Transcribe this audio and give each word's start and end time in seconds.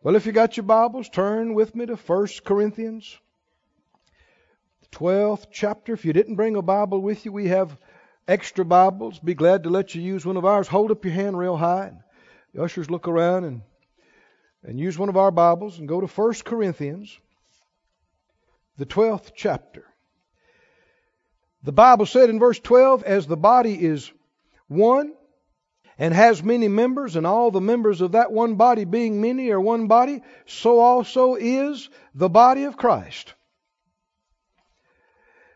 Well, 0.00 0.14
if 0.14 0.26
you 0.26 0.32
got 0.32 0.56
your 0.56 0.62
Bibles, 0.62 1.08
turn 1.08 1.54
with 1.54 1.74
me 1.74 1.84
to 1.86 1.96
1 1.96 2.28
Corinthians, 2.44 3.18
the 4.80 4.96
12th 4.96 5.46
chapter. 5.50 5.92
If 5.92 6.04
you 6.04 6.12
didn't 6.12 6.36
bring 6.36 6.54
a 6.54 6.62
Bible 6.62 7.00
with 7.02 7.24
you, 7.24 7.32
we 7.32 7.48
have 7.48 7.76
extra 8.28 8.64
Bibles. 8.64 9.18
Be 9.18 9.34
glad 9.34 9.64
to 9.64 9.70
let 9.70 9.96
you 9.96 10.00
use 10.00 10.24
one 10.24 10.36
of 10.36 10.44
ours. 10.44 10.68
Hold 10.68 10.92
up 10.92 11.04
your 11.04 11.14
hand 11.14 11.36
real 11.36 11.56
high. 11.56 11.94
The 12.54 12.62
ushers 12.62 12.88
look 12.88 13.08
around 13.08 13.42
and, 13.42 13.62
and 14.62 14.78
use 14.78 14.96
one 14.96 15.08
of 15.08 15.16
our 15.16 15.32
Bibles 15.32 15.80
and 15.80 15.88
go 15.88 16.00
to 16.00 16.06
1 16.06 16.34
Corinthians, 16.44 17.18
the 18.76 18.86
12th 18.86 19.32
chapter. 19.34 19.84
The 21.64 21.72
Bible 21.72 22.06
said 22.06 22.30
in 22.30 22.38
verse 22.38 22.60
12, 22.60 23.02
as 23.02 23.26
the 23.26 23.36
body 23.36 23.74
is 23.74 24.12
one 24.68 25.14
and 25.98 26.14
has 26.14 26.42
many 26.42 26.68
members, 26.68 27.16
and 27.16 27.26
all 27.26 27.50
the 27.50 27.60
members 27.60 28.00
of 28.00 28.12
that 28.12 28.30
one 28.30 28.54
body 28.54 28.84
being 28.84 29.20
many 29.20 29.50
are 29.50 29.60
one 29.60 29.88
body, 29.88 30.22
so 30.46 30.78
also 30.78 31.34
is 31.34 31.90
the 32.14 32.28
body 32.28 32.64
of 32.64 32.76
Christ. 32.76 33.34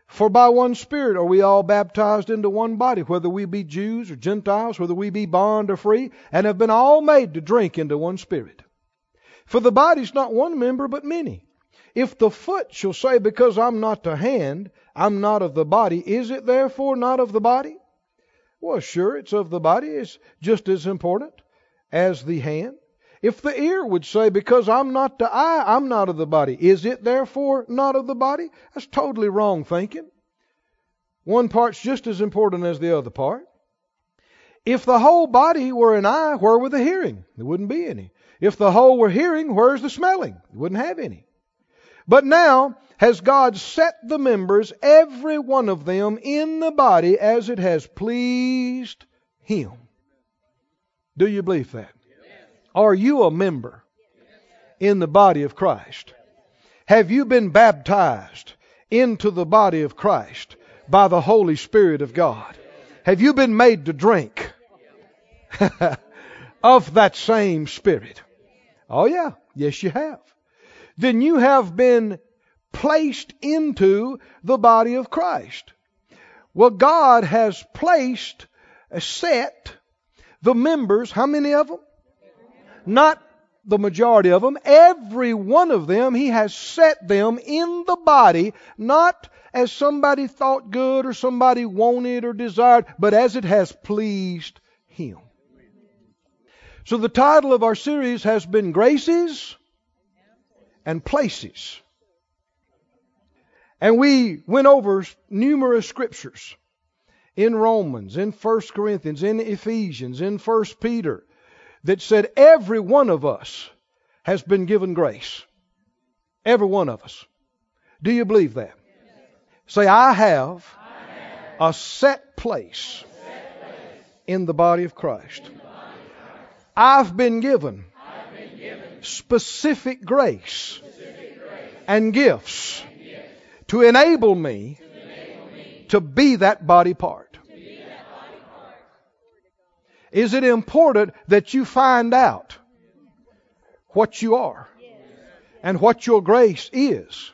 For 0.07 0.29
by 0.29 0.49
one 0.49 0.75
Spirit 0.75 1.17
are 1.17 1.25
we 1.25 1.41
all 1.41 1.63
baptized 1.63 2.29
into 2.29 2.49
one 2.49 2.75
body, 2.75 3.01
whether 3.01 3.29
we 3.29 3.45
be 3.45 3.63
Jews 3.63 4.11
or 4.11 4.15
Gentiles, 4.15 4.79
whether 4.79 4.93
we 4.93 5.09
be 5.09 5.25
bond 5.25 5.71
or 5.71 5.77
free, 5.77 6.11
and 6.31 6.45
have 6.45 6.57
been 6.57 6.69
all 6.69 7.01
made 7.01 7.33
to 7.33 7.41
drink 7.41 7.79
into 7.79 7.97
one 7.97 8.17
Spirit. 8.17 8.61
For 9.45 9.59
the 9.59 9.71
body 9.71 10.01
is 10.01 10.13
not 10.13 10.33
one 10.33 10.59
member, 10.59 10.87
but 10.87 11.03
many. 11.03 11.45
If 11.95 12.17
the 12.17 12.29
foot 12.29 12.73
shall 12.73 12.93
say, 12.93 13.17
Because 13.17 13.57
I'm 13.57 13.79
not 13.79 14.03
the 14.03 14.15
hand, 14.15 14.71
I'm 14.95 15.21
not 15.21 15.41
of 15.41 15.55
the 15.55 15.65
body, 15.65 15.99
is 15.99 16.29
it 16.29 16.45
therefore 16.45 16.95
not 16.95 17.19
of 17.19 17.31
the 17.31 17.41
body? 17.41 17.77
Well, 18.63 18.79
sure, 18.79 19.17
it's 19.17 19.33
of 19.33 19.49
the 19.49 19.59
body. 19.59 19.87
It's 19.87 20.17
just 20.41 20.69
as 20.69 20.87
important 20.87 21.33
as 21.91 22.23
the 22.23 22.39
hand. 22.39 22.75
If 23.21 23.41
the 23.41 23.61
ear 23.61 23.85
would 23.85 24.05
say, 24.05 24.29
Because 24.29 24.69
I'm 24.69 24.93
not 24.93 25.19
the 25.19 25.29
eye, 25.29 25.75
I'm 25.75 25.89
not 25.89 26.07
of 26.07 26.15
the 26.15 26.25
body, 26.25 26.57
is 26.57 26.85
it 26.85 27.03
therefore 27.03 27.65
not 27.67 27.97
of 27.97 28.07
the 28.07 28.15
body? 28.15 28.49
That's 28.73 28.87
totally 28.87 29.27
wrong 29.27 29.65
thinking. 29.65 30.09
One 31.25 31.49
part's 31.49 31.81
just 31.81 32.07
as 32.07 32.21
important 32.21 32.63
as 32.63 32.79
the 32.79 32.97
other 32.97 33.09
part. 33.09 33.43
If 34.65 34.85
the 34.85 34.99
whole 34.99 35.27
body 35.27 35.73
were 35.73 35.97
an 35.97 36.05
eye, 36.05 36.35
where 36.35 36.57
were 36.57 36.69
the 36.69 36.81
hearing? 36.81 37.25
There 37.35 37.45
wouldn't 37.45 37.67
be 37.67 37.85
any. 37.85 38.11
If 38.39 38.55
the 38.55 38.71
whole 38.71 38.97
were 38.97 39.09
hearing, 39.09 39.53
where's 39.53 39.81
the 39.81 39.89
smelling? 39.89 40.37
You 40.53 40.59
wouldn't 40.59 40.79
have 40.79 40.99
any. 40.99 41.27
But 42.07 42.23
now 42.23 42.77
has 42.97 43.21
God 43.21 43.57
set 43.57 43.95
the 44.07 44.17
members, 44.17 44.73
every 44.81 45.39
one 45.39 45.69
of 45.69 45.85
them, 45.85 46.19
in 46.21 46.59
the 46.59 46.71
body 46.71 47.19
as 47.19 47.49
it 47.49 47.59
has 47.59 47.87
pleased 47.87 49.05
Him. 49.41 49.71
Do 51.17 51.27
you 51.27 51.43
believe 51.43 51.71
that? 51.73 51.91
Are 52.75 52.93
you 52.93 53.23
a 53.23 53.31
member 53.31 53.83
in 54.79 54.99
the 54.99 55.07
body 55.07 55.43
of 55.43 55.55
Christ? 55.55 56.13
Have 56.85 57.11
you 57.11 57.25
been 57.25 57.49
baptized 57.49 58.53
into 58.89 59.31
the 59.31 59.45
body 59.45 59.81
of 59.81 59.95
Christ 59.95 60.55
by 60.89 61.07
the 61.07 61.21
Holy 61.21 61.55
Spirit 61.55 62.01
of 62.01 62.13
God? 62.13 62.57
Have 63.03 63.21
you 63.21 63.33
been 63.33 63.55
made 63.55 63.85
to 63.85 63.93
drink 63.93 64.51
of 66.63 66.93
that 66.95 67.15
same 67.15 67.67
Spirit? 67.67 68.21
Oh, 68.89 69.05
yeah. 69.05 69.31
Yes, 69.55 69.83
you 69.83 69.91
have 69.91 70.19
then 70.97 71.21
you 71.21 71.37
have 71.37 71.75
been 71.75 72.19
placed 72.73 73.33
into 73.41 74.19
the 74.43 74.57
body 74.57 74.95
of 74.95 75.09
Christ. 75.09 75.71
Well, 76.53 76.71
God 76.71 77.23
has 77.23 77.63
placed, 77.73 78.47
uh, 78.91 78.99
set 78.99 79.73
the 80.41 80.53
members, 80.53 81.11
how 81.11 81.25
many 81.25 81.53
of 81.53 81.67
them? 81.67 81.79
Not 82.85 83.23
the 83.65 83.77
majority 83.79 84.31
of 84.31 84.41
them, 84.41 84.57
every 84.65 85.33
one 85.33 85.71
of 85.71 85.87
them, 85.87 86.13
He 86.13 86.27
has 86.27 86.53
set 86.53 87.07
them 87.07 87.39
in 87.39 87.85
the 87.87 87.95
body, 87.95 88.53
not 88.77 89.29
as 89.53 89.71
somebody 89.71 90.27
thought 90.27 90.69
good 90.69 91.05
or 91.05 91.13
somebody 91.13 91.65
wanted 91.65 92.25
or 92.25 92.33
desired, 92.33 92.85
but 92.99 93.13
as 93.13 93.37
it 93.37 93.45
has 93.45 93.71
pleased 93.71 94.59
Him. 94.87 95.17
So 96.85 96.97
the 96.97 97.07
title 97.07 97.53
of 97.53 97.63
our 97.63 97.75
series 97.75 98.23
has 98.23 98.45
been 98.45 98.73
Graces 98.73 99.55
and 100.85 101.03
places. 101.03 101.81
And 103.83 103.97
we 103.97 104.41
went 104.47 104.65
over 104.65 105.03
numerous 105.29 105.85
scriptures 105.89 106.55
in 107.35 107.53
Romans, 107.53 108.15
in 108.15 108.31
1 108.31 108.61
Corinthians, 108.73 109.23
in 109.23 109.41
Ephesians, 109.41 110.21
in 110.21 110.37
1 110.37 110.65
Peter 110.79 111.25
that 111.83 111.99
said 111.99 112.31
every 112.37 112.79
one 112.79 113.09
of 113.09 113.25
us 113.25 113.69
has 114.23 114.41
been 114.41 114.67
given 114.67 114.93
grace. 114.93 115.43
Every 116.45 116.65
one 116.65 116.87
of 116.87 117.03
us. 117.03 117.25
Do 118.01 118.13
you 118.13 118.23
believe 118.23 118.53
that? 118.53 118.73
Say, 119.67 119.85
I 119.85 120.13
have, 120.13 120.65
a 121.59 121.73
set 121.73 122.37
place, 122.37 123.03
in 124.25 124.45
the 124.45 124.53
body 124.53 124.85
of 124.85 124.95
Christ. 124.95 125.41
I've 126.73 127.17
been 127.17 127.41
given 127.41 127.83
specific 129.01 130.05
grace 130.05 130.79
and 131.85 132.13
gifts 132.13 132.81
to 133.73 133.81
enable 133.81 134.35
me 134.35 134.77
to 135.87 135.99
be 135.99 136.35
that 136.35 136.67
body 136.67 136.93
part. 136.93 137.39
Is 140.11 140.35
it 140.35 140.43
important 140.43 141.15
that 141.27 141.55
you 141.55 141.65
find 141.65 142.13
out 142.13 142.55
what 143.87 144.21
you 144.21 144.35
are 144.35 144.69
and 145.63 145.81
what 145.81 146.05
your 146.05 146.21
grace 146.21 146.69
is? 146.71 147.31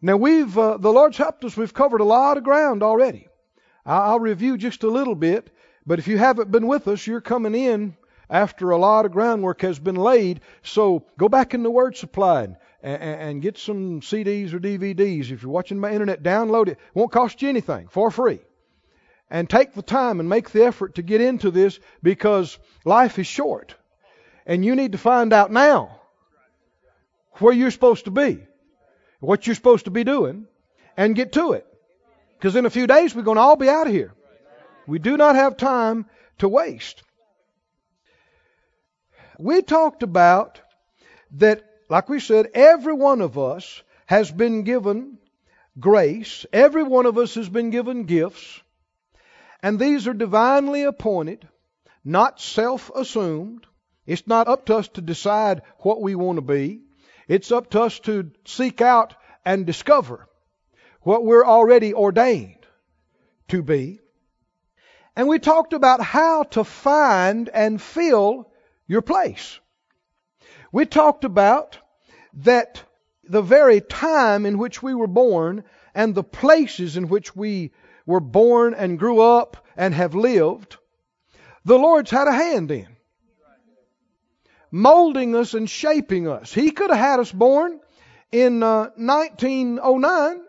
Now 0.00 0.16
we've 0.16 0.56
uh, 0.56 0.78
the 0.78 0.90
Lord's 0.90 1.18
helped 1.18 1.44
us. 1.44 1.54
We've 1.54 1.74
covered 1.74 2.00
a 2.00 2.04
lot 2.04 2.38
of 2.38 2.44
ground 2.44 2.82
already. 2.82 3.28
I'll 3.84 4.20
review 4.20 4.56
just 4.56 4.84
a 4.84 4.90
little 4.90 5.14
bit, 5.14 5.54
but 5.84 5.98
if 5.98 6.08
you 6.08 6.16
haven't 6.16 6.50
been 6.50 6.66
with 6.66 6.88
us, 6.88 7.06
you're 7.06 7.20
coming 7.20 7.54
in 7.54 7.94
after 8.30 8.70
a 8.70 8.78
lot 8.78 9.04
of 9.04 9.12
groundwork 9.12 9.60
has 9.60 9.78
been 9.78 9.96
laid. 9.96 10.40
So 10.62 11.04
go 11.18 11.28
back 11.28 11.52
in 11.52 11.62
the 11.62 11.70
Word 11.70 11.94
Supply 11.94 12.44
and, 12.44 12.56
and 12.82 13.42
get 13.42 13.58
some 13.58 14.00
CDs 14.00 14.52
or 14.52 14.58
DVDs. 14.58 15.30
If 15.30 15.42
you're 15.42 15.50
watching 15.50 15.78
my 15.78 15.92
internet, 15.92 16.22
download 16.22 16.68
it. 16.68 16.72
it. 16.72 16.78
Won't 16.94 17.12
cost 17.12 17.42
you 17.42 17.48
anything 17.48 17.88
for 17.88 18.10
free. 18.10 18.40
And 19.30 19.48
take 19.48 19.74
the 19.74 19.82
time 19.82 20.18
and 20.18 20.28
make 20.28 20.50
the 20.50 20.64
effort 20.64 20.96
to 20.96 21.02
get 21.02 21.20
into 21.20 21.50
this 21.50 21.78
because 22.02 22.58
life 22.84 23.18
is 23.18 23.26
short. 23.26 23.74
And 24.46 24.64
you 24.64 24.74
need 24.74 24.92
to 24.92 24.98
find 24.98 25.32
out 25.32 25.52
now 25.52 26.00
where 27.34 27.52
you're 27.52 27.70
supposed 27.70 28.06
to 28.06 28.10
be, 28.10 28.40
what 29.20 29.46
you're 29.46 29.54
supposed 29.54 29.84
to 29.84 29.90
be 29.90 30.02
doing, 30.02 30.46
and 30.96 31.14
get 31.14 31.32
to 31.32 31.52
it. 31.52 31.66
Because 32.38 32.56
in 32.56 32.66
a 32.66 32.70
few 32.70 32.86
days 32.86 33.14
we're 33.14 33.22
going 33.22 33.36
to 33.36 33.42
all 33.42 33.56
be 33.56 33.68
out 33.68 33.86
of 33.86 33.92
here. 33.92 34.12
We 34.86 34.98
do 34.98 35.16
not 35.16 35.36
have 35.36 35.56
time 35.56 36.06
to 36.38 36.48
waste 36.48 37.02
we 39.40 39.62
talked 39.62 40.02
about 40.02 40.60
that, 41.32 41.64
like 41.90 42.08
we 42.08 42.20
said, 42.20 42.50
every 42.54 42.92
one 42.92 43.20
of 43.20 43.36
us 43.36 43.82
has 44.06 44.30
been 44.30 44.62
given 44.62 45.18
grace, 45.78 46.46
every 46.52 46.84
one 46.84 47.04
of 47.04 47.18
us 47.18 47.34
has 47.34 47.48
been 47.48 47.70
given 47.70 48.04
gifts, 48.04 48.62
and 49.62 49.78
these 49.78 50.06
are 50.06 50.14
divinely 50.14 50.84
appointed, 50.84 51.46
not 52.04 52.40
self 52.40 52.90
assumed. 52.94 53.66
It's 54.06 54.26
not 54.26 54.48
up 54.48 54.66
to 54.66 54.76
us 54.76 54.88
to 54.90 55.00
decide 55.00 55.62
what 55.80 56.00
we 56.00 56.14
want 56.14 56.36
to 56.36 56.42
be. 56.42 56.80
It's 57.28 57.52
up 57.52 57.70
to 57.70 57.82
us 57.82 57.98
to 58.00 58.30
seek 58.44 58.80
out 58.80 59.14
and 59.44 59.66
discover 59.66 60.28
what 61.02 61.24
we're 61.24 61.46
already 61.46 61.92
ordained 61.92 62.66
to 63.48 63.62
be. 63.62 64.00
And 65.16 65.28
we 65.28 65.38
talked 65.38 65.72
about 65.72 66.00
how 66.00 66.44
to 66.44 66.64
find 66.64 67.48
and 67.48 67.80
fill 67.82 68.50
your 68.86 69.02
place. 69.02 69.58
We 70.72 70.86
talked 70.86 71.24
about 71.24 71.78
that 72.34 72.82
the 73.24 73.42
very 73.42 73.80
time 73.80 74.46
in 74.46 74.58
which 74.58 74.82
we 74.82 74.94
were 74.94 75.06
born 75.06 75.64
and 75.94 76.14
the 76.14 76.24
places 76.24 76.96
in 76.96 77.08
which 77.08 77.34
we 77.34 77.72
were 78.06 78.20
born 78.20 78.74
and 78.74 78.98
grew 78.98 79.20
up 79.20 79.64
and 79.76 79.94
have 79.94 80.14
lived, 80.14 80.76
the 81.64 81.78
Lord's 81.78 82.10
had 82.10 82.28
a 82.28 82.32
hand 82.32 82.70
in. 82.70 82.88
Molding 84.72 85.34
us 85.34 85.54
and 85.54 85.68
shaping 85.68 86.28
us. 86.28 86.52
He 86.52 86.70
could 86.70 86.90
have 86.90 86.98
had 86.98 87.20
us 87.20 87.32
born 87.32 87.80
in 88.30 88.62
uh, 88.62 88.90
1909 88.96 90.44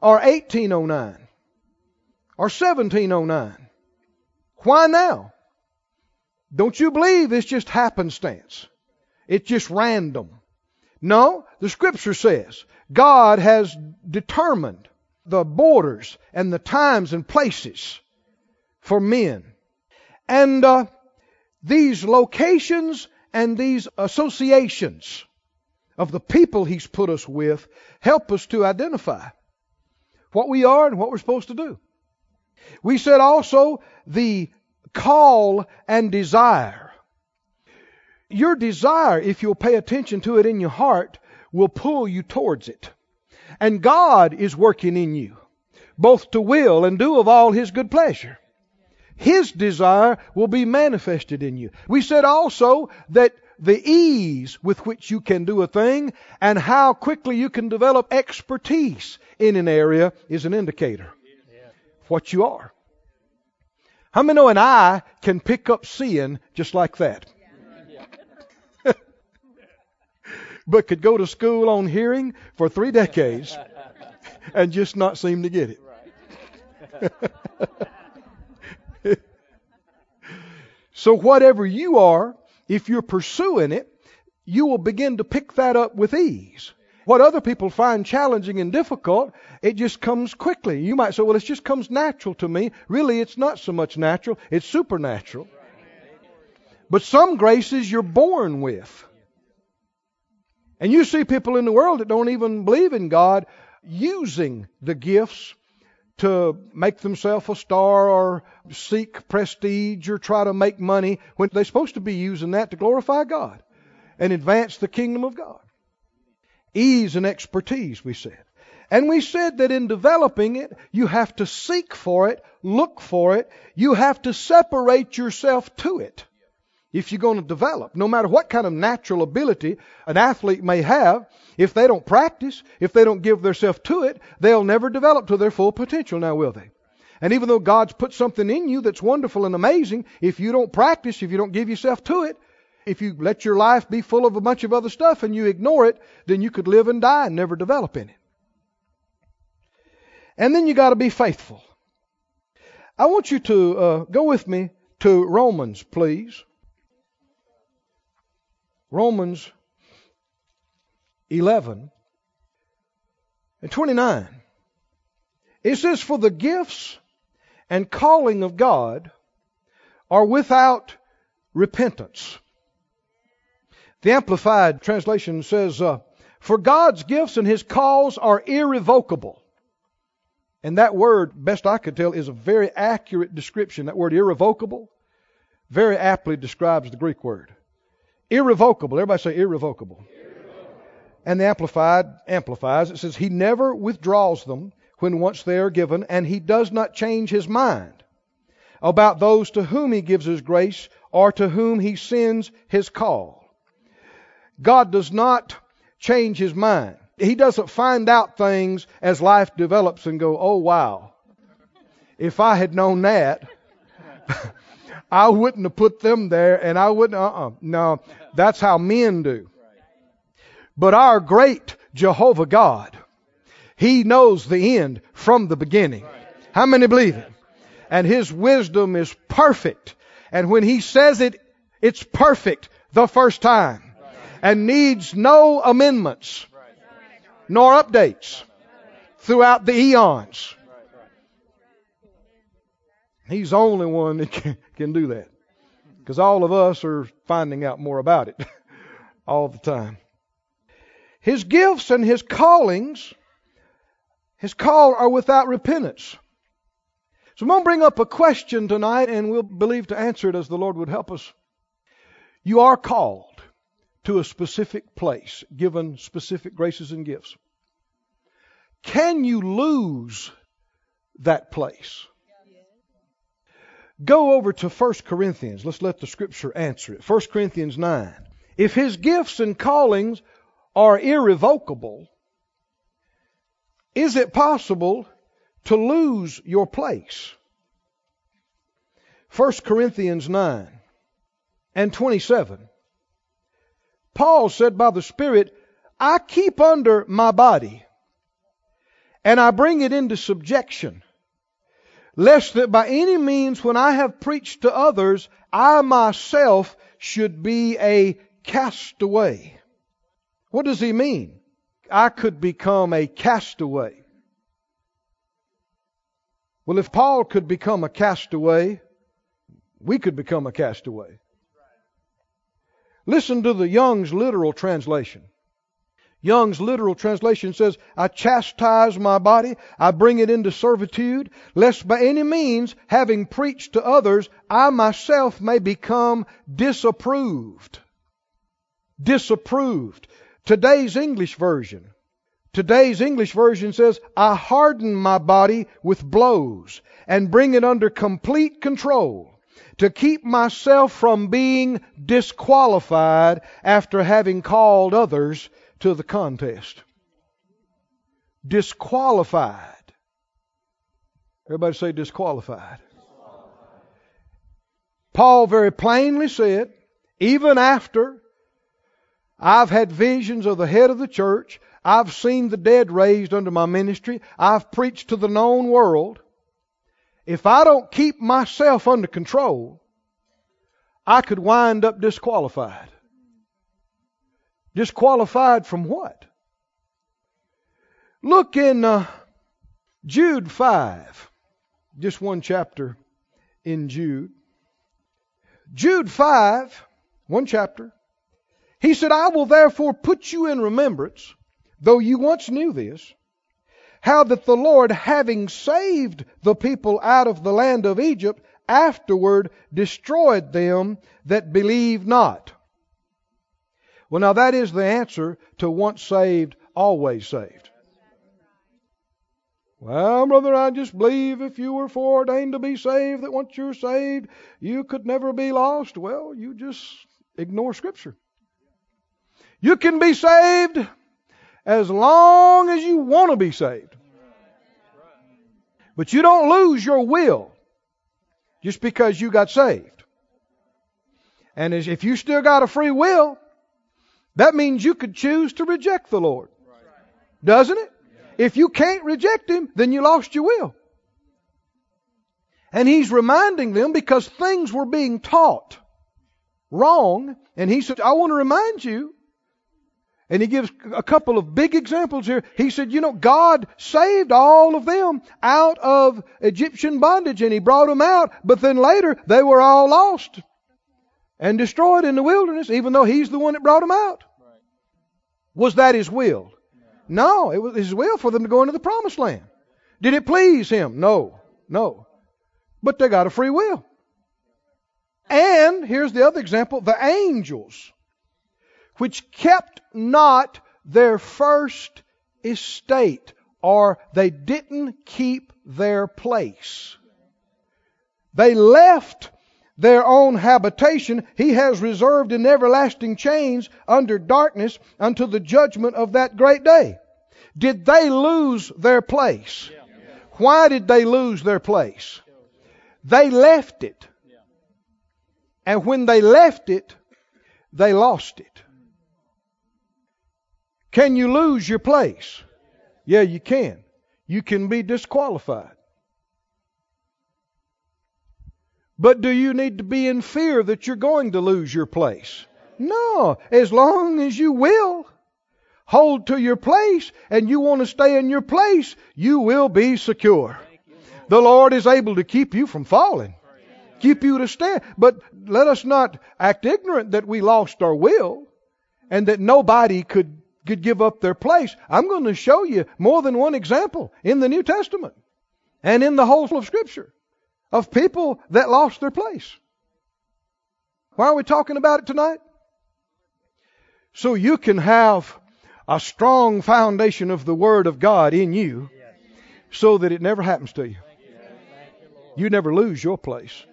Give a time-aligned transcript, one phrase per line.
[0.00, 1.28] or 1809
[2.36, 3.68] or 1709.
[4.58, 5.32] Why now?
[6.54, 8.66] Don't you believe it's just happenstance?
[9.26, 10.41] It's just random.
[11.02, 13.76] No, the scripture says God has
[14.08, 14.88] determined
[15.26, 18.00] the borders and the times and places
[18.80, 19.44] for men.
[20.28, 20.86] And uh,
[21.62, 25.24] these locations and these associations
[25.98, 27.66] of the people He's put us with
[28.00, 29.28] help us to identify
[30.32, 31.78] what we are and what we're supposed to do.
[32.82, 34.50] We said also the
[34.92, 36.91] call and desire.
[38.32, 41.18] Your desire, if you'll pay attention to it in your heart,
[41.52, 42.90] will pull you towards it.
[43.60, 45.36] And God is working in you,
[45.98, 48.38] both to will and do of all His good pleasure.
[49.16, 51.70] His desire will be manifested in you.
[51.86, 56.94] We said also that the ease with which you can do a thing and how
[56.94, 61.12] quickly you can develop expertise in an area is an indicator
[62.02, 62.72] of what you are.
[64.10, 67.26] How many know an eye can pick up seeing just like that?
[70.72, 73.56] But could go to school on hearing for three decades
[74.54, 75.78] and just not seem to get
[79.04, 79.18] it.
[80.94, 82.34] so, whatever you are,
[82.68, 83.86] if you're pursuing it,
[84.46, 86.72] you will begin to pick that up with ease.
[87.04, 90.80] What other people find challenging and difficult, it just comes quickly.
[90.80, 92.70] You might say, well, it just comes natural to me.
[92.88, 95.48] Really, it's not so much natural, it's supernatural.
[96.88, 99.04] But some graces you're born with.
[100.82, 103.46] And you see people in the world that don't even believe in God
[103.84, 105.54] using the gifts
[106.18, 108.42] to make themselves a star or
[108.72, 112.76] seek prestige or try to make money when they're supposed to be using that to
[112.76, 113.62] glorify God
[114.18, 115.60] and advance the kingdom of God.
[116.74, 118.42] Ease and expertise, we said.
[118.90, 123.36] And we said that in developing it, you have to seek for it, look for
[123.36, 126.24] it, you have to separate yourself to it
[126.92, 127.94] if you're going to develop.
[127.94, 132.62] No matter what kind of natural ability an athlete may have, if they don't practice,
[132.80, 136.34] if they don't give themselves to it, they'll never develop to their full potential now,
[136.34, 136.70] will they?
[137.20, 140.72] And even though God's put something in you that's wonderful and amazing, if you don't
[140.72, 142.36] practice, if you don't give yourself to it,
[142.84, 145.46] if you let your life be full of a bunch of other stuff and you
[145.46, 148.16] ignore it, then you could live and die and never develop in it.
[150.36, 151.62] And then you got to be faithful.
[152.98, 156.42] I want you to uh, go with me to Romans, please.
[158.92, 159.50] Romans
[161.30, 161.90] 11
[163.62, 164.28] and 29.
[165.64, 166.98] It says, For the gifts
[167.70, 169.10] and calling of God
[170.10, 170.94] are without
[171.54, 172.38] repentance.
[174.02, 176.00] The Amplified translation says, uh,
[176.40, 179.42] For God's gifts and His calls are irrevocable.
[180.62, 183.86] And that word, best I could tell, is a very accurate description.
[183.86, 184.90] That word irrevocable
[185.70, 187.54] very aptly describes the Greek word.
[188.32, 188.98] Irrevocable.
[188.98, 190.02] Everybody say irrevocable.
[190.10, 190.74] irrevocable.
[191.26, 192.90] And the Amplified amplifies.
[192.90, 196.94] It says, He never withdraws them when once they are given, and He does not
[196.94, 197.92] change His mind
[198.80, 203.44] about those to whom He gives His grace or to whom He sends His call.
[204.62, 205.54] God does not
[205.98, 206.96] change His mind.
[207.18, 211.12] He doesn't find out things as life develops and go, oh wow,
[212.16, 213.46] if I had known that,
[215.12, 217.48] I wouldn't have put them there and I wouldn't, uh uh-uh.
[217.48, 218.00] uh No,
[218.34, 219.50] that's how men do.
[220.74, 222.96] But our great Jehovah God,
[223.76, 226.06] He knows the end from the beginning.
[226.52, 227.30] How many believe it?
[227.90, 229.94] And His wisdom is perfect.
[230.32, 231.38] And when He says it,
[231.82, 233.82] it's perfect the first time.
[234.40, 236.46] And needs no amendments,
[237.50, 238.42] nor updates
[239.18, 240.56] throughout the eons.
[243.32, 245.28] He's the only one that can, can do that.
[245.98, 248.36] Because all of us are finding out more about it
[249.26, 249.98] all the time.
[251.20, 253.14] His gifts and his callings,
[254.36, 256.16] his call are without repentance.
[257.36, 260.34] So I'm going to bring up a question tonight and we'll believe to answer it
[260.34, 261.32] as the Lord would help us.
[262.42, 263.40] You are called
[264.04, 267.36] to a specific place, given specific graces and gifts.
[268.82, 270.32] Can you lose
[271.20, 272.06] that place?
[274.02, 275.64] Go over to 1 Corinthians.
[275.64, 277.08] Let's let the scripture answer it.
[277.08, 278.14] 1 Corinthians 9.
[278.56, 280.22] If his gifts and callings
[280.74, 282.08] are irrevocable,
[283.94, 285.06] is it possible
[285.64, 287.32] to lose your place?
[289.36, 290.68] 1 Corinthians 9
[291.74, 292.68] and 27.
[294.14, 295.54] Paul said by the Spirit,
[295.98, 297.84] I keep under my body
[299.24, 301.02] and I bring it into subjection
[302.16, 307.78] lest that by any means when I have preached to others, I myself should be
[307.78, 309.58] a castaway.
[310.50, 311.40] What does he mean?
[311.90, 314.02] I could become a castaway.
[316.64, 318.80] Well, if Paul could become a castaway,
[319.80, 321.18] we could become a castaway.
[323.04, 325.22] Listen to the Young's literal translation.
[326.24, 332.00] Young's literal translation says, I chastise my body, I bring it into servitude, lest by
[332.00, 337.80] any means, having preached to others, I myself may become disapproved.
[339.02, 340.06] Disapproved.
[340.44, 341.90] Today's English version.
[342.52, 348.60] Today's English version says, I harden my body with blows and bring it under complete
[348.60, 349.40] control
[349.78, 355.48] to keep myself from being disqualified after having called others
[355.82, 356.80] to the contest.
[358.46, 359.92] Disqualified.
[361.48, 362.78] Everybody say disqualified.
[365.12, 366.72] Paul very plainly said,
[367.18, 368.22] even after
[369.38, 373.50] I've had visions of the head of the church, I've seen the dead raised under
[373.50, 376.20] my ministry, I've preached to the known world.
[377.26, 379.82] If I don't keep myself under control,
[381.04, 382.88] I could wind up disqualified.
[384.74, 386.24] Disqualified from what?
[388.22, 389.06] Look in uh,
[390.06, 391.30] Jude 5,
[391.98, 392.96] just one chapter
[393.64, 394.30] in Jude.
[395.74, 396.86] Jude 5,
[397.26, 397.92] one chapter.
[398.80, 401.34] He said, I will therefore put you in remembrance,
[401.80, 403.12] though you once knew this,
[404.00, 409.50] how that the Lord, having saved the people out of the land of Egypt, afterward
[409.72, 412.52] destroyed them that believe not.
[414.12, 417.70] Well, now that is the answer to once saved, always saved.
[419.80, 423.72] Well, brother, I just believe if you were foreordained to be saved, that once you're
[423.72, 424.28] saved,
[424.60, 425.96] you could never be lost.
[425.96, 426.86] Well, you just
[427.38, 428.14] ignore Scripture.
[429.60, 430.86] You can be saved
[431.64, 433.96] as long as you want to be saved.
[435.96, 437.50] But you don't lose your will
[438.62, 440.04] just because you got saved.
[441.56, 443.38] And if you still got a free will,
[444.36, 446.48] that means you could choose to reject the Lord.
[447.44, 447.92] Doesn't it?
[448.38, 450.74] If you can't reject Him, then you lost your will.
[452.72, 455.76] And He's reminding them because things were being taught
[456.70, 457.36] wrong.
[457.56, 459.14] And He said, I want to remind you.
[460.30, 462.42] And He gives a couple of big examples here.
[462.56, 467.58] He said, you know, God saved all of them out of Egyptian bondage and He
[467.58, 468.32] brought them out.
[468.42, 470.40] But then later, they were all lost
[471.42, 474.22] and destroyed in the wilderness, even though he's the one that brought them out.
[475.56, 476.52] Was that his will?
[477.08, 479.42] No, it was his will for them to go into the promised land.
[480.00, 481.00] Did it please him?
[481.00, 482.06] No, no.
[482.80, 483.84] But they got a free will.
[485.28, 487.92] And here's the other example the angels,
[488.98, 492.04] which kept not their first
[492.44, 496.96] estate, or they didn't keep their place.
[498.32, 499.32] They left
[499.78, 506.12] their own habitation, he has reserved in everlasting chains under darkness until the judgment of
[506.12, 506.98] that great day.
[507.56, 509.70] Did they lose their place?
[510.32, 512.20] Why did they lose their place?
[513.04, 514.06] They left it.
[515.64, 516.94] And when they left it,
[517.72, 518.62] they lost it.
[520.90, 522.42] Can you lose your place?
[523.04, 523.84] Yeah, you can.
[524.26, 525.76] You can be disqualified.
[529.02, 532.46] But do you need to be in fear that you're going to lose your place?
[532.78, 533.36] No.
[533.50, 535.08] As long as you will
[535.84, 539.96] hold to your place and you want to stay in your place, you will be
[539.96, 540.56] secure.
[541.26, 543.34] The Lord is able to keep you from falling,
[543.98, 544.82] keep you to stand.
[544.96, 548.46] But let us not act ignorant that we lost our will
[549.10, 551.74] and that nobody could, could give up their place.
[551.88, 555.14] I'm going to show you more than one example in the New Testament
[555.82, 557.12] and in the whole of Scripture
[557.72, 559.56] of people that lost their place.
[561.14, 562.40] Why are we talking about it tonight?
[564.14, 565.38] So you can have
[565.88, 568.90] a strong foundation of the Word of God in you
[569.70, 570.96] so that it never happens to you.
[572.36, 573.64] You never lose your place.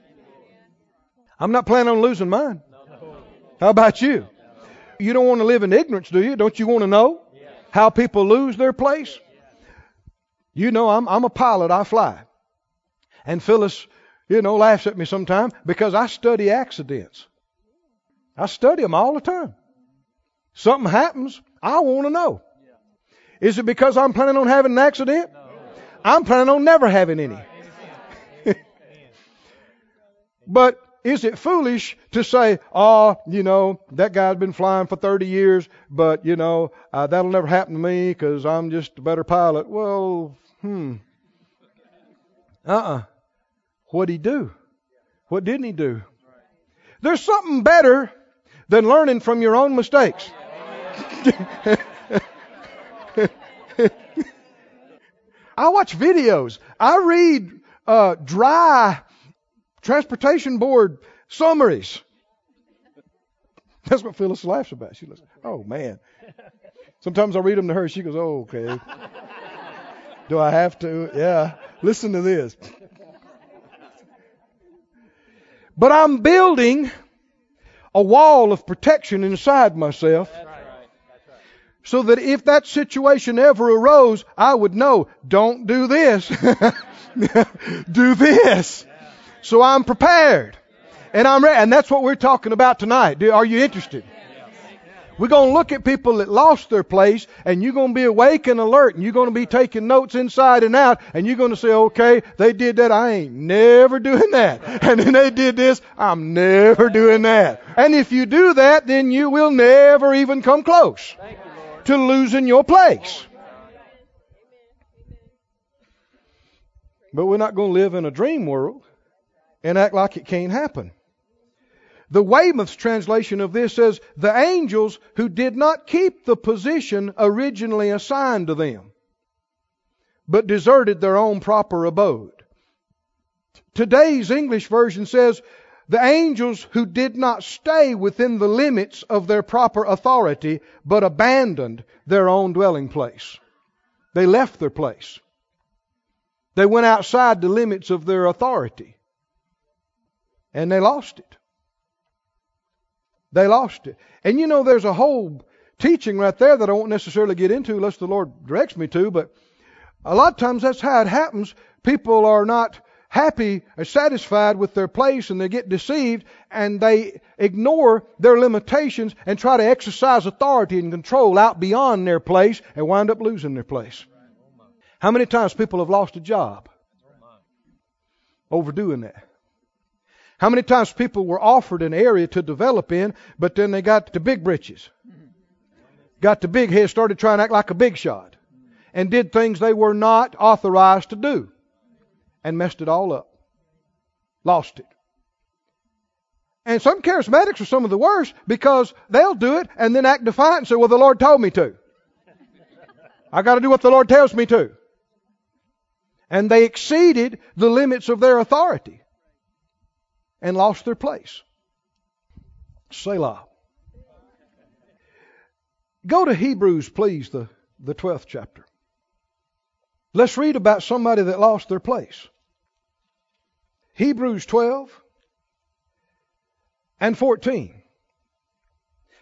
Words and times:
I'm 1.40 1.52
not 1.52 1.66
planning 1.66 1.92
on 1.92 2.02
losing 2.02 2.30
mine. 2.30 2.62
How 3.60 3.70
about 3.70 4.02
you? 4.02 4.28
You 5.00 5.14
don't 5.14 5.28
want 5.28 5.40
to 5.40 5.46
live 5.46 5.64
in 5.64 5.72
ignorance, 5.72 6.10
do 6.10 6.22
you? 6.22 6.36
Don't 6.36 6.58
you 6.60 6.68
want 6.68 6.82
to 6.82 6.88
know 6.88 7.22
how 7.72 7.90
people 7.90 8.26
lose 8.26 8.58
their 8.58 8.74
place? 8.74 9.18
You 10.54 10.72
know, 10.72 10.90
I'm, 10.90 11.08
I'm 11.08 11.24
a 11.24 11.30
pilot. 11.30 11.72
I 11.72 11.84
fly. 11.84 12.24
And 13.26 13.42
Phyllis, 13.42 13.88
you 14.28 14.42
know, 14.42 14.56
laughs 14.56 14.88
at 14.88 14.98
me 14.98 15.06
sometimes 15.06 15.54
because 15.66 15.94
I 15.94 16.08
study 16.08 16.50
accidents. 16.50 17.28
I 18.38 18.46
study 18.46 18.82
them 18.82 18.94
all 18.94 19.14
the 19.14 19.22
time. 19.22 19.56
Something 20.54 20.90
happens, 20.90 21.42
I 21.62 21.80
want 21.80 22.06
to 22.06 22.10
know. 22.10 22.42
Is 23.42 23.58
it 23.58 23.66
because 23.66 23.98
I'm 23.98 24.14
planning 24.14 24.38
on 24.38 24.48
having 24.48 24.74
an 24.74 24.78
accident? 24.78 25.30
I'm 26.04 26.24
planning 26.24 26.50
on 26.50 26.64
never 26.64 26.90
having 26.90 27.20
any. 27.20 27.38
but 30.48 30.80
is 31.04 31.24
it 31.24 31.38
foolish 31.38 31.98
to 32.12 32.24
say, 32.24 32.60
oh, 32.74 33.18
you 33.28 33.44
know, 33.44 33.80
that 33.94 34.14
guy's 34.14 34.38
been 34.38 34.54
flying 34.54 34.88
for 34.88 34.96
30 34.96 35.26
years, 35.26 35.70
but, 35.90 36.26
you 36.26 36.36
know, 36.36 36.72
uh, 36.92 37.08
that'll 37.08 37.32
never 37.32 37.48
happen 37.48 37.74
to 37.74 37.80
me 37.80 38.10
because 38.10 38.46
I'm 38.46 38.72
just 38.72 38.98
a 38.98 39.02
better 39.02 39.24
pilot? 39.24 39.70
Well, 39.70 40.38
hmm. 40.62 40.98
Uh 42.70 42.72
uh-uh. 42.72 42.98
uh 42.98 43.04
What'd 43.88 44.12
he 44.12 44.20
do? 44.20 44.52
What 45.28 45.44
didn't 45.44 45.64
he 45.64 45.72
do? 45.72 46.04
There's 47.02 47.22
something 47.22 47.64
better 47.64 48.12
than 48.68 48.88
learning 48.88 49.22
from 49.22 49.42
your 49.42 49.56
own 49.56 49.76
mistakes. 49.76 50.30
I 55.58 55.70
watch 55.70 55.98
videos. 55.98 56.60
I 56.80 56.98
read 56.98 57.60
uh, 57.88 58.16
dry 58.24 59.02
transportation 59.82 60.60
board 60.60 61.00
summaries. 61.28 62.00
That's 63.86 64.04
what 64.04 64.16
Phyllis 64.16 64.46
laughs 64.46 64.72
about. 64.72 64.96
She 64.96 65.08
goes, 65.08 65.24
"Oh 65.44 65.64
man." 65.64 66.00
Sometimes 67.00 67.36
I 67.36 67.40
read 67.40 67.58
them 67.58 67.70
to 67.70 67.74
her. 67.74 67.90
She 67.90 68.04
goes, 68.04 68.16
"Oh, 68.16 68.42
okay." 68.42 68.80
Do 70.30 70.40
I 70.40 70.52
have 70.52 70.78
to? 70.80 71.10
Yeah. 71.16 71.56
Listen 71.82 72.14
to 72.14 72.22
this. 72.22 72.56
But 75.76 75.92
I'm 75.92 76.20
building 76.20 76.92
a 77.96 78.02
wall 78.02 78.52
of 78.52 78.68
protection 78.68 79.24
inside 79.24 79.76
myself 79.76 80.32
so 81.84 82.04
that 82.04 82.20
if 82.20 82.46
that 82.46 82.68
situation 82.68 83.40
ever 83.40 83.70
arose, 83.72 84.24
I 84.38 84.54
would 84.54 84.76
know, 84.76 85.08
don't 85.28 85.66
do 85.66 85.88
this. 85.88 86.28
do 87.92 88.14
this. 88.16 88.86
So 89.42 89.64
I'm 89.64 89.84
prepared. 89.84 90.58
And 91.12 91.28
I'm 91.28 91.44
ready. 91.44 91.58
And 91.58 91.74
that's 91.74 91.90
what 91.90 92.04
we're 92.04 92.16
talking 92.16 92.52
about 92.52 92.78
tonight. 92.78 93.24
Are 93.24 93.46
you 93.46 93.64
interested? 93.64 94.04
We're 95.20 95.28
going 95.28 95.50
to 95.50 95.54
look 95.54 95.74
at 95.74 95.84
people 95.84 96.18
that 96.18 96.30
lost 96.30 96.70
their 96.70 96.84
place, 96.84 97.28
and 97.44 97.62
you're 97.62 97.74
going 97.74 97.90
to 97.90 97.94
be 97.94 98.06
awake 98.06 98.48
and 98.48 98.58
alert, 98.58 98.96
and 98.96 99.04
you're 99.04 99.12
going 99.12 99.28
to 99.28 99.34
be 99.34 99.46
taking 99.46 99.86
notes 99.86 100.16
inside 100.16 100.64
and 100.64 100.74
out, 100.78 101.02
and 101.14 101.28
you're 101.28 101.36
going 101.36 101.50
to 101.50 101.58
say, 101.58 101.74
okay, 101.74 102.24
they 102.38 102.54
did 102.54 102.78
that, 102.78 102.94
I 102.94 103.12
ain't 103.12 103.34
never 103.34 104.00
doing 104.00 104.32
that. 104.32 104.82
And 104.82 104.98
then 104.98 105.12
they 105.12 105.30
did 105.30 105.58
this, 105.58 105.82
I'm 105.98 106.34
never 106.34 106.90
doing 106.90 107.24
that. 107.24 107.62
And 107.76 107.94
if 107.94 108.14
you 108.14 108.26
do 108.26 108.54
that, 108.54 108.88
then 108.88 109.12
you 109.12 109.30
will 109.30 109.52
never 109.52 110.14
even 110.14 110.42
come 110.42 110.64
close 110.64 111.14
to 111.84 111.98
losing 111.98 112.48
your 112.48 112.64
place. 112.64 113.26
But 117.14 117.26
we're 117.26 117.38
not 117.38 117.56
going 117.56 117.70
to 117.70 117.74
live 117.74 117.94
in 117.94 118.06
a 118.06 118.12
dream 118.12 118.46
world 118.46 118.84
and 119.64 119.78
act 119.78 119.94
like 119.94 120.16
it 120.16 120.26
can't 120.26 120.54
happen. 120.54 120.92
The 122.12 122.24
Weymouth's 122.24 122.76
translation 122.76 123.40
of 123.40 123.54
this 123.54 123.74
says, 123.74 124.00
the 124.18 124.36
angels 124.36 124.98
who 125.16 125.30
did 125.30 125.56
not 125.56 125.86
keep 125.86 126.26
the 126.26 126.36
position 126.36 127.14
originally 127.18 127.92
assigned 127.92 128.48
to 128.48 128.56
them, 128.56 128.92
but 130.28 130.48
deserted 130.48 131.02
their 131.02 131.18
own 131.18 131.40
proper 131.40 131.86
abode. 131.86 132.32
Today's 133.76 134.32
English 134.32 134.68
version 134.68 135.06
says, 135.06 135.42
the 135.88 136.04
angels 136.04 136.68
who 136.72 136.86
did 136.86 137.16
not 137.16 137.44
stay 137.44 137.96
within 137.96 138.38
the 138.38 138.48
limits 138.48 139.04
of 139.04 139.26
their 139.28 139.42
proper 139.42 139.84
authority, 139.84 140.62
but 140.86 141.04
abandoned 141.04 141.84
their 142.06 142.30
own 142.30 142.54
dwelling 142.54 142.90
place. 142.90 143.40
They 144.14 144.26
left 144.26 144.60
their 144.60 144.70
place. 144.70 145.20
They 146.56 146.66
went 146.66 146.86
outside 146.86 147.42
the 147.42 147.50
limits 147.50 147.90
of 147.90 148.06
their 148.06 148.26
authority. 148.26 148.98
And 150.54 150.72
they 150.72 150.80
lost 150.80 151.20
it. 151.20 151.38
They 153.32 153.48
lost 153.48 153.88
it. 153.88 153.98
And 154.24 154.40
you 154.40 154.48
know, 154.48 154.64
there's 154.64 154.86
a 154.86 154.94
whole 154.94 155.46
teaching 155.78 156.18
right 156.18 156.38
there 156.38 156.58
that 156.58 156.70
I 156.70 156.74
won't 156.74 156.90
necessarily 156.90 157.36
get 157.36 157.52
into 157.52 157.76
unless 157.76 157.98
the 157.98 158.08
Lord 158.08 158.46
directs 158.46 158.76
me 158.76 158.88
to, 158.88 159.12
but 159.12 159.34
a 160.04 160.16
lot 160.16 160.34
of 160.34 160.38
times 160.38 160.64
that's 160.64 160.82
how 160.82 161.02
it 161.02 161.08
happens. 161.08 161.54
People 161.84 162.26
are 162.26 162.46
not 162.46 162.80
happy 163.08 163.64
or 163.78 163.86
satisfied 163.86 164.56
with 164.56 164.74
their 164.74 164.88
place 164.88 165.30
and 165.30 165.42
they 165.42 165.50
get 165.50 165.68
deceived 165.68 166.26
and 166.52 166.80
they 166.80 167.22
ignore 167.38 168.06
their 168.20 168.40
limitations 168.40 169.16
and 169.26 169.40
try 169.40 169.58
to 169.58 169.66
exercise 169.66 170.26
authority 170.26 170.80
and 170.80 170.92
control 170.92 171.38
out 171.38 171.60
beyond 171.60 172.08
their 172.08 172.20
place 172.20 172.62
and 172.76 172.88
wind 172.88 173.10
up 173.10 173.20
losing 173.20 173.56
their 173.56 173.64
place. 173.64 174.06
How 175.00 175.12
many 175.12 175.26
times 175.26 175.54
people 175.54 175.80
have 175.80 175.90
lost 175.90 176.16
a 176.18 176.20
job? 176.20 176.70
Overdoing 178.52 179.02
that. 179.02 179.29
How 180.40 180.50
many 180.50 180.64
times 180.64 180.92
people 180.94 181.26
were 181.26 181.40
offered 181.40 181.82
an 181.82 181.94
area 181.94 182.26
to 182.28 182.42
develop 182.42 182.94
in, 182.94 183.14
but 183.38 183.56
then 183.56 183.72
they 183.72 183.82
got 183.82 184.14
to 184.14 184.22
big 184.22 184.42
britches, 184.42 184.90
got 186.22 186.42
to 186.42 186.48
big 186.48 186.72
head, 186.72 186.90
started 186.90 187.20
trying 187.20 187.40
to 187.40 187.44
act 187.44 187.52
like 187.52 187.72
a 187.72 187.74
big 187.76 187.98
shot, 187.98 188.38
and 188.94 189.12
did 189.12 189.34
things 189.34 189.60
they 189.60 189.74
were 189.74 189.94
not 189.94 190.38
authorized 190.40 191.10
to 191.10 191.18
do, 191.18 191.52
and 192.42 192.58
messed 192.58 192.82
it 192.82 192.88
all 192.88 193.12
up, 193.12 193.28
lost 194.46 194.80
it. 194.80 194.86
And 196.66 196.82
some 196.82 197.02
charismatics 197.02 197.60
are 197.60 197.66
some 197.66 197.84
of 197.84 197.90
the 197.90 197.98
worst 197.98 198.34
because 198.48 198.94
they'll 199.10 199.36
do 199.36 199.58
it 199.58 199.68
and 199.76 199.94
then 199.94 200.06
act 200.06 200.24
defiant 200.24 200.60
and 200.60 200.68
say, 200.70 200.76
"Well, 200.76 200.88
the 200.88 200.98
Lord 200.98 201.20
told 201.20 201.42
me 201.42 201.50
to. 201.52 201.76
I 203.34 203.42
got 203.42 203.56
to 203.56 203.62
do 203.62 203.70
what 203.70 203.82
the 203.82 203.92
Lord 203.92 204.08
tells 204.08 204.34
me 204.34 204.46
to." 204.46 204.72
And 206.30 206.50
they 206.50 206.64
exceeded 206.64 207.40
the 207.58 207.70
limits 207.70 208.08
of 208.08 208.22
their 208.22 208.40
authority 208.40 208.99
and 210.42 210.56
lost 210.56 210.86
their 210.86 210.96
place. 210.96 211.42
Selah. 212.92 213.46
Go 216.08 216.26
to 216.26 216.34
Hebrews, 216.34 216.90
please, 216.90 217.30
the, 217.30 217.50
the 217.80 217.94
12th 217.94 218.26
chapter. 218.26 218.66
Let's 220.14 220.38
read 220.38 220.56
about 220.56 220.82
somebody 220.84 221.22
that 221.24 221.40
lost 221.40 221.70
their 221.70 221.80
place. 221.80 222.28
Hebrews 223.94 224.46
12 224.46 224.90
and 227.00 227.18
14. 227.18 227.82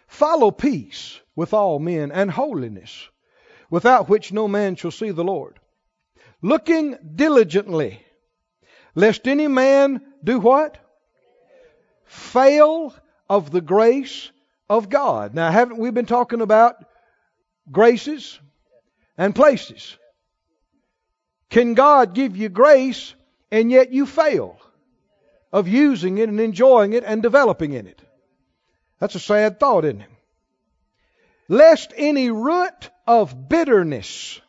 Follow 0.06 0.50
peace 0.50 1.20
with 1.36 1.52
all 1.52 1.78
men 1.78 2.10
and 2.10 2.30
holiness, 2.30 3.08
without 3.70 4.08
which 4.08 4.32
no 4.32 4.48
man 4.48 4.76
shall 4.76 4.90
see 4.90 5.10
the 5.10 5.24
Lord. 5.24 5.58
Looking 6.40 6.96
diligently, 7.16 8.02
lest 8.94 9.28
any 9.28 9.48
man 9.48 10.00
do 10.24 10.40
what? 10.40 10.78
Fail 12.08 12.94
of 13.28 13.50
the 13.50 13.60
grace 13.60 14.30
of 14.68 14.88
God. 14.88 15.34
Now, 15.34 15.50
haven't 15.50 15.78
we 15.78 15.90
been 15.90 16.06
talking 16.06 16.40
about 16.40 16.76
graces 17.70 18.38
and 19.16 19.34
places? 19.34 19.96
Can 21.50 21.74
God 21.74 22.14
give 22.14 22.36
you 22.36 22.48
grace 22.48 23.14
and 23.50 23.70
yet 23.70 23.92
you 23.92 24.04
fail 24.06 24.58
of 25.52 25.68
using 25.68 26.18
it 26.18 26.28
and 26.28 26.40
enjoying 26.40 26.92
it 26.92 27.04
and 27.04 27.22
developing 27.22 27.72
in 27.72 27.86
it? 27.86 28.00
That's 28.98 29.14
a 29.14 29.20
sad 29.20 29.60
thought, 29.60 29.84
isn't 29.84 30.02
it? 30.02 30.10
Lest 31.48 31.94
any 31.96 32.30
root 32.30 32.90
of 33.06 33.48
bitterness 33.48 34.40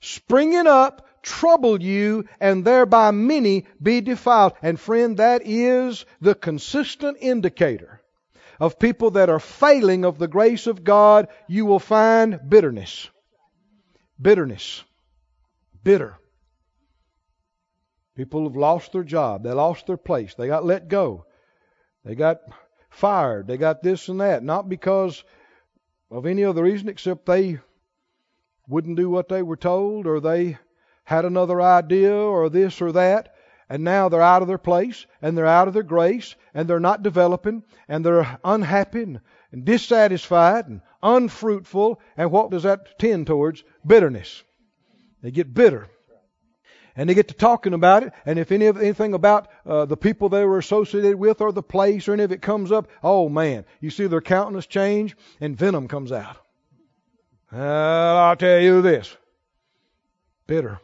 springing 0.00 0.66
up 0.66 1.03
trouble 1.24 1.82
you, 1.82 2.26
and 2.38 2.64
thereby 2.64 3.10
many 3.10 3.64
be 3.82 4.00
defiled. 4.00 4.52
And 4.62 4.78
friend, 4.78 5.16
that 5.16 5.42
is 5.44 6.06
the 6.20 6.34
consistent 6.34 7.18
indicator 7.20 8.00
of 8.60 8.78
people 8.78 9.12
that 9.12 9.30
are 9.30 9.40
failing 9.40 10.04
of 10.04 10.18
the 10.18 10.28
grace 10.28 10.66
of 10.66 10.84
God. 10.84 11.28
You 11.48 11.66
will 11.66 11.80
find 11.80 12.38
bitterness. 12.48 13.08
Bitterness. 14.20 14.84
Bitter. 15.82 16.18
People 18.16 18.44
have 18.44 18.56
lost 18.56 18.92
their 18.92 19.02
job. 19.02 19.42
They 19.42 19.50
lost 19.50 19.86
their 19.86 19.96
place. 19.96 20.34
They 20.34 20.46
got 20.46 20.64
let 20.64 20.88
go. 20.88 21.26
They 22.04 22.14
got 22.14 22.40
fired. 22.90 23.48
They 23.48 23.56
got 23.56 23.82
this 23.82 24.08
and 24.08 24.20
that. 24.20 24.44
Not 24.44 24.68
because 24.68 25.24
of 26.10 26.26
any 26.26 26.44
other 26.44 26.62
reason 26.62 26.88
except 26.88 27.26
they 27.26 27.58
wouldn't 28.68 28.96
do 28.96 29.10
what 29.10 29.28
they 29.28 29.42
were 29.42 29.56
told 29.56 30.06
or 30.06 30.20
they 30.20 30.58
had 31.04 31.24
another 31.24 31.60
idea 31.60 32.14
or 32.14 32.48
this 32.48 32.80
or 32.80 32.92
that, 32.92 33.34
and 33.68 33.84
now 33.84 34.08
they're 34.08 34.22
out 34.22 34.42
of 34.42 34.48
their 34.48 34.58
place 34.58 35.06
and 35.22 35.36
they're 35.36 35.46
out 35.46 35.68
of 35.68 35.74
their 35.74 35.82
grace 35.82 36.34
and 36.52 36.68
they're 36.68 36.80
not 36.80 37.02
developing 37.02 37.62
and 37.88 38.04
they're 38.04 38.38
unhappy 38.44 39.02
and, 39.02 39.20
and 39.52 39.64
dissatisfied 39.64 40.66
and 40.66 40.80
unfruitful. 41.02 42.00
And 42.16 42.30
what 42.30 42.50
does 42.50 42.64
that 42.64 42.98
tend 42.98 43.26
towards? 43.26 43.64
Bitterness. 43.86 44.42
They 45.22 45.30
get 45.30 45.54
bitter. 45.54 45.88
And 46.96 47.08
they 47.08 47.14
get 47.14 47.28
to 47.28 47.34
talking 47.34 47.74
about 47.74 48.04
it, 48.04 48.12
and 48.24 48.38
if 48.38 48.52
any 48.52 48.66
of 48.66 48.76
anything 48.76 49.14
about 49.14 49.48
uh, 49.66 49.84
the 49.84 49.96
people 49.96 50.28
they 50.28 50.44
were 50.44 50.58
associated 50.58 51.16
with 51.16 51.40
or 51.40 51.50
the 51.50 51.60
place 51.60 52.06
or 52.06 52.12
any 52.12 52.22
of 52.22 52.30
it 52.30 52.40
comes 52.40 52.70
up, 52.70 52.86
oh 53.02 53.28
man, 53.28 53.64
you 53.80 53.90
see 53.90 54.06
their 54.06 54.20
countenance 54.20 54.66
change 54.66 55.16
and 55.40 55.56
venom 55.56 55.88
comes 55.88 56.12
out. 56.12 56.36
Well, 57.50 58.16
I'll 58.16 58.36
tell 58.36 58.60
you 58.60 58.80
this 58.80 59.16
bitter. 60.46 60.78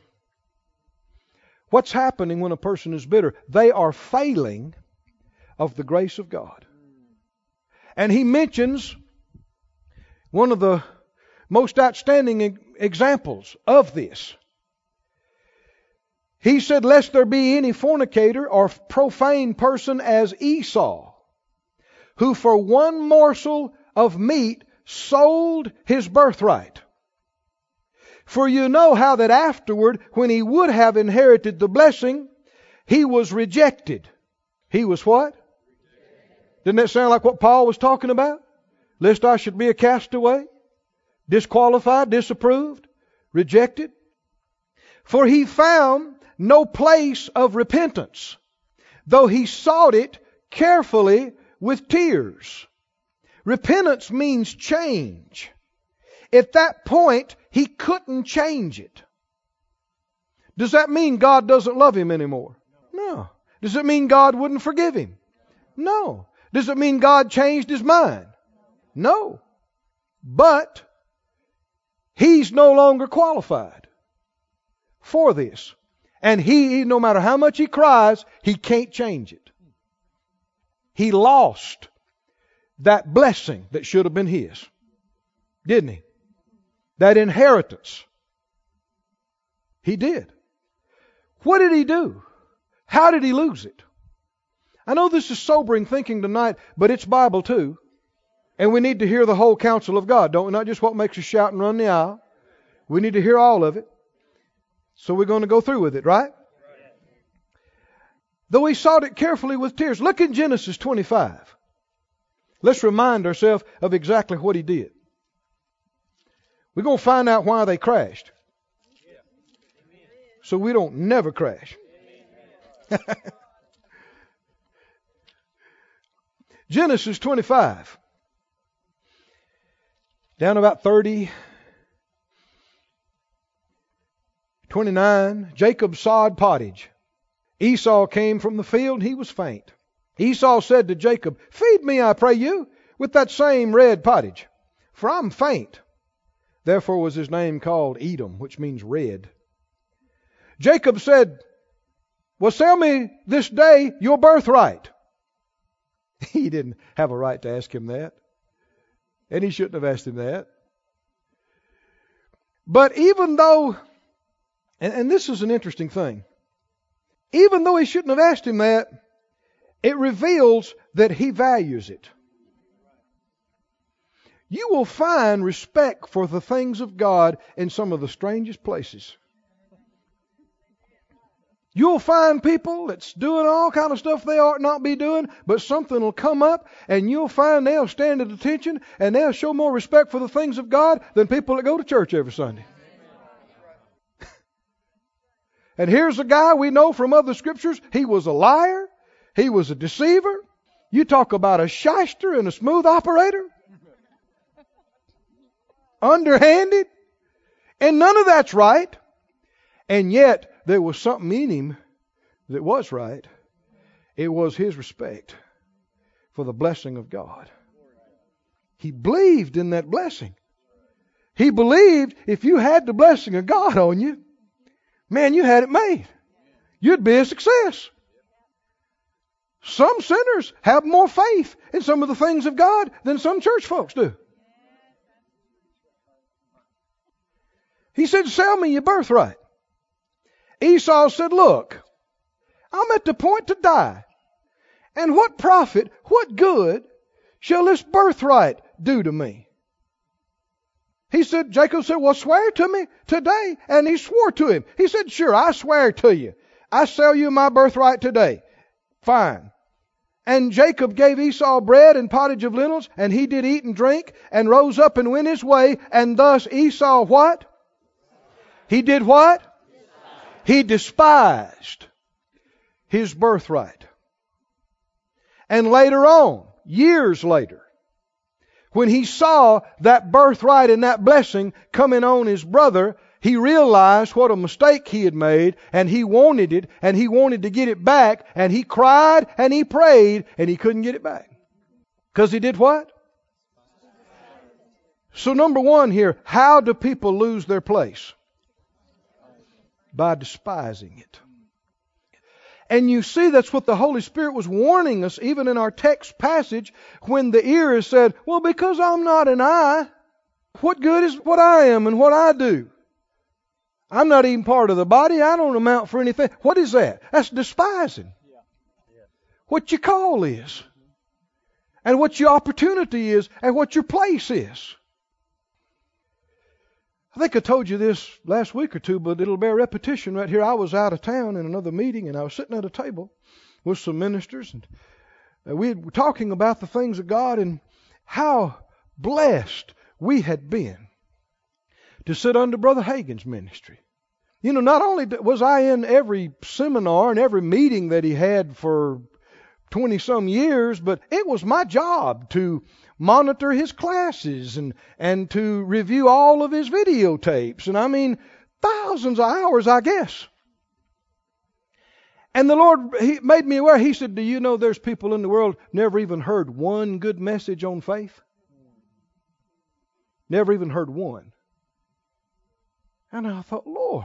What's 1.70 1.92
happening 1.92 2.40
when 2.40 2.52
a 2.52 2.56
person 2.56 2.92
is 2.92 3.06
bitter? 3.06 3.34
They 3.48 3.70
are 3.70 3.92
failing 3.92 4.74
of 5.58 5.76
the 5.76 5.84
grace 5.84 6.18
of 6.18 6.28
God. 6.28 6.66
And 7.96 8.10
he 8.10 8.24
mentions 8.24 8.96
one 10.30 10.52
of 10.52 10.60
the 10.60 10.82
most 11.48 11.78
outstanding 11.78 12.58
examples 12.78 13.56
of 13.66 13.94
this. 13.94 14.34
He 16.38 16.60
said, 16.60 16.84
Lest 16.84 17.12
there 17.12 17.26
be 17.26 17.56
any 17.56 17.72
fornicator 17.72 18.48
or 18.48 18.68
profane 18.68 19.54
person 19.54 20.00
as 20.00 20.34
Esau, 20.40 21.12
who 22.16 22.34
for 22.34 22.56
one 22.56 23.08
morsel 23.08 23.74
of 23.94 24.18
meat 24.18 24.64
sold 24.86 25.70
his 25.84 26.08
birthright. 26.08 26.80
For 28.30 28.46
you 28.46 28.68
know 28.68 28.94
how 28.94 29.16
that 29.16 29.32
afterward, 29.32 29.98
when 30.12 30.30
he 30.30 30.40
would 30.40 30.70
have 30.70 30.96
inherited 30.96 31.58
the 31.58 31.68
blessing, 31.68 32.28
he 32.86 33.04
was 33.04 33.32
rejected. 33.32 34.08
He 34.68 34.84
was 34.84 35.04
what? 35.04 35.34
Didn't 36.64 36.76
that 36.76 36.90
sound 36.90 37.10
like 37.10 37.24
what 37.24 37.40
Paul 37.40 37.66
was 37.66 37.76
talking 37.76 38.08
about? 38.08 38.40
Lest 39.00 39.24
I 39.24 39.36
should 39.36 39.58
be 39.58 39.66
a 39.66 39.74
castaway, 39.74 40.44
disqualified, 41.28 42.10
disapproved, 42.10 42.86
rejected. 43.32 43.90
For 45.02 45.26
he 45.26 45.44
found 45.44 46.14
no 46.38 46.64
place 46.64 47.26
of 47.34 47.56
repentance, 47.56 48.36
though 49.08 49.26
he 49.26 49.46
sought 49.46 49.96
it 49.96 50.24
carefully 50.50 51.32
with 51.58 51.88
tears. 51.88 52.68
Repentance 53.44 54.08
means 54.08 54.54
change. 54.54 55.50
At 56.32 56.52
that 56.52 56.84
point, 56.84 57.34
he 57.50 57.66
couldn't 57.66 58.24
change 58.24 58.80
it. 58.80 59.02
Does 60.56 60.72
that 60.72 60.90
mean 60.90 61.16
God 61.16 61.48
doesn't 61.48 61.76
love 61.76 61.96
him 61.96 62.10
anymore? 62.10 62.56
No. 62.92 63.28
Does 63.62 63.76
it 63.76 63.84
mean 63.84 64.08
God 64.08 64.34
wouldn't 64.34 64.62
forgive 64.62 64.94
him? 64.94 65.16
No. 65.76 66.28
Does 66.52 66.68
it 66.68 66.78
mean 66.78 66.98
God 66.98 67.30
changed 67.30 67.70
his 67.70 67.82
mind? 67.82 68.26
No. 68.94 69.40
But 70.22 70.82
he's 72.14 72.52
no 72.52 72.72
longer 72.72 73.06
qualified 73.06 73.86
for 75.00 75.34
this. 75.34 75.74
And 76.22 76.40
he, 76.40 76.84
no 76.84 77.00
matter 77.00 77.20
how 77.20 77.36
much 77.36 77.56
he 77.56 77.66
cries, 77.66 78.24
he 78.42 78.54
can't 78.54 78.92
change 78.92 79.32
it. 79.32 79.50
He 80.92 81.12
lost 81.12 81.88
that 82.80 83.12
blessing 83.12 83.66
that 83.70 83.86
should 83.86 84.04
have 84.04 84.14
been 84.14 84.26
his. 84.26 84.64
Didn't 85.66 85.90
he? 85.90 86.02
That 87.00 87.16
inheritance. 87.16 88.04
He 89.82 89.96
did. 89.96 90.30
What 91.42 91.60
did 91.60 91.72
he 91.72 91.84
do? 91.84 92.22
How 92.84 93.10
did 93.10 93.24
he 93.24 93.32
lose 93.32 93.64
it? 93.64 93.82
I 94.86 94.92
know 94.92 95.08
this 95.08 95.30
is 95.30 95.38
sobering 95.38 95.86
thinking 95.86 96.20
tonight, 96.20 96.56
but 96.76 96.90
it's 96.90 97.06
Bible 97.06 97.42
too. 97.42 97.78
And 98.58 98.70
we 98.70 98.80
need 98.80 98.98
to 98.98 99.08
hear 99.08 99.24
the 99.24 99.34
whole 99.34 99.56
counsel 99.56 99.96
of 99.96 100.06
God, 100.06 100.30
don't 100.30 100.44
we? 100.44 100.52
Not 100.52 100.66
just 100.66 100.82
what 100.82 100.94
makes 100.94 101.16
us 101.16 101.24
shout 101.24 101.52
and 101.52 101.60
run 101.60 101.78
the 101.78 101.88
aisle. 101.88 102.20
We 102.86 103.00
need 103.00 103.14
to 103.14 103.22
hear 103.22 103.38
all 103.38 103.64
of 103.64 103.78
it. 103.78 103.88
So 104.94 105.14
we're 105.14 105.24
going 105.24 105.40
to 105.40 105.46
go 105.46 105.62
through 105.62 105.80
with 105.80 105.96
it, 105.96 106.04
right? 106.04 106.32
Though 108.50 108.66
he 108.66 108.74
sought 108.74 109.04
it 109.04 109.16
carefully 109.16 109.56
with 109.56 109.74
tears. 109.74 110.02
Look 110.02 110.20
in 110.20 110.34
Genesis 110.34 110.76
25. 110.76 111.56
Let's 112.60 112.84
remind 112.84 113.26
ourselves 113.26 113.64
of 113.80 113.94
exactly 113.94 114.36
what 114.36 114.54
he 114.54 114.60
did. 114.62 114.90
We're 116.74 116.82
going 116.82 116.98
to 116.98 117.02
find 117.02 117.28
out 117.28 117.44
why 117.44 117.64
they 117.64 117.76
crashed. 117.76 118.30
So 120.42 120.56
we 120.56 120.72
don't 120.72 120.94
never 120.96 121.32
crash. 121.32 121.76
Genesis 126.70 127.18
25. 127.18 127.98
Down 130.38 130.56
about 130.56 130.82
30. 130.82 131.30
29. 134.70 135.52
Jacob 135.54 135.96
sawed 135.96 136.38
pottage. 136.38 136.88
Esau 137.58 138.06
came 138.06 138.38
from 138.38 138.56
the 138.56 138.64
field, 138.64 139.02
he 139.02 139.14
was 139.14 139.30
faint. 139.30 139.72
Esau 140.16 140.60
said 140.60 140.88
to 140.88 140.94
Jacob, 140.94 141.38
Feed 141.50 141.82
me, 141.82 142.00
I 142.00 142.14
pray 142.14 142.34
you, 142.34 142.68
with 142.98 143.12
that 143.12 143.30
same 143.30 143.74
red 143.74 144.02
pottage, 144.02 144.46
for 144.92 145.10
I'm 145.10 145.30
faint. 145.30 145.80
Therefore 146.64 146.98
was 146.98 147.14
his 147.14 147.30
name 147.30 147.60
called 147.60 147.98
Edom, 148.00 148.38
which 148.38 148.58
means 148.58 148.82
red. 148.82 149.28
Jacob 150.58 151.00
said, 151.00 151.40
Well, 152.38 152.50
sell 152.50 152.76
me 152.76 153.10
this 153.26 153.48
day 153.48 153.92
your 154.00 154.18
birthright. 154.18 154.90
He 156.32 156.50
didn't 156.50 156.76
have 156.96 157.10
a 157.10 157.16
right 157.16 157.40
to 157.40 157.48
ask 157.48 157.74
him 157.74 157.86
that. 157.86 158.12
And 159.30 159.42
he 159.42 159.50
shouldn't 159.50 159.74
have 159.74 159.84
asked 159.84 160.06
him 160.06 160.16
that. 160.16 160.48
But 162.66 162.98
even 162.98 163.36
though, 163.36 163.76
and, 164.80 164.92
and 164.92 165.10
this 165.10 165.30
is 165.30 165.40
an 165.40 165.50
interesting 165.50 165.88
thing, 165.88 166.24
even 167.32 167.64
though 167.64 167.76
he 167.76 167.86
shouldn't 167.86 168.10
have 168.10 168.32
asked 168.32 168.46
him 168.46 168.58
that, 168.58 168.88
it 169.82 169.96
reveals 169.96 170.74
that 170.94 171.10
he 171.10 171.30
values 171.30 171.88
it. 171.88 172.08
You 174.50 174.68
will 174.70 174.84
find 174.84 175.44
respect 175.44 176.08
for 176.08 176.26
the 176.26 176.40
things 176.40 176.80
of 176.80 176.96
God 176.96 177.38
in 177.56 177.70
some 177.70 177.92
of 177.92 178.00
the 178.00 178.08
strangest 178.08 178.64
places. 178.64 179.16
You'll 181.72 182.00
find 182.00 182.42
people 182.42 182.88
that's 182.88 183.12
doing 183.12 183.46
all 183.46 183.70
kind 183.70 183.92
of 183.92 183.98
stuff 184.00 184.24
they 184.24 184.40
ought 184.40 184.60
not 184.60 184.82
be 184.82 184.96
doing, 184.96 185.28
but 185.46 185.62
something 185.62 186.00
will 186.00 186.10
come 186.10 186.42
up 186.42 186.66
and 186.88 187.08
you'll 187.08 187.28
find 187.28 187.64
they'll 187.64 187.86
stand 187.86 188.20
at 188.20 188.32
attention 188.32 188.80
and 188.98 189.14
they'll 189.14 189.30
show 189.30 189.54
more 189.54 189.72
respect 189.72 190.10
for 190.10 190.18
the 190.18 190.28
things 190.28 190.58
of 190.58 190.68
God 190.68 191.00
than 191.14 191.28
people 191.28 191.54
that 191.54 191.62
go 191.62 191.78
to 191.78 191.84
church 191.84 192.12
every 192.12 192.32
Sunday. 192.32 192.64
and 195.78 195.88
here's 195.88 196.18
a 196.18 196.24
guy 196.24 196.54
we 196.54 196.70
know 196.70 196.92
from 196.92 197.12
other 197.12 197.34
scriptures, 197.34 197.80
he 197.92 198.04
was 198.04 198.26
a 198.26 198.32
liar, 198.32 198.88
he 199.36 199.48
was 199.48 199.70
a 199.70 199.76
deceiver. 199.76 200.44
You 200.90 201.04
talk 201.04 201.32
about 201.32 201.60
a 201.60 201.68
shyster 201.68 202.34
and 202.34 202.48
a 202.48 202.52
smooth 202.52 202.84
operator. 202.84 203.44
Underhanded. 206.02 206.86
And 207.80 207.98
none 207.98 208.16
of 208.16 208.26
that's 208.26 208.54
right. 208.54 208.94
And 209.88 210.12
yet, 210.12 210.52
there 210.66 210.82
was 210.82 210.98
something 210.98 211.32
in 211.32 211.50
him 211.50 211.76
that 212.48 212.62
was 212.62 212.92
right. 212.92 213.26
It 214.16 214.28
was 214.28 214.56
his 214.56 214.76
respect 214.76 215.34
for 216.32 216.44
the 216.44 216.52
blessing 216.52 216.96
of 216.96 217.08
God. 217.08 217.50
He 218.76 218.90
believed 218.90 219.56
in 219.56 219.70
that 219.70 219.90
blessing. 219.90 220.34
He 221.34 221.50
believed 221.50 222.14
if 222.26 222.44
you 222.44 222.58
had 222.58 222.86
the 222.86 222.92
blessing 222.92 223.34
of 223.34 223.46
God 223.46 223.76
on 223.76 224.00
you, 224.00 224.18
man, 225.08 225.34
you 225.34 225.44
had 225.44 225.62
it 225.62 225.70
made. 225.70 226.06
You'd 226.80 227.04
be 227.04 227.16
a 227.16 227.24
success. 227.24 227.90
Some 229.62 230.00
sinners 230.00 230.52
have 230.62 230.84
more 230.84 231.08
faith 231.08 231.56
in 231.72 231.82
some 231.82 232.02
of 232.02 232.08
the 232.08 232.14
things 232.14 232.46
of 232.46 232.56
God 232.56 232.90
than 233.04 233.18
some 233.18 233.40
church 233.40 233.66
folks 233.66 233.94
do. 233.94 234.14
He 237.94 238.06
said, 238.06 238.26
Sell 238.28 238.56
me 238.56 238.70
your 238.70 238.82
birthright. 238.82 239.36
Esau 240.60 241.08
said, 241.08 241.32
Look, 241.32 241.82
I'm 242.72 242.90
at 242.92 243.04
the 243.04 243.14
point 243.14 243.48
to 243.48 243.56
die. 243.60 244.04
And 244.96 245.14
what 245.14 245.38
profit, 245.38 245.90
what 246.04 246.36
good 246.36 246.84
shall 247.38 247.64
this 247.64 247.82
birthright 247.82 248.60
do 248.82 249.02
to 249.02 249.12
me? 249.12 249.48
He 251.10 251.24
said, 251.24 251.50
Jacob 251.50 251.84
said, 251.84 251.96
Well, 251.96 252.14
swear 252.14 252.50
to 252.52 252.68
me 252.68 252.86
today. 253.06 253.56
And 253.68 253.88
he 253.88 253.96
swore 253.96 254.32
to 254.32 254.48
him. 254.48 254.64
He 254.76 254.88
said, 254.88 255.10
Sure, 255.10 255.34
I 255.34 255.52
swear 255.52 255.92
to 255.92 256.14
you. 256.14 256.34
I 256.70 256.84
sell 256.84 257.14
you 257.14 257.30
my 257.30 257.48
birthright 257.48 258.00
today. 258.00 258.42
Fine. 259.02 259.50
And 260.26 260.52
Jacob 260.52 260.94
gave 260.94 261.18
Esau 261.18 261.60
bread 261.60 261.96
and 261.96 262.10
pottage 262.10 262.44
of 262.44 262.54
lentils, 262.54 262.88
and 262.96 263.12
he 263.12 263.26
did 263.26 263.44
eat 263.44 263.64
and 263.64 263.74
drink, 263.74 264.12
and 264.30 264.48
rose 264.48 264.78
up 264.78 264.98
and 264.98 265.10
went 265.10 265.26
his 265.26 265.42
way, 265.42 265.78
and 265.90 266.16
thus 266.16 266.46
Esau 266.52 267.04
what? 267.04 267.49
He 268.70 268.82
did 268.82 269.02
what? 269.02 269.42
He 270.44 270.62
despised 270.62 271.86
his 272.86 273.12
birthright. 273.12 273.84
And 275.48 275.72
later 275.72 276.06
on, 276.06 276.46
years 276.64 277.24
later, 277.24 277.62
when 278.70 278.88
he 278.88 279.06
saw 279.06 279.62
that 279.80 280.12
birthright 280.12 280.70
and 280.70 280.84
that 280.84 281.04
blessing 281.04 281.52
coming 281.72 282.04
on 282.04 282.28
his 282.28 282.44
brother, 282.44 282.96
he 283.20 283.34
realized 283.34 284.14
what 284.14 284.30
a 284.30 284.36
mistake 284.36 284.86
he 284.86 285.04
had 285.04 285.16
made 285.16 285.56
and 285.72 285.88
he 285.88 286.04
wanted 286.04 286.52
it 286.52 286.70
and 286.80 286.96
he 286.96 287.08
wanted 287.08 287.42
to 287.42 287.50
get 287.50 287.66
it 287.66 287.84
back 287.84 288.24
and 288.36 288.52
he 288.52 288.62
cried 288.62 289.26
and 289.36 289.52
he 289.52 289.64
prayed 289.64 290.26
and 290.38 290.48
he 290.48 290.56
couldn't 290.56 290.82
get 290.82 290.94
it 290.94 291.02
back. 291.02 291.28
Because 292.14 292.30
he 292.30 292.38
did 292.38 292.56
what? 292.56 292.92
So, 295.12 295.32
number 295.32 295.58
one 295.58 295.90
here, 295.90 296.18
how 296.22 296.60
do 296.60 296.72
people 296.72 297.18
lose 297.18 297.46
their 297.46 297.60
place? 297.60 298.12
By 299.92 300.14
despising 300.14 300.98
it. 300.98 301.20
And 302.68 302.88
you 302.88 303.02
see, 303.02 303.30
that's 303.30 303.52
what 303.52 303.66
the 303.66 303.74
Holy 303.74 304.00
Spirit 304.00 304.32
was 304.32 304.46
warning 304.46 305.04
us, 305.04 305.18
even 305.20 305.48
in 305.48 305.58
our 305.58 305.72
text 305.72 306.18
passage, 306.18 306.72
when 307.02 307.32
the 307.32 307.44
ear 307.44 307.74
is 307.74 307.86
said, 307.86 308.14
Well, 308.26 308.40
because 308.40 308.78
I'm 308.78 309.02
not 309.02 309.26
an 309.26 309.40
eye, 309.40 309.88
what 310.60 310.80
good 310.80 311.02
is 311.04 311.16
what 311.16 311.40
I 311.40 311.66
am 311.66 311.88
and 311.88 311.98
what 311.98 312.12
I 312.12 312.32
do? 312.32 312.70
I'm 313.90 314.06
not 314.08 314.24
even 314.24 314.44
part 314.44 314.70
of 314.70 314.76
the 314.76 314.86
body. 314.86 315.20
I 315.20 315.36
don't 315.36 315.56
amount 315.56 315.88
for 315.88 316.00
anything. 316.00 316.30
What 316.42 316.58
is 316.58 316.72
that? 316.72 317.02
That's 317.10 317.28
despising. 317.28 318.12
What 319.46 319.72
you 319.72 319.78
call 319.78 320.22
is. 320.22 320.62
and 321.84 321.98
what 321.98 322.20
your 322.20 322.30
opportunity 322.30 323.10
is 323.10 323.28
and 323.42 323.54
what 323.54 323.74
your 323.74 323.84
place 323.84 324.30
is. 324.30 324.76
I 327.14 327.18
think 327.18 327.34
I 327.34 327.40
told 327.40 327.68
you 327.68 327.76
this 327.76 328.08
last 328.24 328.54
week 328.54 328.76
or 328.76 328.78
two, 328.78 329.00
but 329.00 329.20
it'll 329.20 329.36
bear 329.36 329.56
repetition 329.56 330.14
right 330.14 330.28
here. 330.28 330.44
I 330.44 330.54
was 330.54 330.74
out 330.74 330.92
of 330.92 331.00
town 331.00 331.36
in 331.36 331.44
another 331.44 331.72
meeting, 331.72 332.06
and 332.08 332.16
I 332.16 332.22
was 332.22 332.34
sitting 332.34 332.56
at 332.56 332.64
a 332.64 332.70
table 332.70 333.12
with 333.64 333.78
some 333.78 333.98
ministers, 333.98 334.54
and 334.54 334.66
uh, 335.48 335.56
we 335.56 335.74
were 335.74 335.90
talking 335.90 336.30
about 336.30 336.60
the 336.60 336.68
things 336.68 336.98
of 337.00 337.08
God 337.08 337.38
and 337.38 337.60
how 338.04 338.58
blessed 338.96 339.74
we 339.98 340.20
had 340.20 340.48
been 340.48 340.88
to 342.06 342.14
sit 342.14 342.36
under 342.36 342.56
Brother 342.56 342.82
Hagin's 342.82 343.26
ministry. 343.26 343.80
You 344.40 344.52
know, 344.52 344.60
not 344.60 344.80
only 344.80 345.04
was 345.04 345.42
I 345.42 345.72
in 345.72 345.84
every 345.84 346.32
seminar 346.42 347.10
and 347.10 347.18
every 347.18 347.42
meeting 347.42 347.88
that 347.88 348.04
he 348.04 348.14
had 348.14 348.56
for 348.56 349.02
20 349.70 349.98
some 349.98 350.28
years, 350.28 350.80
but 350.80 351.00
it 351.10 351.26
was 351.26 351.44
my 351.44 351.64
job 351.64 352.28
to 352.30 352.62
monitor 352.98 353.52
his 353.52 353.72
classes 353.72 354.56
and, 354.56 354.74
and 354.98 355.30
to 355.30 355.62
review 355.62 356.08
all 356.08 356.42
of 356.42 356.52
his 356.52 356.68
videotapes. 356.68 357.66
And 357.66 357.78
I 357.78 357.86
mean, 357.86 358.18
thousands 358.60 359.18
of 359.18 359.26
hours, 359.26 359.66
I 359.66 359.80
guess. 359.80 360.26
And 362.34 362.48
the 362.48 362.56
Lord 362.56 362.94
he 363.00 363.18
made 363.20 363.44
me 363.44 363.56
aware. 363.56 363.78
He 363.78 363.92
said, 363.92 364.14
Do 364.14 364.22
you 364.22 364.38
know 364.38 364.56
there's 364.56 364.78
people 364.78 365.14
in 365.14 365.22
the 365.22 365.28
world 365.28 365.56
never 365.72 365.98
even 365.98 366.20
heard 366.20 366.54
one 366.54 366.98
good 366.98 367.18
message 367.18 367.64
on 367.64 367.80
faith? 367.80 368.20
Never 370.28 370.52
even 370.52 370.70
heard 370.70 370.90
one. 370.90 371.32
And 373.10 373.26
I 373.26 373.42
thought, 373.42 373.66
Lord. 373.66 374.04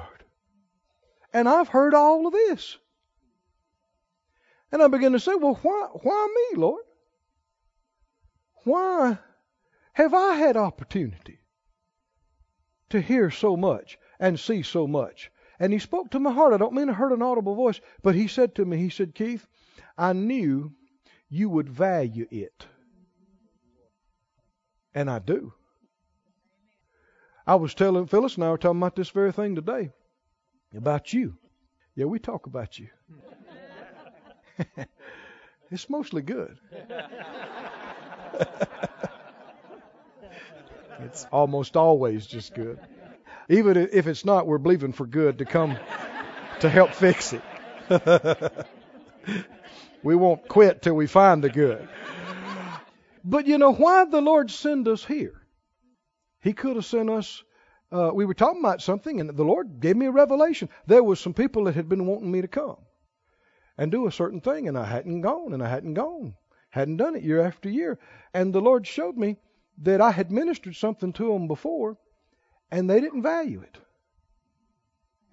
And 1.31 1.47
I've 1.47 1.67
heard 1.67 1.93
all 1.93 2.25
of 2.25 2.33
this. 2.33 2.77
And 4.71 4.81
I 4.81 4.87
began 4.87 5.11
to 5.13 5.19
say, 5.19 5.35
Well, 5.35 5.59
why, 5.61 5.87
why 6.01 6.27
me, 6.35 6.57
Lord? 6.57 6.83
Why 8.63 9.19
have 9.93 10.13
I 10.13 10.33
had 10.33 10.57
opportunity 10.57 11.39
to 12.89 12.99
hear 12.99 13.29
so 13.29 13.55
much 13.55 13.97
and 14.19 14.39
see 14.39 14.63
so 14.63 14.87
much? 14.87 15.31
And 15.59 15.71
he 15.71 15.79
spoke 15.79 16.11
to 16.11 16.19
my 16.19 16.33
heart. 16.33 16.53
I 16.53 16.57
don't 16.57 16.73
mean 16.73 16.89
I 16.89 16.93
heard 16.93 17.13
an 17.13 17.21
audible 17.21 17.55
voice, 17.55 17.79
but 18.01 18.15
he 18.15 18.27
said 18.27 18.55
to 18.55 18.65
me, 18.65 18.77
He 18.77 18.89
said, 18.89 19.15
Keith, 19.15 19.47
I 19.97 20.13
knew 20.13 20.73
you 21.29 21.49
would 21.49 21.69
value 21.69 22.27
it. 22.31 22.65
And 24.93 25.09
I 25.09 25.19
do. 25.19 25.53
I 27.47 27.55
was 27.55 27.73
telling 27.73 28.07
Phyllis 28.07 28.35
and 28.35 28.43
I 28.43 28.49
were 28.49 28.57
talking 28.57 28.79
about 28.79 28.95
this 28.95 29.09
very 29.09 29.31
thing 29.31 29.55
today. 29.55 29.91
About 30.75 31.13
you. 31.13 31.37
Yeah, 31.95 32.05
we 32.05 32.19
talk 32.19 32.47
about 32.47 32.79
you. 32.79 32.89
it's 35.71 35.89
mostly 35.89 36.21
good. 36.21 36.57
it's 40.99 41.25
almost 41.31 41.75
always 41.77 42.25
just 42.25 42.53
good. 42.53 42.79
Even 43.49 43.77
if 43.77 44.07
it's 44.07 44.25
not, 44.25 44.47
we're 44.47 44.57
believing 44.57 44.91
for 44.91 45.05
good 45.05 45.37
to 45.39 45.45
come 45.45 45.77
to 46.61 46.69
help 46.69 46.91
fix 46.91 47.33
it. 47.33 47.41
we 50.03 50.15
won't 50.15 50.47
quit 50.47 50.81
till 50.81 50.95
we 50.95 51.05
find 51.07 51.43
the 51.43 51.49
good. 51.49 51.87
But 53.23 53.47
you 53.47 53.57
know 53.57 53.73
why 53.73 54.05
the 54.05 54.21
Lord 54.21 54.51
send 54.51 54.87
us 54.87 55.03
here? 55.03 55.41
He 56.41 56.53
could 56.53 56.75
have 56.75 56.85
sent 56.85 57.09
us. 57.09 57.43
Uh, 57.91 58.11
we 58.13 58.25
were 58.25 58.33
talking 58.33 58.59
about 58.59 58.81
something, 58.81 59.19
and 59.19 59.29
the 59.29 59.43
Lord 59.43 59.79
gave 59.79 59.95
me 59.95 60.07
a 60.07 60.11
revelation. 60.11 60.69
There 60.87 61.03
was 61.03 61.19
some 61.19 61.33
people 61.33 61.65
that 61.65 61.75
had 61.75 61.87
been 61.87 62.05
wanting 62.07 62.31
me 62.31 62.41
to 62.41 62.47
come 62.47 62.77
and 63.77 63.91
do 63.91 64.07
a 64.07 64.11
certain 64.11 64.41
thing, 64.41 64.67
and 64.67 64.77
I 64.77 64.85
hadn't 64.85 65.21
gone, 65.21 65.53
and 65.53 65.61
I 65.61 65.67
hadn't 65.67 65.93
gone, 65.93 66.35
hadn't 66.69 66.97
done 66.97 67.15
it 67.15 67.23
year 67.23 67.41
after 67.41 67.69
year. 67.69 67.99
And 68.33 68.53
the 68.53 68.61
Lord 68.61 68.87
showed 68.87 69.17
me 69.17 69.37
that 69.79 70.01
I 70.01 70.11
had 70.11 70.31
ministered 70.31 70.75
something 70.75 71.13
to 71.13 71.33
them 71.33 71.47
before, 71.47 71.97
and 72.71 72.89
they 72.89 73.01
didn't 73.01 73.23
value 73.23 73.61
it. 73.61 73.77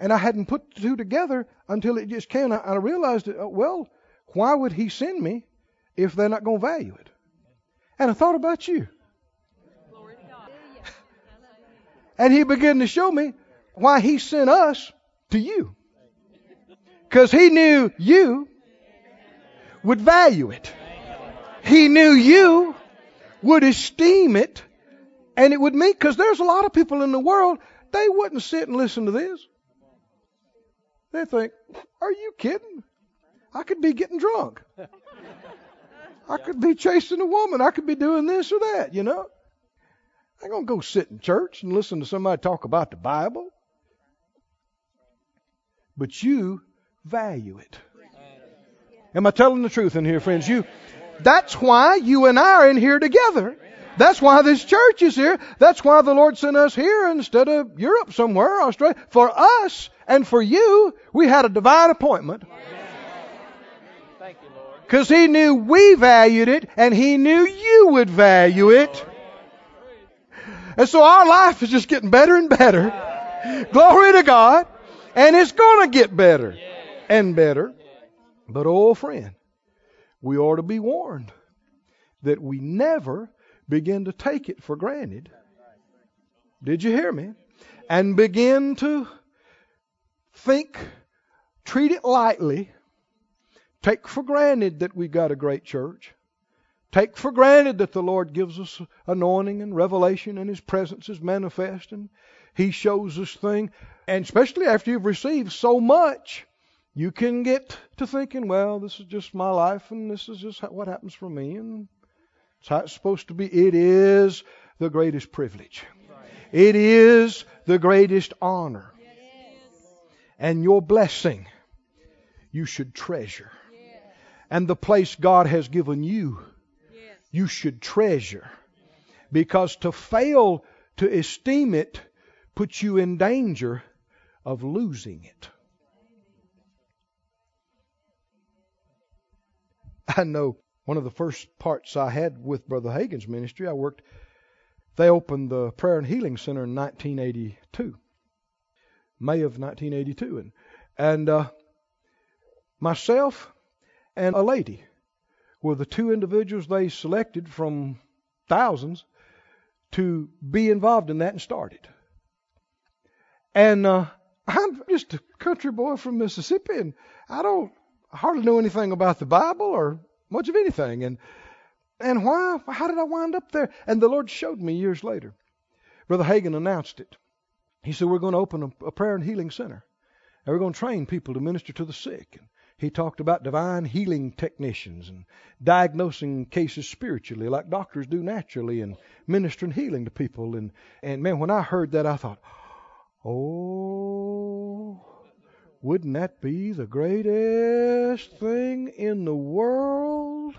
And 0.01 0.13
I 0.13 0.17
hadn't 0.17 0.47
put 0.47 0.75
the 0.75 0.81
two 0.81 0.97
together 0.97 1.47
until 1.69 1.97
it 1.97 2.09
just 2.09 2.29
came. 2.29 2.51
I, 2.51 2.57
I 2.59 2.75
realized, 2.77 3.29
uh, 3.29 3.49
well, 3.49 3.89
why 4.29 4.55
would 4.55 4.73
He 4.73 4.89
send 4.89 5.21
me 5.21 5.47
if 5.97 6.15
they're 6.15 6.29
not 6.29 6.45
going 6.45 6.61
to 6.61 6.67
value 6.67 6.97
it? 6.99 7.09
And 7.99 8.11
I 8.11 8.15
thought 8.15 8.35
about 8.35 8.67
you. 8.67 8.89
and 12.19 12.33
He 12.33 12.43
began 12.43 12.81
to 12.81 12.89
show 12.89 13.13
me 13.13 13.35
why 13.75 14.01
He 14.01 14.19
sent 14.19 14.51
us 14.51 14.91
to 15.31 15.39
you. 15.39 15.77
Because 17.13 17.31
He 17.31 17.51
knew 17.51 17.93
you 17.99 18.49
would 19.85 20.01
value 20.01 20.51
it. 20.51 20.73
He 21.63 21.89
knew 21.89 22.13
you 22.13 22.75
would 23.43 23.65
esteem 23.65 24.35
it 24.35 24.63
and 25.37 25.53
it 25.53 25.61
would 25.61 25.75
mean, 25.75 25.93
because 25.93 26.17
there's 26.17 26.41
a 26.41 26.45
lot 26.45 26.65
of 26.65 26.73
people 26.73 27.03
in 27.03 27.13
the 27.13 27.21
world, 27.21 27.59
they 27.91 28.09
wouldn't 28.09 28.43
sit 28.43 28.67
and 28.67 28.79
listen 28.79 29.05
to 29.05 29.13
this. 29.13 29.47
They 31.13 31.27
think, 31.27 31.53
are 32.01 32.11
you 32.11 32.33
kidding? 32.39 32.83
I 33.53 33.63
could 33.63 33.83
be 33.83 33.93
getting 33.93 34.17
drunk. 34.17 34.63
I 36.31 36.39
could 36.39 36.61
be 36.61 36.75
chasing 36.75 37.21
a 37.21 37.27
woman. 37.27 37.61
I 37.61 37.73
could 37.73 37.87
be 37.87 37.95
doing 37.95 38.25
this 38.25 38.51
or 38.53 38.59
that, 38.59 38.95
you 38.95 39.03
know. 39.03 39.27
I'm 40.43 40.49
going 40.49 40.63
to 40.63 40.75
go 40.75 40.81
sit 40.81 41.11
in 41.11 41.19
church 41.19 41.63
and 41.63 41.75
listen 41.75 42.01
to 42.01 42.07
somebody 42.07 42.41
talk 42.41 42.65
about 42.65 42.91
the 42.91 42.97
Bible. 42.97 43.51
But 45.95 46.23
you 46.23 46.63
value 47.05 47.59
it. 47.59 47.79
Am 49.15 49.27
I 49.27 49.31
telling 49.31 49.63
the 49.63 49.69
truth 49.69 49.97
in 49.97 50.05
here, 50.05 50.21
friends? 50.21 50.49
You, 50.49 50.65
that's 51.21 51.55
why 51.55 51.97
you 51.97 52.27
and 52.27 52.39
I 52.39 52.55
are 52.55 52.71
in 52.71 52.77
here 52.77 52.99
together. 52.99 53.57
That's 53.99 54.23
why 54.23 54.41
this 54.41 54.65
church 54.65 55.03
is 55.03 55.15
here. 55.15 55.39
That's 55.59 55.85
why 55.85 56.01
the 56.01 56.15
Lord 56.15 56.39
sent 56.39 56.57
us 56.57 56.75
here 56.75 57.09
instead 57.11 57.49
of 57.49 57.79
Europe 57.79 58.15
somewhere, 58.15 58.63
Australia. 58.63 58.97
For 59.11 59.31
us 59.31 59.91
and 60.09 60.27
for 60.27 60.41
you, 60.41 60.95
we 61.13 61.29
had 61.29 61.45
a 61.45 61.51
divine 61.51 61.91
appointment. 61.91 62.45
Thank 64.19 64.39
you, 64.43 64.49
Lord. 64.57 64.81
Because 64.87 65.09
He 65.11 65.27
knew 65.27 65.57
we 65.57 65.95
valued 65.95 66.49
it 66.49 66.71
and 66.77 66.95
He 66.95 67.19
knew 67.19 67.47
you 67.47 67.89
would 67.91 68.09
value 68.09 68.71
it. 68.71 69.05
And 70.79 70.89
so 70.89 71.03
our 71.03 71.29
life 71.29 71.63
is 71.63 71.69
just 71.69 71.87
getting 71.87 72.09
better 72.09 72.35
and 72.35 72.49
better. 72.49 73.69
Glory 73.73 74.13
to 74.13 74.23
God. 74.23 74.67
And 75.15 75.37
it's 75.37 75.53
going 75.53 75.91
to 75.91 75.99
get 75.99 76.17
better 76.17 76.57
and 77.13 77.37
better. 77.37 77.75
But, 78.49 78.67
oh, 78.67 78.95
friend, 78.95 79.35
we 80.23 80.39
ought 80.39 80.57
to 80.57 80.63
be 80.63 80.79
warned 80.79 81.31
that 82.23 82.41
we 82.41 82.59
never 82.59 83.31
begin 83.69 84.07
to 84.07 84.13
take 84.13 84.49
it 84.49 84.63
for 84.63 84.77
granted. 84.77 85.31
Did 86.65 86.83
you 86.83 86.91
hear 86.91 87.13
me? 87.13 87.35
And 87.91 88.17
begin 88.17 88.77
to 88.77 89.07
think, 90.33 90.79
treat 91.67 91.93
it 91.93 92.03
lightly, 92.05 92.71
take 93.83 94.09
for 94.09 94.23
granted 94.23 94.81
that 94.81 94.97
we've 94.97 95.11
got 95.11 95.33
a 95.33 95.37
great 95.37 95.65
church. 95.65 96.15
Take 96.93 97.17
for 97.17 97.31
granted 97.31 97.79
that 97.79 97.93
the 97.93 98.03
Lord 98.03 98.33
gives 98.33 98.59
us 98.59 98.81
anointing 99.07 99.61
and 99.61 99.77
revelation 99.77 100.39
and 100.39 100.49
His 100.49 100.61
presence 100.61 101.11
is 101.11 101.21
manifest 101.21 101.93
and 101.93 102.09
He 102.55 102.71
shows 102.71 103.19
us 103.19 103.35
things. 103.35 103.71
And 104.07 104.25
especially 104.25 104.67
after 104.67 104.91
you've 104.91 105.05
received 105.05 105.53
so 105.53 105.81
much, 105.81 106.47
you 106.95 107.11
can 107.11 107.43
get 107.43 107.77
to 107.97 108.07
thinking, 108.07 108.49
well, 108.49 108.79
this 108.79 109.01
is 109.01 109.07
just 109.07 109.35
my 109.35 109.51
life 109.51 109.91
and 109.91 110.11
this 110.11 110.29
is 110.29 110.39
just 110.39 110.63
what 110.63 110.89
happens 110.89 111.15
for 111.15 111.29
me 111.29 111.57
and 111.57 111.89
it's 112.61 112.69
how 112.69 112.79
it's 112.79 112.93
supposed 112.93 113.29
to 113.29 113.35
be. 113.35 113.47
It 113.47 113.75
is 113.75 114.45
the 114.79 114.91
greatest 114.91 115.33
privilege. 115.33 115.85
It 116.53 116.77
is 116.77 117.45
the 117.65 117.79
greatest 117.79 118.35
honor. 118.43 118.93
And 120.39 120.63
your 120.63 120.83
blessing 120.83 121.47
you 122.51 122.67
should 122.67 122.95
treasure. 122.95 123.51
And 124.51 124.69
the 124.69 124.77
place 124.77 125.17
God 125.17 125.47
has 125.47 125.69
given 125.69 126.05
you, 126.05 126.41
you 127.31 127.47
should 127.47 127.81
treasure. 127.81 128.51
Because 129.33 129.77
to 129.77 129.93
fail 129.93 130.65
to 130.99 131.09
esteem 131.11 131.75
it 131.75 132.01
puts 132.55 132.83
you 132.83 132.99
in 132.99 133.17
danger 133.17 133.83
of 134.45 134.63
losing 134.63 135.25
it. 135.25 135.49
I 140.17 140.25
know 140.25 140.57
one 140.85 140.97
of 140.97 141.05
the 141.05 141.11
first 141.11 141.59
parts 141.59 141.97
I 141.97 142.11
had 142.11 142.43
with 142.43 142.67
Brother 142.67 142.91
Hagin's 142.91 143.29
ministry, 143.29 143.69
I 143.69 143.73
worked, 143.73 144.03
they 144.97 145.09
opened 145.09 145.51
the 145.51 145.71
Prayer 145.73 145.99
and 145.99 146.07
Healing 146.07 146.37
Center 146.37 146.65
in 146.65 146.75
1982, 146.75 147.97
May 149.21 149.43
of 149.43 149.59
1982. 149.59 150.39
And, 150.39 150.53
and 150.99 151.29
uh, 151.29 151.51
myself 152.81 153.53
and 154.17 154.35
a 154.35 154.43
lady 154.43 154.85
were 155.63 155.77
the 155.77 155.87
two 155.87 156.13
individuals 156.13 156.67
they 156.67 156.89
selected 156.89 157.49
from 157.49 157.99
thousands 158.49 159.05
to 159.93 160.29
be 160.51 160.71
involved 160.71 161.11
in 161.11 161.19
that 161.19 161.33
and 161.33 161.41
started. 161.41 161.89
And 163.55 163.87
uh, 163.87 164.07
I'm 164.47 164.83
just 164.89 165.15
a 165.15 165.21
country 165.39 165.71
boy 165.71 165.97
from 165.97 166.19
Mississippi, 166.19 166.77
and 166.77 166.95
I 167.29 167.43
don't 167.43 167.73
hardly 168.13 168.43
knew 168.45 168.59
anything 168.59 168.93
about 168.93 169.19
the 169.19 169.27
Bible 169.27 169.67
or 169.67 170.01
much 170.31 170.49
of 170.49 170.57
anything. 170.57 171.05
And 171.05 171.19
And 172.01 172.25
why? 172.25 172.59
How 172.69 172.89
did 172.89 172.99
I 172.99 173.05
wind 173.05 173.35
up 173.35 173.53
there? 173.53 173.71
And 173.87 174.01
the 174.01 174.09
Lord 174.09 174.29
showed 174.31 174.61
me 174.61 174.75
years 174.75 175.05
later. 175.05 175.35
Brother 176.09 176.25
Hagin 176.25 176.57
announced 176.57 177.01
it. 177.01 177.17
He 177.83 177.93
said, 177.93 178.09
We're 178.09 178.19
going 178.19 178.33
to 178.33 178.39
open 178.39 178.63
a, 178.63 178.87
a 178.87 178.93
prayer 178.93 179.15
and 179.15 179.25
healing 179.25 179.51
center. 179.51 179.85
And 180.45 180.53
we're 180.53 180.59
going 180.59 180.73
to 180.73 180.79
train 180.79 181.07
people 181.07 181.35
to 181.35 181.41
minister 181.41 181.73
to 181.75 181.85
the 181.85 181.93
sick. 181.93 182.37
And 182.39 182.49
he 182.77 182.91
talked 182.91 183.21
about 183.21 183.45
divine 183.45 183.85
healing 183.85 184.33
technicians 184.33 185.09
and 185.09 185.25
diagnosing 185.63 186.47
cases 186.47 186.89
spiritually, 186.89 187.49
like 187.49 187.71
doctors 187.71 188.09
do 188.09 188.23
naturally, 188.23 188.81
and 188.81 188.97
ministering 189.27 189.73
healing 189.73 190.05
to 190.05 190.11
people. 190.11 190.57
And, 190.57 190.73
and 191.03 191.23
man, 191.23 191.39
when 191.39 191.51
I 191.51 191.63
heard 191.63 191.93
that, 191.93 192.07
I 192.07 192.17
thought, 192.17 192.41
oh, 193.25 195.12
wouldn't 195.83 196.15
that 196.15 196.41
be 196.41 196.73
the 196.73 196.87
greatest 196.87 198.39
thing 198.39 198.89
in 198.89 199.25
the 199.25 199.35
world? 199.35 200.55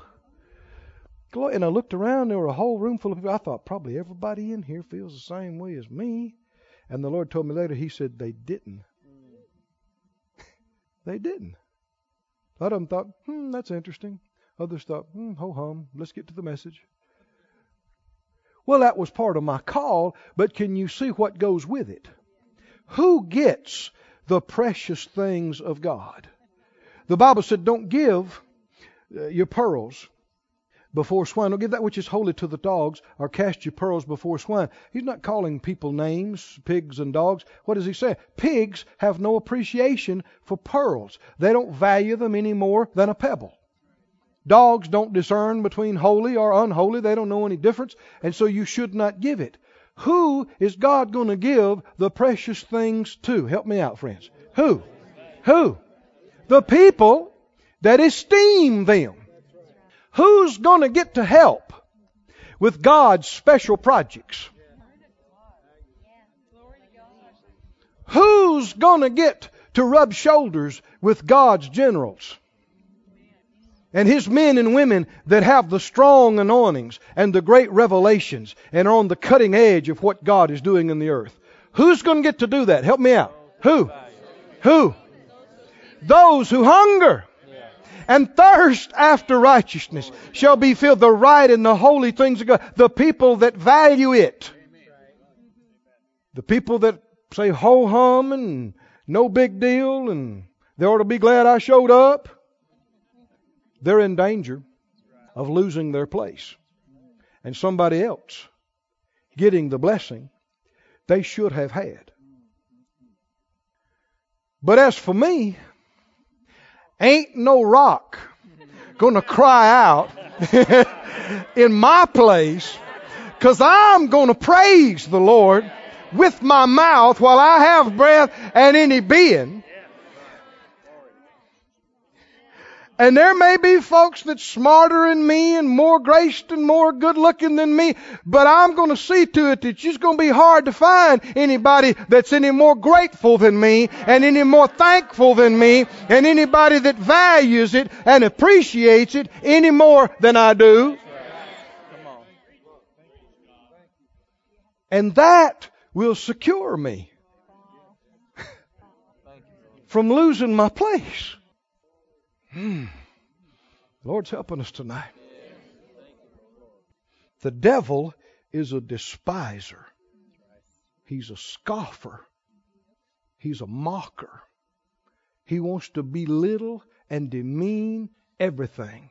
And 1.33 1.65
I 1.65 1.69
looked 1.69 1.93
around, 1.93 2.27
there 2.27 2.37
were 2.37 2.47
a 2.47 2.53
whole 2.53 2.77
room 2.77 2.97
full 2.99 3.13
of 3.13 3.17
people. 3.17 3.31
I 3.31 3.37
thought, 3.37 3.65
probably 3.65 3.97
everybody 3.97 4.51
in 4.51 4.61
here 4.61 4.83
feels 4.83 5.13
the 5.13 5.35
same 5.35 5.57
way 5.57 5.75
as 5.75 5.89
me. 5.89 6.35
And 6.89 7.03
the 7.03 7.09
Lord 7.09 7.31
told 7.31 7.47
me 7.47 7.55
later, 7.55 7.73
He 7.73 7.89
said, 7.89 8.19
they 8.19 8.33
didn't. 8.33 8.83
they 11.05 11.17
didn't. 11.17 11.55
A 12.59 12.63
lot 12.63 12.73
of 12.73 12.77
them 12.77 12.87
thought, 12.87 13.07
hmm, 13.25 13.49
that's 13.49 13.71
interesting. 13.71 14.19
Others 14.59 14.83
thought, 14.83 15.07
hmm, 15.13 15.33
ho 15.33 15.53
hum, 15.53 15.87
let's 15.95 16.11
get 16.11 16.27
to 16.27 16.33
the 16.33 16.43
message. 16.43 16.83
Well, 18.65 18.81
that 18.81 18.97
was 18.97 19.09
part 19.09 19.37
of 19.37 19.43
my 19.43 19.59
call, 19.59 20.15
but 20.35 20.53
can 20.53 20.75
you 20.75 20.87
see 20.87 21.09
what 21.09 21.39
goes 21.39 21.65
with 21.65 21.89
it? 21.89 22.07
Who 22.87 23.25
gets 23.25 23.89
the 24.27 24.41
precious 24.41 25.05
things 25.05 25.61
of 25.61 25.81
God? 25.81 26.27
The 27.07 27.17
Bible 27.17 27.41
said, 27.41 27.65
don't 27.65 27.89
give 27.89 28.41
uh, 29.15 29.27
your 29.27 29.45
pearls 29.45 30.07
before 30.93 31.25
swine. 31.25 31.51
Don't 31.51 31.59
give 31.59 31.71
that 31.71 31.83
which 31.83 31.97
is 31.97 32.07
holy 32.07 32.33
to 32.33 32.47
the 32.47 32.57
dogs, 32.57 33.01
or 33.17 33.27
cast 33.27 33.65
your 33.65 33.71
pearls 33.71 34.05
before 34.05 34.37
swine. 34.37 34.69
He's 34.91 35.03
not 35.03 35.23
calling 35.23 35.59
people 35.59 35.91
names, 35.91 36.59
pigs 36.65 36.99
and 36.99 37.11
dogs. 37.11 37.43
What 37.65 37.75
does 37.75 37.85
he 37.85 37.93
say? 37.93 38.15
Pigs 38.37 38.85
have 38.97 39.19
no 39.19 39.35
appreciation 39.35 40.23
for 40.43 40.57
pearls. 40.57 41.19
They 41.39 41.51
don't 41.51 41.73
value 41.73 42.15
them 42.15 42.35
any 42.35 42.53
more 42.53 42.89
than 42.93 43.09
a 43.09 43.15
pebble. 43.15 43.57
Dogs 44.45 44.87
don't 44.87 45.13
discern 45.13 45.63
between 45.63 45.95
holy 45.95 46.35
or 46.35 46.63
unholy. 46.63 46.99
They 46.99 47.15
don't 47.15 47.29
know 47.29 47.45
any 47.45 47.57
difference, 47.57 47.95
and 48.21 48.35
so 48.35 48.45
you 48.45 48.65
should 48.65 48.93
not 48.93 49.19
give 49.21 49.39
it. 49.39 49.57
Who 49.97 50.47
is 50.59 50.75
God 50.75 51.11
going 51.11 51.27
to 51.27 51.35
give 51.35 51.81
the 51.97 52.09
precious 52.09 52.61
things 52.61 53.15
to? 53.23 53.45
Help 53.45 53.65
me 53.65 53.79
out, 53.79 53.99
friends. 53.99 54.29
Who? 54.55 54.83
Who? 55.43 55.77
The 56.47 56.61
people 56.61 57.31
that 57.81 57.99
esteem 57.99 58.85
them. 58.85 59.13
Who's 60.13 60.57
going 60.57 60.81
to 60.81 60.89
get 60.89 61.15
to 61.15 61.23
help 61.23 61.73
with 62.59 62.81
God's 62.81 63.27
special 63.27 63.77
projects? 63.77 64.49
Who's 68.07 68.73
going 68.73 69.01
to 69.01 69.09
get 69.09 69.49
to 69.73 69.83
rub 69.83 70.13
shoulders 70.13 70.81
with 71.01 71.25
God's 71.25 71.67
generals? 71.69 72.37
And 73.93 74.07
his 74.07 74.27
men 74.27 74.57
and 74.57 74.73
women 74.73 75.07
that 75.27 75.43
have 75.43 75.69
the 75.69 75.79
strong 75.79 76.39
anointings 76.39 76.99
and 77.15 77.33
the 77.33 77.41
great 77.41 77.71
revelations 77.71 78.55
and 78.71 78.87
are 78.87 78.95
on 78.95 79.07
the 79.07 79.15
cutting 79.15 79.53
edge 79.53 79.89
of 79.89 80.01
what 80.01 80.23
God 80.23 80.49
is 80.49 80.61
doing 80.61 80.89
in 80.89 80.99
the 80.99 81.09
earth. 81.09 81.37
Who's 81.73 82.01
going 82.01 82.23
to 82.23 82.27
get 82.27 82.39
to 82.39 82.47
do 82.47 82.65
that? 82.65 82.83
Help 82.83 82.99
me 82.99 83.13
out. 83.13 83.35
Who? 83.61 83.91
Who? 84.61 84.95
Those 86.01 86.49
who 86.49 86.63
hunger 86.63 87.25
and 88.07 88.35
thirst 88.35 88.91
after 88.95 89.39
righteousness 89.39 90.11
shall 90.31 90.55
be 90.55 90.73
filled. 90.73 90.99
The 90.99 91.11
right 91.11 91.49
and 91.49 91.65
the 91.65 91.75
holy 91.75 92.11
things 92.11 92.41
of 92.41 92.47
God. 92.47 92.61
The 92.75 92.89
people 92.89 93.37
that 93.37 93.55
value 93.55 94.13
it. 94.13 94.51
The 96.33 96.43
people 96.43 96.79
that 96.79 97.01
say 97.31 97.49
ho 97.49 97.87
hum 97.87 98.31
and 98.33 98.73
no 99.07 99.29
big 99.29 99.59
deal 99.59 100.09
and 100.09 100.45
they 100.77 100.85
ought 100.85 100.97
to 100.97 101.03
be 101.03 101.19
glad 101.19 101.45
I 101.45 101.59
showed 101.59 101.91
up. 101.91 102.29
They're 103.83 103.99
in 103.99 104.15
danger 104.15 104.63
of 105.35 105.49
losing 105.49 105.91
their 105.91 106.07
place. 106.07 106.55
And 107.43 107.55
somebody 107.55 108.01
else 108.01 108.47
getting 109.37 109.69
the 109.69 109.77
blessing 109.77 110.29
they 111.07 111.21
should 111.21 111.51
have 111.51 111.71
had. 111.71 112.11
But 114.61 114.79
as 114.79 114.97
for 114.97 115.13
me, 115.13 115.57
Ain't 117.03 117.35
no 117.35 117.61
rock 117.61 118.17
going 118.97 119.15
to 119.15 119.21
cry 119.21 119.69
out 119.69 120.09
in 121.55 121.73
my 121.73 122.05
place 122.05 122.77
because 123.37 123.59
I'm 123.59 124.07
going 124.07 124.27
to 124.27 124.35
praise 124.35 125.05
the 125.05 125.19
Lord 125.19 125.69
with 126.13 126.41
my 126.41 126.65
mouth 126.65 127.19
while 127.19 127.39
I 127.39 127.59
have 127.59 127.97
breath 127.97 128.31
and 128.53 128.77
any 128.77 129.01
being. 129.01 129.65
And 132.99 133.17
there 133.17 133.33
may 133.33 133.57
be 133.57 133.81
folks 133.81 134.21
that's 134.21 134.43
smarter 134.43 135.09
than 135.09 135.25
me 135.25 135.57
and 135.57 135.67
more 135.67 135.99
graced 135.99 136.51
and 136.51 136.61
more 136.63 136.93
good 136.93 137.17
looking 137.17 137.55
than 137.55 137.75
me, 137.75 137.95
but 138.23 138.45
I'm 138.45 138.75
going 138.75 138.89
to 138.89 138.97
see 138.97 139.25
to 139.25 139.51
it 139.51 139.61
that 139.61 139.83
it's 139.83 139.97
going 139.97 140.17
to 140.17 140.21
be 140.21 140.29
hard 140.29 140.65
to 140.65 140.71
find 140.71 141.19
anybody 141.35 141.95
that's 142.07 142.33
any 142.33 142.51
more 142.51 142.75
grateful 142.75 143.39
than 143.39 143.59
me 143.59 143.89
and 144.05 144.23
any 144.23 144.43
more 144.43 144.67
thankful 144.67 145.33
than 145.33 145.57
me 145.57 145.87
and 146.07 146.27
anybody 146.27 146.77
that 146.79 146.95
values 146.95 147.73
it 147.73 147.91
and 148.05 148.23
appreciates 148.23 149.15
it 149.15 149.27
any 149.41 149.71
more 149.71 150.15
than 150.19 150.37
I 150.37 150.53
do. 150.53 150.99
And 154.91 155.15
that 155.15 155.67
will 155.95 156.13
secure 156.13 156.77
me 156.77 157.11
from 159.87 160.13
losing 160.13 160.55
my 160.55 160.69
place. 160.69 161.35
Hmm. 162.53 162.85
The 164.03 164.09
Lord's 164.09 164.29
helping 164.29 164.61
us 164.61 164.71
tonight. 164.71 165.11
The 167.41 167.51
devil 167.51 168.13
is 168.51 168.73
a 168.73 168.79
despiser. 168.79 169.85
He's 171.03 171.31
a 171.31 171.37
scoffer. 171.37 172.25
He's 173.37 173.61
a 173.61 173.67
mocker. 173.67 174.43
He 175.45 175.59
wants 175.59 175.89
to 175.89 176.03
belittle 176.03 176.83
and 177.09 177.29
demean 177.29 178.09
everything. 178.39 179.09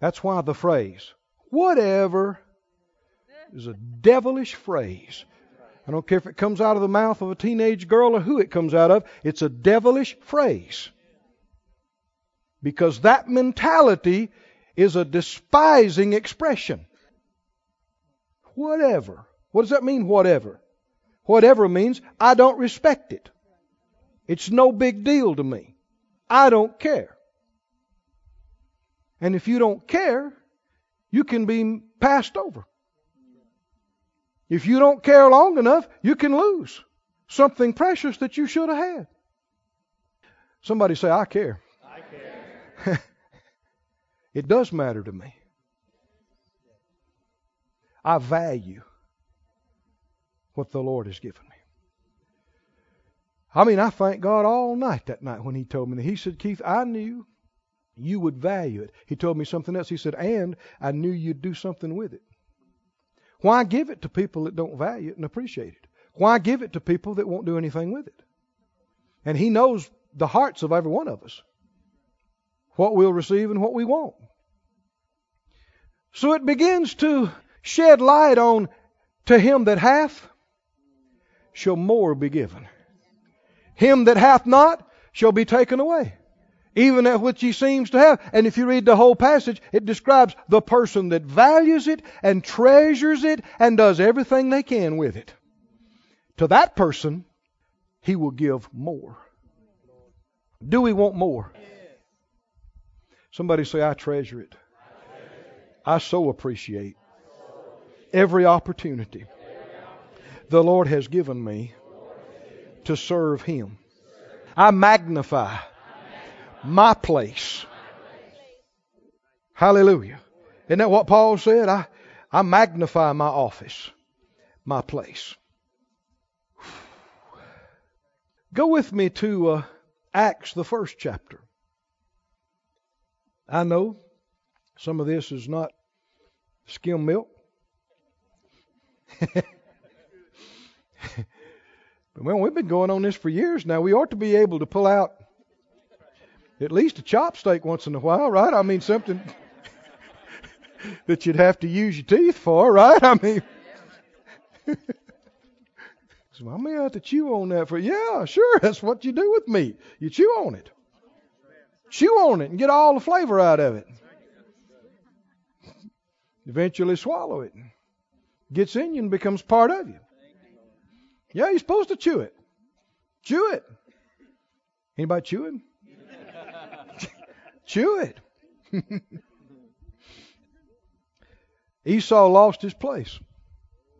That's 0.00 0.24
why 0.24 0.40
the 0.40 0.54
phrase, 0.54 1.12
whatever, 1.50 2.40
is 3.54 3.66
a 3.66 3.74
devilish 3.74 4.54
phrase. 4.54 5.24
I 5.86 5.90
don't 5.90 6.06
care 6.06 6.18
if 6.18 6.26
it 6.26 6.36
comes 6.36 6.60
out 6.60 6.76
of 6.76 6.82
the 6.82 6.88
mouth 6.88 7.22
of 7.22 7.30
a 7.30 7.34
teenage 7.34 7.86
girl 7.88 8.16
or 8.16 8.20
who 8.20 8.40
it 8.40 8.50
comes 8.50 8.74
out 8.74 8.90
of, 8.90 9.04
it's 9.22 9.42
a 9.42 9.48
devilish 9.48 10.18
phrase. 10.20 10.90
Because 12.62 13.00
that 13.00 13.28
mentality 13.28 14.30
is 14.76 14.96
a 14.96 15.04
despising 15.04 16.12
expression. 16.12 16.86
Whatever. 18.54 19.26
What 19.52 19.62
does 19.62 19.70
that 19.70 19.84
mean, 19.84 20.06
whatever? 20.06 20.60
Whatever 21.24 21.68
means 21.68 22.00
I 22.20 22.34
don't 22.34 22.58
respect 22.58 23.12
it. 23.12 23.28
It's 24.26 24.50
no 24.50 24.72
big 24.72 25.04
deal 25.04 25.34
to 25.34 25.42
me. 25.42 25.74
I 26.28 26.50
don't 26.50 26.78
care. 26.78 27.16
And 29.20 29.34
if 29.34 29.48
you 29.48 29.58
don't 29.58 29.86
care, 29.86 30.32
you 31.10 31.24
can 31.24 31.46
be 31.46 31.82
passed 32.00 32.36
over. 32.36 32.64
If 34.48 34.66
you 34.66 34.78
don't 34.78 35.02
care 35.02 35.28
long 35.28 35.58
enough, 35.58 35.88
you 36.02 36.14
can 36.14 36.36
lose 36.36 36.82
something 37.28 37.72
precious 37.72 38.18
that 38.18 38.36
you 38.36 38.46
should 38.46 38.68
have 38.68 38.78
had. 38.78 39.06
Somebody 40.62 40.94
say, 40.94 41.10
I 41.10 41.24
care. 41.24 41.60
it 44.34 44.48
does 44.48 44.72
matter 44.72 45.02
to 45.02 45.12
me. 45.12 45.34
I 48.04 48.18
value 48.18 48.82
what 50.54 50.70
the 50.70 50.82
Lord 50.82 51.06
has 51.06 51.18
given 51.18 51.42
me. 51.42 51.56
I 53.54 53.64
mean, 53.64 53.78
I 53.78 53.90
thank 53.90 54.20
God 54.20 54.44
all 54.44 54.76
night 54.76 55.06
that 55.06 55.22
night 55.22 55.42
when 55.42 55.54
He 55.54 55.64
told 55.64 55.88
me 55.88 55.96
that. 55.96 56.02
He 56.02 56.16
said, 56.16 56.38
Keith, 56.38 56.60
I 56.64 56.84
knew 56.84 57.26
you 57.96 58.20
would 58.20 58.36
value 58.36 58.82
it. 58.82 58.92
He 59.06 59.16
told 59.16 59.38
me 59.38 59.44
something 59.44 59.74
else. 59.74 59.88
He 59.88 59.96
said, 59.96 60.14
and 60.14 60.56
I 60.80 60.92
knew 60.92 61.10
you'd 61.10 61.40
do 61.40 61.54
something 61.54 61.96
with 61.96 62.12
it. 62.12 62.22
Why 63.40 63.64
give 63.64 63.90
it 63.90 64.02
to 64.02 64.08
people 64.08 64.44
that 64.44 64.56
don't 64.56 64.78
value 64.78 65.10
it 65.10 65.16
and 65.16 65.24
appreciate 65.24 65.74
it? 65.74 65.86
Why 66.12 66.38
give 66.38 66.62
it 66.62 66.72
to 66.74 66.80
people 66.80 67.14
that 67.14 67.28
won't 67.28 67.46
do 67.46 67.58
anything 67.58 67.92
with 67.92 68.06
it? 68.06 68.22
And 69.24 69.36
He 69.36 69.50
knows 69.50 69.90
the 70.14 70.26
hearts 70.26 70.62
of 70.62 70.72
every 70.72 70.90
one 70.90 71.08
of 71.08 71.22
us 71.22 71.42
what 72.76 72.94
we'll 72.94 73.12
receive 73.12 73.50
and 73.50 73.60
what 73.60 73.74
we 73.74 73.84
won't. 73.84 74.14
So 76.12 76.32
it 76.34 76.46
begins 76.46 76.94
to 76.94 77.30
shed 77.62 78.00
light 78.00 78.38
on 78.38 78.68
to 79.26 79.38
him 79.38 79.64
that 79.64 79.78
hath 79.78 80.26
shall 81.52 81.76
more 81.76 82.14
be 82.14 82.30
given. 82.30 82.66
Him 83.74 84.04
that 84.04 84.16
hath 84.16 84.46
not 84.46 84.86
shall 85.12 85.32
be 85.32 85.44
taken 85.44 85.80
away. 85.80 86.14
even 86.76 87.04
that 87.04 87.22
which 87.22 87.40
he 87.40 87.52
seems 87.52 87.90
to 87.90 87.98
have. 87.98 88.20
And 88.32 88.46
if 88.46 88.58
you 88.58 88.66
read 88.66 88.84
the 88.84 88.94
whole 88.94 89.16
passage, 89.16 89.60
it 89.72 89.86
describes 89.86 90.36
the 90.48 90.60
person 90.60 91.08
that 91.08 91.22
values 91.22 91.88
it 91.88 92.02
and 92.22 92.44
treasures 92.44 93.24
it 93.24 93.42
and 93.58 93.76
does 93.76 93.98
everything 93.98 94.50
they 94.50 94.62
can 94.62 94.98
with 94.98 95.16
it. 95.16 95.32
To 96.36 96.46
that 96.48 96.76
person, 96.76 97.24
he 98.02 98.14
will 98.14 98.30
give 98.30 98.68
more. 98.72 99.16
Do 100.66 100.82
we 100.82 100.92
want 100.92 101.16
more? 101.16 101.52
Somebody 103.36 103.66
say, 103.66 103.86
I 103.86 103.92
treasure 103.92 104.40
it. 104.40 104.54
I 105.84 105.98
so 105.98 106.30
appreciate 106.30 106.96
every 108.10 108.46
opportunity 108.46 109.26
the 110.48 110.64
Lord 110.64 110.88
has 110.88 111.08
given 111.08 111.44
me 111.44 111.74
to 112.84 112.96
serve 112.96 113.42
Him. 113.42 113.76
I 114.56 114.70
magnify 114.70 115.54
my 116.64 116.94
place. 116.94 117.66
Hallelujah. 119.52 120.18
Isn't 120.68 120.78
that 120.78 120.90
what 120.90 121.06
Paul 121.06 121.36
said? 121.36 121.68
I, 121.68 121.88
I 122.32 122.40
magnify 122.40 123.12
my 123.12 123.28
office, 123.28 123.90
my 124.64 124.80
place. 124.80 125.34
Go 128.54 128.68
with 128.68 128.94
me 128.94 129.10
to 129.10 129.48
uh, 129.50 129.62
Acts, 130.14 130.54
the 130.54 130.64
first 130.64 130.96
chapter. 130.98 131.45
I 133.48 133.64
know 133.64 133.96
some 134.78 135.00
of 135.00 135.06
this 135.06 135.30
is 135.30 135.48
not 135.48 135.72
skim 136.66 137.04
milk. 137.04 137.28
but 139.20 139.44
well, 142.16 142.38
we've 142.38 142.54
been 142.54 142.66
going 142.66 142.90
on 142.90 143.02
this 143.02 143.14
for 143.14 143.28
years 143.28 143.64
now. 143.64 143.80
We 143.80 143.92
ought 143.92 144.10
to 144.10 144.16
be 144.16 144.36
able 144.36 144.58
to 144.58 144.66
pull 144.66 144.86
out 144.86 145.12
at 146.60 146.72
least 146.72 146.98
a 146.98 147.02
chopstick 147.02 147.64
once 147.64 147.86
in 147.86 147.94
a 147.94 148.00
while, 148.00 148.30
right? 148.30 148.52
I 148.52 148.62
mean, 148.62 148.80
something 148.80 149.20
that 151.06 151.24
you'd 151.24 151.36
have 151.36 151.60
to 151.60 151.68
use 151.68 151.96
your 151.96 152.04
teeth 152.04 152.36
for, 152.36 152.72
right? 152.72 153.02
I 153.02 153.14
mean, 153.22 153.42
so 156.32 156.48
I 156.50 156.56
may 156.56 156.72
have 156.72 156.92
to 156.92 157.00
chew 157.00 157.34
on 157.34 157.50
that 157.50 157.68
for, 157.68 157.78
yeah, 157.78 158.24
sure, 158.24 158.58
that's 158.60 158.82
what 158.82 159.04
you 159.04 159.12
do 159.12 159.30
with 159.32 159.46
meat. 159.46 159.78
You 160.00 160.10
chew 160.10 160.28
on 160.44 160.54
it. 160.54 160.70
Chew 161.90 162.10
on 162.10 162.40
it 162.40 162.50
and 162.50 162.58
get 162.58 162.70
all 162.70 162.94
the 162.94 163.00
flavor 163.00 163.40
out 163.40 163.60
of 163.60 163.76
it. 163.76 163.86
Eventually 166.46 166.96
swallow 166.96 167.40
it. 167.40 167.52
Gets 168.52 168.76
in 168.76 168.94
you 168.94 169.02
and 169.02 169.10
becomes 169.10 169.42
part 169.42 169.70
of 169.70 169.88
you. 169.88 169.98
Yeah, 171.32 171.50
you're 171.50 171.58
supposed 171.58 171.88
to 171.88 171.96
chew 171.96 172.20
it. 172.20 172.34
Chew 173.22 173.52
it. 173.52 173.64
Anybody 174.96 175.22
chewing? 175.22 175.62
Chew 177.66 178.00
it. 178.00 178.20
Esau 181.84 182.28
lost 182.28 182.62
his 182.62 182.74
place. 182.74 183.18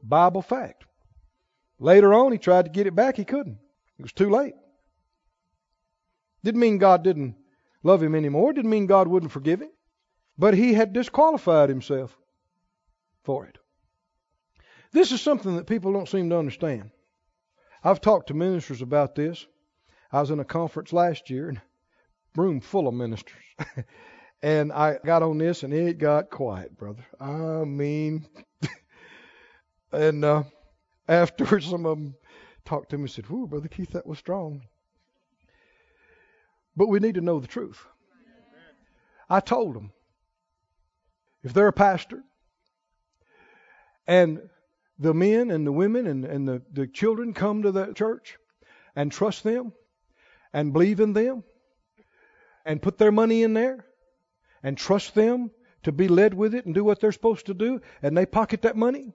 Bible 0.03 0.43
fact. 0.43 0.85
Later 1.79 2.15
on, 2.15 2.33
he 2.33 2.39
tried 2.39 2.65
to 2.65 2.71
get 2.71 2.87
it 2.87 2.95
back. 2.95 3.17
He 3.17 3.25
couldn't. 3.25 3.59
It 3.99 4.03
was 4.03 4.13
too 4.13 4.31
late. 4.31 4.55
Didn't 6.43 6.61
mean 6.61 6.79
God 6.79 7.03
didn't 7.03 7.35
love 7.87 8.03
him 8.03 8.15
anymore. 8.15 8.53
Didn't 8.53 8.71
mean 8.71 8.87
God 8.87 9.09
wouldn't 9.09 9.33
forgive 9.33 9.63
him. 9.63 9.71
But 10.37 10.55
he 10.55 10.75
had 10.75 10.93
disqualified 10.93 11.69
himself 11.69 12.17
for 13.25 13.47
it. 13.47 13.57
This 14.93 15.13
is 15.13 15.21
something 15.21 15.57
that 15.57 15.67
people 15.67 15.93
don't 15.93 16.09
seem 16.09 16.31
to 16.31 16.39
understand. 16.39 16.91
I've 17.83 18.01
talked 18.01 18.29
to 18.29 18.35
ministers 18.35 18.83
about 18.83 19.15
this. 19.15 19.47
I 20.13 20.21
was 20.21 20.31
in 20.31 20.41
a 20.41 20.45
conference 20.45 20.93
last 20.93 21.31
year, 21.31 21.49
and 21.49 21.61
room 22.37 22.61
full 22.61 22.89
of 22.89 22.95
ministers. 22.95 23.35
and 24.43 24.73
I 24.73 24.99
got 25.05 25.23
on 25.23 25.39
this 25.39 25.63
and 25.63 25.73
it 25.73 25.99
got 25.99 26.31
quiet, 26.31 26.77
brother. 26.77 27.05
I 27.21 27.65
mean, 27.65 28.27
and 29.93 30.25
uh, 30.25 30.45
afterwards, 31.09 31.67
some 31.71 31.87
of 31.87 31.99
them 31.99 32.15
talked 32.65 32.91
to 32.91 32.99
me 32.99 33.05
and 33.05 33.11
said, 33.11 33.27
Whoa, 33.27 33.47
Brother 33.47 33.69
Keith, 33.69 33.93
that 33.93 34.07
was 34.07 34.19
strong. 34.19 34.63
But 36.77 36.89
we 36.89 36.99
need 36.99 37.15
to 37.15 37.21
know 37.21 37.41
the 37.41 37.47
truth. 37.47 37.85
I 39.29 39.41
told 39.41 39.75
them 39.75 39.93
if 41.43 41.53
they're 41.53 41.69
a 41.69 41.73
pastor 41.73 42.23
and 44.07 44.49
the 44.99 45.15
men 45.15 45.51
and 45.51 45.67
the 45.67 45.73
women 45.73 46.07
and, 46.07 46.25
and 46.25 46.47
the, 46.47 46.63
the 46.73 46.87
children 46.87 47.33
come 47.33 47.63
to 47.63 47.73
the 47.73 47.93
church 47.93 48.37
and 48.95 49.11
trust 49.11 49.43
them 49.43 49.73
and 50.53 50.73
believe 50.73 51.01
in 51.01 51.13
them 51.13 51.43
and 52.65 52.81
put 52.81 52.99
their 52.99 53.13
money 53.13 53.43
in 53.43 53.55
there 53.55 53.85
and 54.63 54.79
trust 54.79 55.15
them 55.15 55.51
to 55.83 55.93
be 55.93 56.09
led 56.09 56.35
with 56.35 56.55
it 56.55 56.67
and 56.67 56.75
do 56.75 56.83
what 56.83 57.01
they're 57.01 57.13
supposed 57.13 57.47
to 57.47 57.55
do, 57.55 57.81
and 58.03 58.17
they 58.17 58.27
pocket 58.27 58.63
that 58.63 58.77
money, 58.77 59.13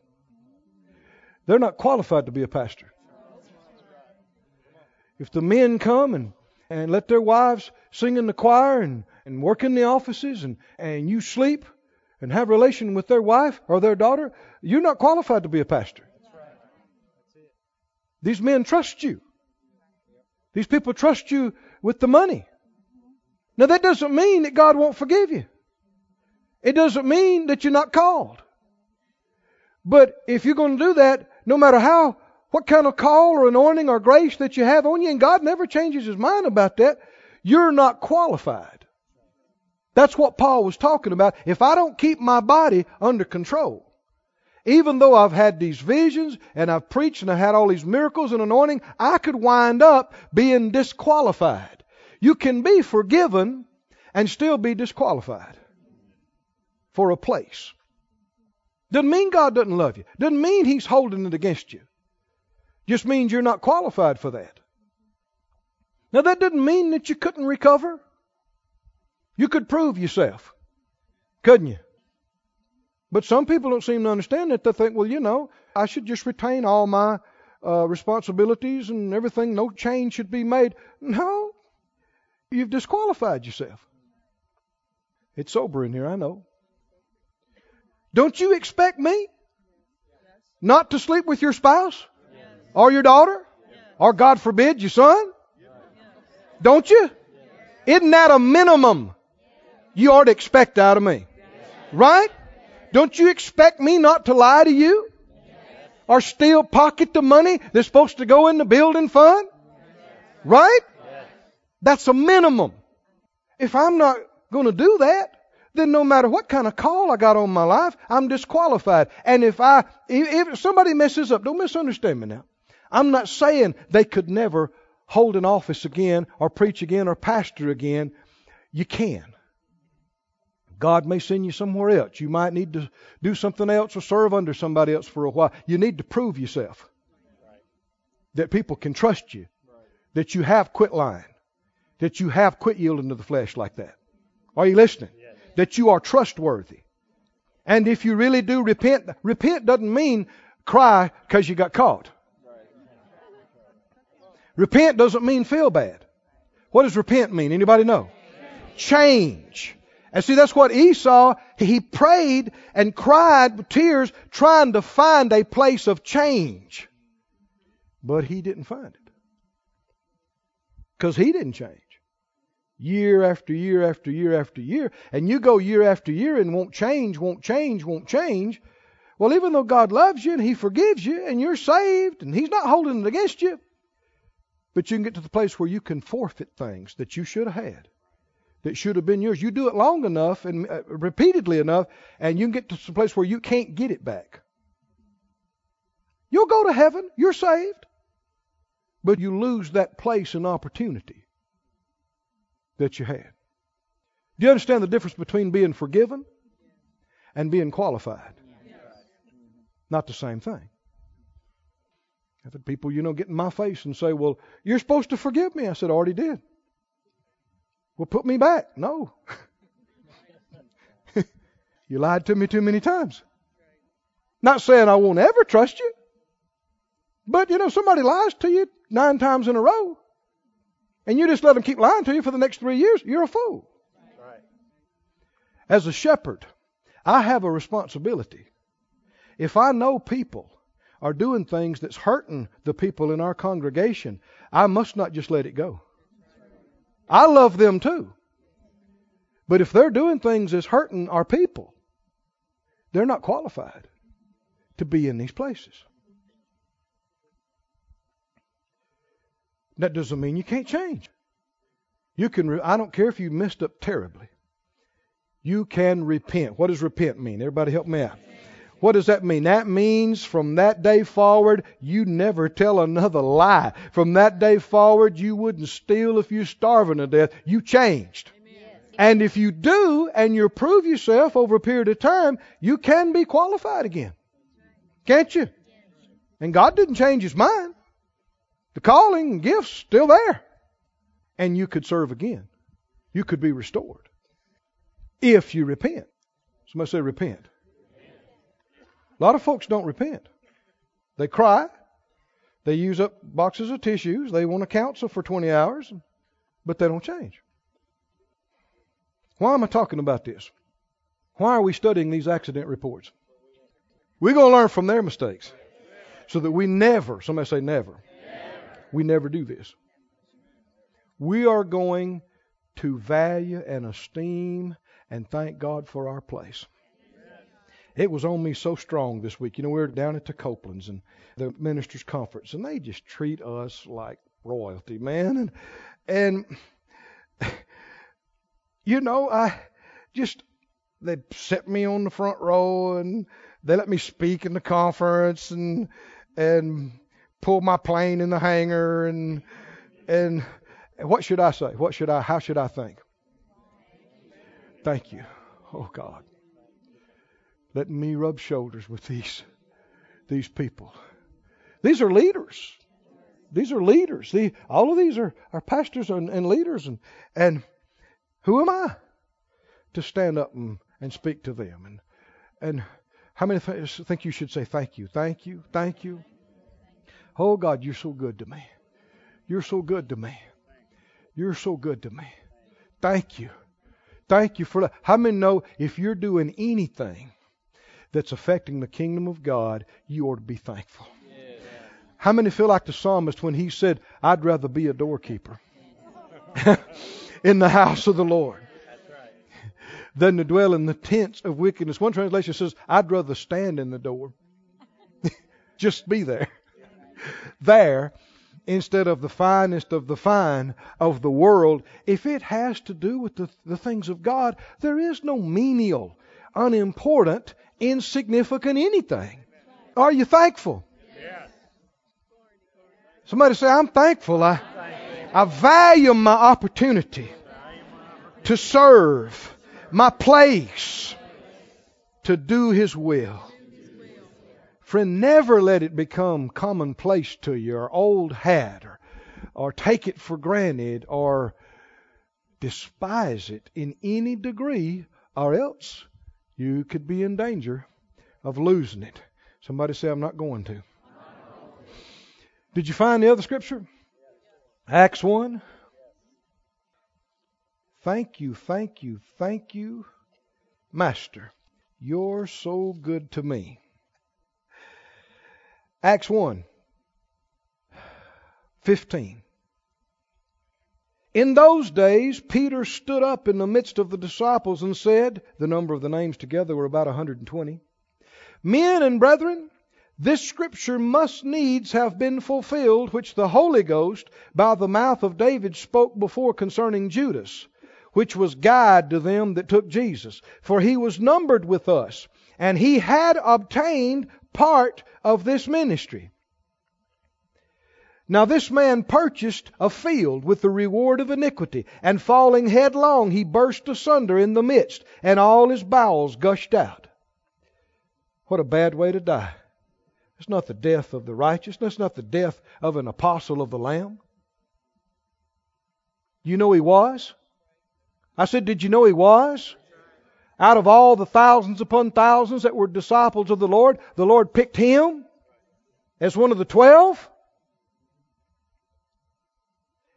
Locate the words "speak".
343.97-344.45, 371.11-371.43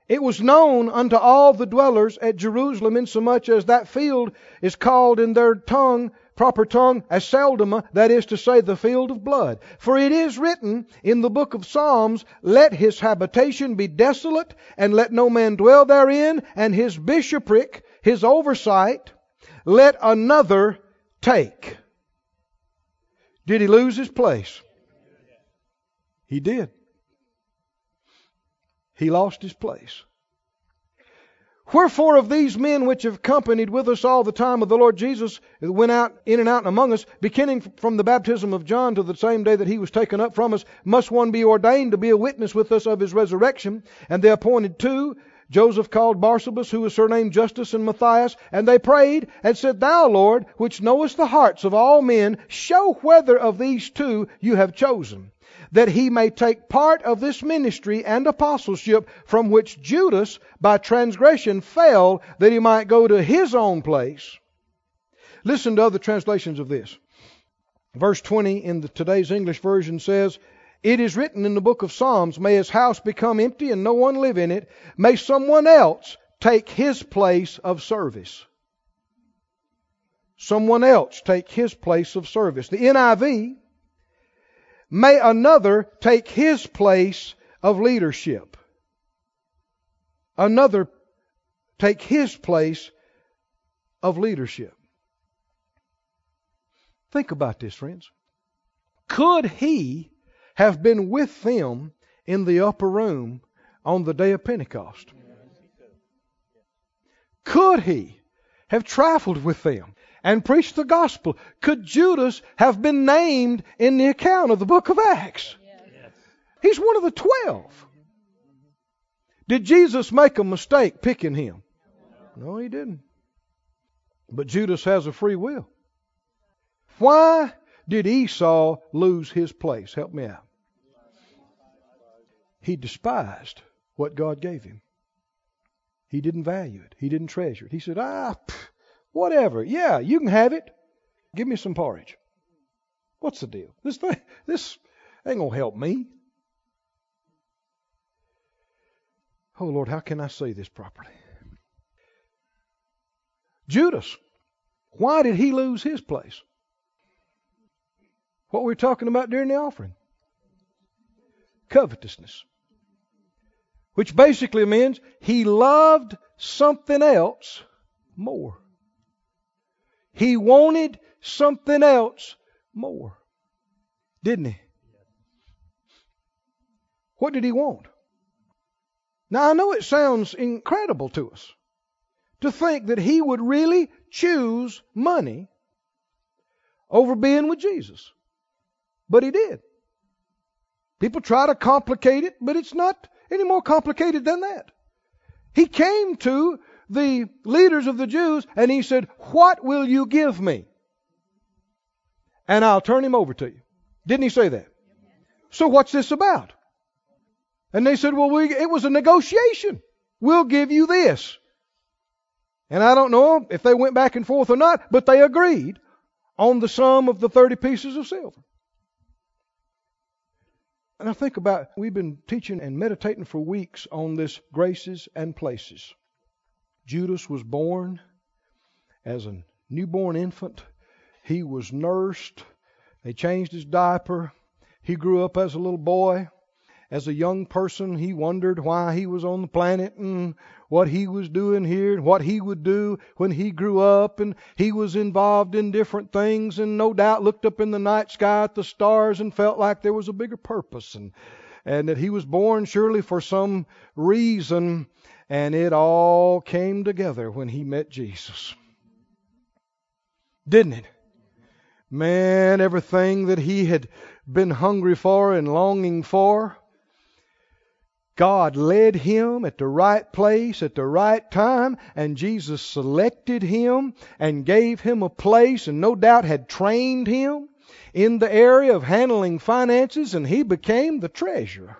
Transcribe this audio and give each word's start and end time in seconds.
It 0.07 0.23
was 0.23 0.43
known 0.43 0.91
unto 0.91 1.17
all 1.17 1.55
the 1.55 1.65
dwellers 1.65 2.19
at 2.19 2.37
Jerusalem, 2.37 2.97
insomuch 2.97 3.49
as 3.49 3.65
that 3.67 3.89
field 3.89 4.33
is 4.61 4.77
called 4.77 5.19
in 5.19 5.33
their 5.33 5.55
tongue, 5.55 6.13
proper 6.37 6.67
tongue, 6.67 7.05
Aceldama, 7.11 7.85
that 7.95 8.11
is 8.11 8.27
to 8.27 8.37
say, 8.37 8.61
the 8.61 8.77
field 8.77 9.11
of 9.11 9.25
blood. 9.25 9.61
For 9.79 9.97
it 9.97 10.13
is 10.13 10.39
written 10.39 10.87
in 11.03 11.23
the 11.23 11.31
book 11.31 11.55
of 11.55 11.65
Psalms, 11.65 12.27
Let 12.43 12.75
his 12.75 13.01
habitation 13.01 13.77
be 13.77 13.89
desolate, 13.89 14.55
and 14.77 14.93
let 14.93 15.11
no 15.11 15.31
man 15.31 15.57
dwell 15.57 15.87
therein, 15.87 16.43
and 16.55 16.75
his 16.75 16.99
bishopric, 16.99 17.83
his 18.03 18.23
oversight, 18.25 19.11
let 19.65 19.97
another 20.03 20.79
take. 21.23 21.79
Did 23.47 23.63
he 23.63 23.67
lose 23.69 23.97
his 23.97 24.11
place? 24.11 24.61
He 26.27 26.41
did. 26.41 26.71
He 28.95 29.11
lost 29.11 29.43
his 29.43 29.53
place. 29.53 30.05
Wherefore 31.73 32.17
of 32.17 32.29
these 32.29 32.59
men 32.59 32.85
which 32.85 33.05
have 33.05 33.23
companied 33.23 33.71
with 33.71 33.89
us 33.89 34.05
all 34.05 34.23
the 34.23 34.33
time 34.33 34.63
of 34.63 34.69
the 34.69 34.77
Lord 34.77 34.97
Jesus 34.97 35.41
that 35.61 35.73
went 35.73 35.91
out 35.91 36.15
in 36.27 36.39
and 36.39 36.49
out 36.49 36.67
among 36.67 36.93
us, 36.93 37.07
beginning 37.23 37.63
from 37.79 37.97
the 37.97 38.05
baptism 38.05 38.53
of 38.53 38.67
John 38.67 38.95
to 38.97 39.03
the 39.03 39.17
same 39.17 39.45
day 39.45 39.57
that 39.57 39.67
he 39.67 39.79
was 39.79 39.91
taken 39.91 40.21
up 40.21 40.35
from 40.35 40.53
us, 40.53 40.65
must 40.85 41.11
one 41.11 41.31
be 41.31 41.43
ordained 41.43 41.93
to 41.93 41.97
be 41.97 42.11
a 42.11 42.17
witness 42.17 42.55
with 42.55 42.71
us 42.71 42.87
of 42.87 43.01
his 43.01 43.15
resurrection? 43.15 43.83
And 44.11 44.23
they 44.23 44.29
appointed 44.29 44.79
two, 44.79 45.17
Joseph 45.51 45.91
called 45.91 46.21
Barsabas, 46.21 46.71
who 46.71 46.83
was 46.83 46.95
surnamed 46.95 47.33
Justus, 47.33 47.75
and 47.75 47.85
Matthias, 47.85 48.37
and 48.53 48.69
they 48.69 48.79
prayed 48.79 49.29
and 49.43 49.57
said, 49.57 49.81
Thou, 49.81 50.09
Lord, 50.09 50.47
which 50.59 50.83
knowest 50.83 51.17
the 51.17 51.27
hearts 51.27 51.65
of 51.65 51.73
all 51.73 52.03
men, 52.03 52.39
show 52.47 52.95
whether 53.03 53.39
of 53.39 53.59
these 53.59 53.91
two 53.91 54.29
you 54.39 54.57
have 54.57 54.75
chosen, 54.75 55.33
that 55.73 55.89
he 55.89 56.11
may 56.11 56.31
take 56.31 56.69
part 56.69 57.03
of 57.03 57.21
this 57.21 57.43
ministry 57.43 58.05
and 58.05 58.27
apostleship 58.27 59.09
from 59.27 59.51
which 59.51 59.81
Judas 59.81 60.39
by 60.61 60.79
transgression 60.79 61.61
fell, 61.61 62.23
that 62.39 62.53
he 62.53 62.59
might 62.59 62.89
go 62.89 63.07
to 63.07 63.23
his 63.23 63.55
own 63.55 63.83
place. 63.83 64.39
Listen 65.45 65.77
to 65.77 65.83
other 65.83 65.99
translations 65.99 66.59
of 66.59 66.69
this. 66.69 66.97
Verse 67.95 68.21
20 68.21 68.65
in 68.65 68.81
the, 68.81 68.89
today's 68.89 69.31
English 69.31 69.61
version 69.61 69.99
says, 69.99 70.39
it 70.83 71.01
is 71.01 71.17
written 71.17 71.47
in 71.47 71.55
the 71.55 71.63
book 71.63 71.83
of 71.83 71.93
Psalms, 71.93 72.39
May 72.39 72.57
his 72.57 72.69
house 72.69 73.01
become 73.01 73.41
empty 73.41 73.71
and 73.71 73.83
no 73.83 73.95
one 73.95 74.17
live 74.17 74.37
in 74.37 74.51
it. 74.51 74.69
May 74.99 75.17
someone 75.17 75.67
else 75.67 76.19
take 76.41 76.69
his 76.69 77.03
place 77.03 77.59
of 77.59 77.83
service. 77.83 78.45
Someone 80.37 80.85
else 80.85 81.23
take 81.23 81.51
his 81.51 81.73
place 81.73 82.17
of 82.17 82.29
service. 82.29 82.69
The 82.69 82.77
NIV, 82.77 83.57
may 84.95 85.19
another 85.19 85.91
take 86.01 86.29
his 86.29 86.69
place 86.69 87.35
of 87.65 87.81
leadership. 87.81 88.57
Another 90.39 90.89
take 91.81 92.01
his 92.01 92.37
place 92.37 92.93
of 94.05 94.19
leadership. 94.19 94.73
Think 97.11 97.33
about 97.33 97.59
this, 97.59 97.75
friends. 97.75 98.09
Could 99.09 99.47
he 99.47 100.13
have 100.55 100.81
been 100.81 101.11
with 101.11 101.43
them 101.43 101.93
in 102.25 102.45
the 102.45 102.61
upper 102.61 102.89
room 102.89 103.41
on 103.85 104.05
the 104.05 104.15
day 104.15 104.31
of 104.31 104.45
Pentecost? 104.45 105.13
Could 107.43 107.81
he 107.81 108.21
have 108.69 108.85
traveled 108.85 109.43
with 109.43 109.61
them 109.65 109.97
and 110.25 110.45
preached 110.45 110.75
the 110.75 110.85
gospel? 110.85 111.37
Could 111.61 111.85
Judas 111.85 112.43
have 112.57 112.83
been 112.83 113.05
named 113.05 113.63
in 113.79 113.99
the 113.99 114.07
account 114.07 114.51
of 114.51 114.59
the 114.59 114.67
book 114.67 114.89
of 114.89 114.99
Acts? 114.99 115.55
He's 116.63 116.81
one 116.81 116.97
of 116.97 117.03
the 117.03 117.11
twelve. 117.11 117.87
Did 119.47 119.65
Jesus 119.65 120.11
make 120.11 120.39
a 120.39 120.45
mistake 120.45 121.03
picking 121.03 121.35
him? 121.35 121.63
No, 122.35 122.57
he 122.57 122.71
didn't. 122.71 123.01
But 124.33 124.47
Judas 124.47 124.83
has 124.85 125.07
a 125.07 125.13
free 125.13 125.37
will. 125.37 125.69
Why 126.99 127.53
did 127.87 128.07
Esau 128.07 128.79
lose 128.93 129.31
his 129.31 129.53
place? 129.53 129.93
Help 129.93 130.15
me 130.15 130.25
out. 130.25 130.45
He 132.63 132.77
despised 132.77 133.61
what 133.97 134.15
God 134.15 134.41
gave 134.41 134.65
him. 134.65 134.81
He 136.09 136.23
didn't 136.23 136.45
value 136.45 136.81
it. 136.83 136.95
He 136.99 137.11
didn't 137.11 137.27
treasure 137.27 137.67
it. 137.67 137.73
He 137.73 137.81
said, 137.81 137.99
ah, 137.99 138.35
pff, 138.49 138.69
whatever. 139.15 139.65
Yeah, 139.65 139.99
you 139.99 140.19
can 140.19 140.29
have 140.29 140.53
it. 140.53 140.71
Give 141.35 141.49
me 141.49 141.57
some 141.57 141.75
porridge. 141.75 142.19
What's 143.21 143.41
the 143.41 143.47
deal? 143.47 143.75
This 143.83 143.97
thing, 143.97 144.21
this 144.47 144.77
ain't 145.27 145.39
gonna 145.39 145.57
help 145.57 145.75
me. 145.75 146.07
Oh 149.59 149.67
Lord, 149.67 149.89
how 149.89 150.01
can 150.01 150.21
I 150.21 150.29
say 150.29 150.53
this 150.53 150.69
properly? 150.69 151.09
Judas, 153.67 154.15
why 154.91 155.23
did 155.23 155.37
he 155.37 155.53
lose 155.53 155.83
his 155.83 156.03
place? 156.03 156.43
What 158.51 158.65
we 158.65 158.67
were 158.67 158.75
talking 158.75 159.09
about 159.09 159.31
during 159.31 159.49
the 159.49 159.55
offering. 159.55 159.95
Covetousness 161.71 162.45
which 163.95 164.15
basically 164.15 164.65
means 164.65 165.01
he 165.21 165.45
loved 165.45 166.17
something 166.37 167.03
else 167.03 167.63
more. 168.17 168.59
He 170.15 170.37
wanted 170.37 170.99
something 171.21 171.83
else 171.83 172.37
more. 172.73 173.19
Didn't 174.23 174.47
he? 174.47 174.57
What 177.17 177.35
did 177.35 177.45
he 177.45 177.53
want? 177.53 177.87
Now 179.31 179.51
I 179.51 179.53
know 179.53 179.73
it 179.73 179.85
sounds 179.85 180.35
incredible 180.35 181.09
to 181.11 181.31
us 181.31 181.53
to 182.41 182.53
think 182.53 182.87
that 182.87 182.99
he 182.99 183.21
would 183.21 183.41
really 183.41 183.91
choose 184.11 184.83
money 184.95 185.49
over 186.89 187.17
being 187.17 187.49
with 187.49 187.59
Jesus. 187.59 188.13
But 189.09 189.25
he 189.25 189.31
did. 189.31 189.61
People 191.01 191.21
try 191.21 191.47
to 191.47 191.55
complicate 191.55 192.25
it, 192.25 192.37
but 192.41 192.57
it's 192.57 192.75
not 192.75 193.09
any 193.31 193.45
more 193.45 193.63
complicated 193.63 194.25
than 194.25 194.41
that. 194.41 194.71
He 195.55 195.67
came 195.67 196.17
to 196.19 196.59
the 196.89 197.27
leaders 197.45 197.87
of 197.87 197.97
the 197.97 198.07
Jews 198.07 198.47
and 198.57 198.71
he 198.71 198.83
said, 198.83 199.09
What 199.19 199.65
will 199.65 199.87
you 199.87 200.07
give 200.07 200.41
me? 200.41 200.67
And 202.47 202.65
I'll 202.65 202.81
turn 202.81 203.05
him 203.05 203.15
over 203.15 203.35
to 203.35 203.47
you. 203.47 203.61
Didn't 204.07 204.25
he 204.25 204.29
say 204.29 204.49
that? 204.49 204.69
So 205.51 205.69
what's 205.69 205.93
this 205.93 206.11
about? 206.11 206.53
And 207.73 207.87
they 207.87 207.97
said, 207.97 208.15
Well, 208.15 208.31
we, 208.31 208.53
it 208.53 208.69
was 208.69 208.85
a 208.85 208.91
negotiation. 208.91 209.83
We'll 210.21 210.45
give 210.45 210.71
you 210.71 210.87
this. 210.87 211.37
And 212.71 212.83
I 212.83 212.95
don't 212.95 213.11
know 213.11 213.47
if 213.51 213.63
they 213.63 213.75
went 213.75 213.95
back 213.95 214.17
and 214.17 214.27
forth 214.27 214.51
or 214.51 214.57
not, 214.57 214.91
but 214.91 215.07
they 215.07 215.21
agreed 215.23 215.79
on 216.39 216.61
the 216.61 216.69
sum 216.69 217.09
of 217.09 217.21
the 217.21 217.29
30 217.29 217.57
pieces 217.57 217.97
of 217.97 218.07
silver. 218.07 218.41
And 220.99 221.09
I 221.09 221.13
think 221.13 221.37
about, 221.37 221.69
we've 221.77 221.93
been 221.93 222.19
teaching 222.27 222.61
and 222.61 222.79
meditating 222.79 223.25
for 223.25 223.45
weeks 223.45 223.87
on 223.91 224.15
this 224.15 224.41
graces 224.53 225.09
and 225.15 225.37
places. 225.37 225.93
Judas 226.87 227.31
was 227.31 227.43
born 227.43 228.01
as 229.05 229.27
a 229.27 229.43
newborn 229.71 230.17
infant. 230.17 230.65
He 231.23 231.43
was 231.43 231.73
nursed. 231.73 232.45
They 233.03 233.13
changed 233.13 233.53
his 233.53 233.65
diaper. 233.65 234.33
He 234.83 234.97
grew 234.97 235.25
up 235.25 235.37
as 235.37 235.55
a 235.55 235.59
little 235.59 235.79
boy. 235.79 236.29
As 236.91 237.09
a 237.09 237.15
young 237.15 237.47
person, 237.47 237.97
he 237.97 238.13
wondered 238.13 238.59
why 238.59 238.95
he 238.95 239.07
was 239.07 239.25
on 239.25 239.41
the 239.41 239.49
planet 239.49 239.97
and 239.97 240.35
what 240.69 240.89
he 240.89 241.09
was 241.09 241.29
doing 241.29 241.65
here 241.65 241.95
and 241.95 242.05
what 242.05 242.23
he 242.23 242.41
would 242.41 242.63
do 242.63 242.99
when 243.17 243.31
he 243.31 243.51
grew 243.51 243.81
up. 243.81 244.21
And 244.21 244.35
he 244.55 244.71
was 244.71 244.95
involved 244.95 245.55
in 245.55 245.71
different 245.71 246.13
things 246.13 246.59
and 246.59 246.77
no 246.77 246.93
doubt 246.93 247.23
looked 247.23 247.47
up 247.47 247.61
in 247.61 247.71
the 247.71 247.79
night 247.79 248.11
sky 248.11 248.45
at 248.45 248.55
the 248.55 248.63
stars 248.63 249.21
and 249.21 249.35
felt 249.35 249.59
like 249.59 249.81
there 249.81 249.95
was 249.95 250.09
a 250.09 250.13
bigger 250.13 250.37
purpose 250.37 250.95
and, 250.95 251.13
and 251.65 251.89
that 251.89 251.99
he 251.99 252.11
was 252.11 252.27
born 252.27 252.67
surely 252.67 253.01
for 253.01 253.21
some 253.21 253.67
reason. 253.97 254.87
And 255.29 255.55
it 255.55 255.73
all 255.73 256.41
came 256.41 256.85
together 256.85 257.31
when 257.31 257.49
he 257.49 257.65
met 257.65 257.91
Jesus. 257.91 258.55
Didn't 260.49 260.75
it? 260.75 260.85
Man, 261.91 262.61
everything 262.61 263.27
that 263.27 263.39
he 263.39 263.67
had 263.67 263.89
been 264.31 264.51
hungry 264.51 264.95
for 264.95 265.33
and 265.33 265.53
longing 265.53 266.03
for 266.03 266.59
God 268.17 268.55
led 268.55 268.95
him 268.95 269.45
at 269.45 269.59
the 269.59 269.67
right 269.67 270.11
place 270.13 270.63
at 270.63 270.77
the 270.77 270.85
right 270.87 271.29
time, 271.31 271.77
and 271.97 272.17
Jesus 272.17 272.63
selected 272.63 273.43
him 273.43 273.95
and 274.21 274.47
gave 274.47 274.81
him 274.81 275.03
a 275.03 275.11
place, 275.11 275.67
and 275.67 275.81
no 275.81 275.97
doubt 275.97 276.25
had 276.25 276.49
trained 276.49 277.09
him 277.09 277.49
in 277.93 278.21
the 278.21 278.33
area 278.33 278.75
of 278.75 278.85
handling 278.85 279.41
finances, 279.41 280.15
and 280.15 280.27
he 280.27 280.45
became 280.45 281.01
the 281.01 281.09
treasurer 281.09 281.79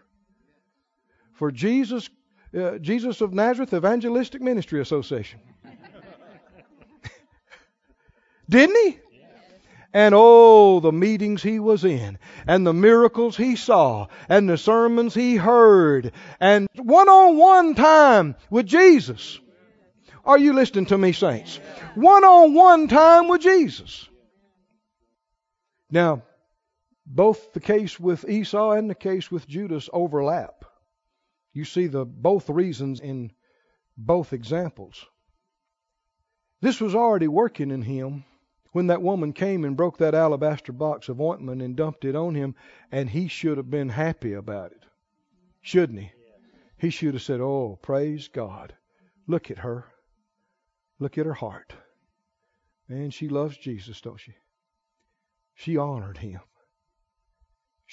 for 1.35 1.53
Jesus, 1.53 2.09
uh, 2.57 2.79
Jesus 2.79 3.21
of 3.21 3.33
Nazareth 3.33 3.73
Evangelistic 3.73 4.41
Ministry 4.41 4.81
Association. 4.81 5.41
Didn't 8.49 8.77
he? 8.77 8.99
And 9.93 10.13
oh, 10.17 10.81
the 10.81 10.91
meetings 10.91 11.41
he 11.41 11.61
was 11.61 11.85
in, 11.85 12.19
and 12.49 12.67
the 12.67 12.75
miracles 12.75 13.37
he 13.37 13.55
saw, 13.55 14.09
and 14.29 14.49
the 14.49 14.59
sermons 14.59 15.15
he 15.15 15.37
heard, 15.37 16.11
and 16.41 16.69
one 16.75 17.09
on 17.09 17.37
one 17.37 17.75
time 17.77 18.35
with 18.51 18.67
Jesus. 18.67 19.39
Are 20.25 20.39
you 20.39 20.53
listening 20.53 20.87
to 20.87 20.99
me, 20.99 21.13
saints? 21.13 21.61
One 21.95 22.25
on 22.25 22.55
one 22.55 22.89
time 22.89 23.29
with 23.29 23.43
Jesus. 23.43 24.09
Now, 25.91 26.23
both 27.07 27.53
the 27.53 27.61
case 27.61 28.01
with 28.01 28.29
Esau 28.29 28.73
and 28.73 28.91
the 28.91 28.95
case 28.97 29.31
with 29.31 29.47
Judas 29.47 29.89
overlap. 29.93 30.64
You 31.55 31.65
see 31.65 31.87
the 31.87 32.05
both 32.05 32.51
reasons 32.51 33.01
in 33.01 33.33
both 33.97 34.33
examples. 34.33 35.07
This 36.61 36.81
was 36.81 36.95
already 36.95 37.29
working 37.29 37.71
in 37.71 37.83
him 37.83 38.25
when 38.73 38.89
that 38.89 39.03
woman 39.03 39.33
came 39.33 39.65
and 39.65 39.77
broke 39.77 39.99
that 39.99 40.17
alabaster 40.17 40.73
box 40.73 41.09
of 41.09 41.21
ointment 41.21 41.63
and 41.63 41.77
dumped 41.77 42.05
it 42.05 42.17
on 42.17 42.35
him, 42.35 42.57
and 42.91 43.09
he 43.09 43.29
should 43.29 43.57
have 43.57 43.71
been 43.71 43.89
happy 43.89 44.33
about 44.33 44.73
it. 44.73 44.85
Shouldn't 45.63 46.01
he? 46.01 46.13
He 46.77 46.91
should 46.91 47.15
have 47.15 47.23
said, 47.23 47.41
Oh, 47.41 47.79
praise 47.81 48.27
God. 48.27 48.75
Look 49.29 49.51
at 49.51 49.59
her. 49.59 49.87
Look 50.99 51.19
at 51.19 51.27
her 51.27 51.35
heart. 51.35 51.73
And 52.89 53.15
she 53.15 53.29
loves 53.29 53.57
Jesus, 53.57 54.01
don't 54.01 54.19
she? 54.19 54.35
She 55.55 55.77
honored 55.77 56.19
him. 56.19 56.41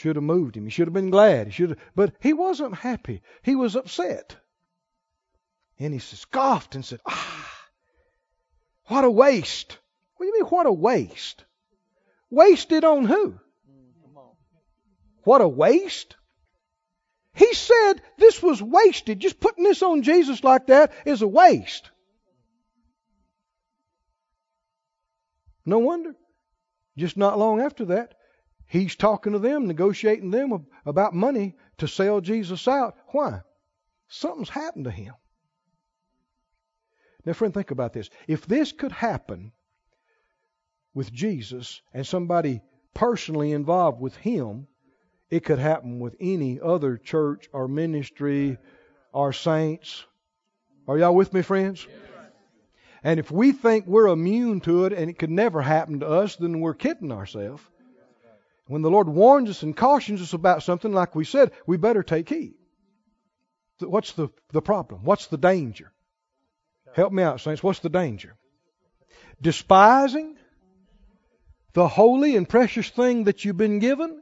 Should 0.02 0.16
have 0.16 0.24
moved 0.24 0.58
him. 0.58 0.64
He 0.64 0.72
should 0.72 0.88
have 0.88 0.95
been 0.95 1.12
glad. 1.12 1.45
He 1.45 1.54
should 1.54 1.70
have, 1.70 1.80
but 1.93 2.16
he 2.20 2.34
wasn't 2.34 2.74
happy. 2.74 3.22
He 3.43 3.56
was 3.56 3.76
upset. 3.76 4.36
And 5.78 5.93
he 5.93 5.99
scoffed 5.99 6.74
and 6.74 6.84
said, 6.84 7.02
Ah, 7.06 7.56
what 8.86 9.04
a 9.04 9.12
waste. 9.12 9.78
What 10.16 10.26
do 10.26 10.28
you 10.30 10.41
mean, 10.41 10.49
what 10.49 10.66
a 10.66 10.72
waste? 10.74 11.45
Wasted 12.32 12.84
on 12.84 13.06
who? 13.06 13.39
What 15.24 15.41
a 15.41 15.47
waste? 15.47 16.16
He 17.36 17.54
said 17.54 18.02
this 18.18 18.41
was 18.41 18.60
wasted. 18.60 19.20
Just 19.20 19.39
putting 19.39 19.66
this 19.66 19.84
on 19.84 20.02
Jesus 20.02 20.43
like 20.43 20.66
that 20.66 20.93
is 21.06 21.22
a 21.22 21.28
waste. 21.28 21.91
No 25.64 25.78
wonder. 25.78 26.16
Just 26.97 27.18
not 27.18 27.38
long 27.38 27.62
after 27.62 27.86
that, 27.86 28.16
he's 28.72 28.96
talking 28.96 29.34
to 29.34 29.40
them, 29.40 29.68
negotiating 29.68 30.32
them 30.32 30.66
about 30.86 31.14
money 31.14 31.56
to 31.78 31.88
sell 31.88 32.22
Jesus 32.22 32.68
out. 32.70 32.96
Why? 33.10 33.42
Something's 34.08 34.50
happened 34.50 34.86
to 34.86 34.92
him. 34.92 35.14
Now, 37.26 37.34
friend, 37.34 37.54
think 37.54 37.72
about 37.72 37.92
this. 37.92 38.10
If 38.28 38.48
this 38.48 38.72
could 38.72 38.94
happen 38.94 39.52
with 40.94 41.12
Jesus 41.12 41.82
and 41.94 42.08
somebody 42.08 42.62
personally 42.94 43.52
involved 43.52 44.00
with 44.00 44.16
him, 44.16 44.68
it 45.30 45.44
could 45.44 45.60
happen 45.60 46.00
with 46.00 46.16
any 46.20 46.60
other 46.62 46.98
church 46.98 47.50
or 47.52 47.68
ministry 47.68 48.58
or 49.12 49.34
saints. 49.34 50.06
Are 50.88 50.98
y'all 50.98 51.14
with 51.14 51.34
me, 51.34 51.42
friends? 51.42 51.86
And 53.04 53.20
if 53.20 53.32
we 53.32 53.52
think 53.52 53.86
we're 53.86 54.08
immune 54.08 54.62
to 54.62 54.86
it 54.86 54.94
and 54.94 55.10
it 55.10 55.20
could 55.20 55.30
never 55.30 55.62
happen 55.62 56.00
to 56.00 56.08
us, 56.08 56.38
then 56.38 56.62
we're 56.62 56.74
kidding 56.74 57.12
ourselves. 57.12 57.64
When 58.72 58.84
the 58.84 58.90
Lord 58.90 59.10
warns 59.10 59.50
us 59.50 59.64
and 59.64 59.76
cautions 59.76 60.22
us 60.22 60.32
about 60.32 60.64
something, 60.64 60.94
like 60.94 61.14
we 61.14 61.26
said, 61.26 61.52
we 61.68 61.76
better 61.76 62.04
take 62.04 62.30
heed. 62.30 62.54
What's 63.82 64.14
the, 64.14 64.30
the 64.54 64.62
problem? 64.62 65.02
What's 65.04 65.28
the 65.28 65.38
danger? 65.38 65.92
Help 66.96 67.12
me 67.12 67.22
out, 67.22 67.42
saints. 67.42 67.62
What's 67.62 67.80
the 67.80 67.90
danger? 67.90 68.38
Despising 69.42 70.38
the 71.74 71.90
holy 71.90 72.38
and 72.38 72.48
precious 72.48 72.90
thing 72.90 73.26
that 73.26 73.44
you've 73.44 73.58
been 73.58 73.80
given 73.80 74.22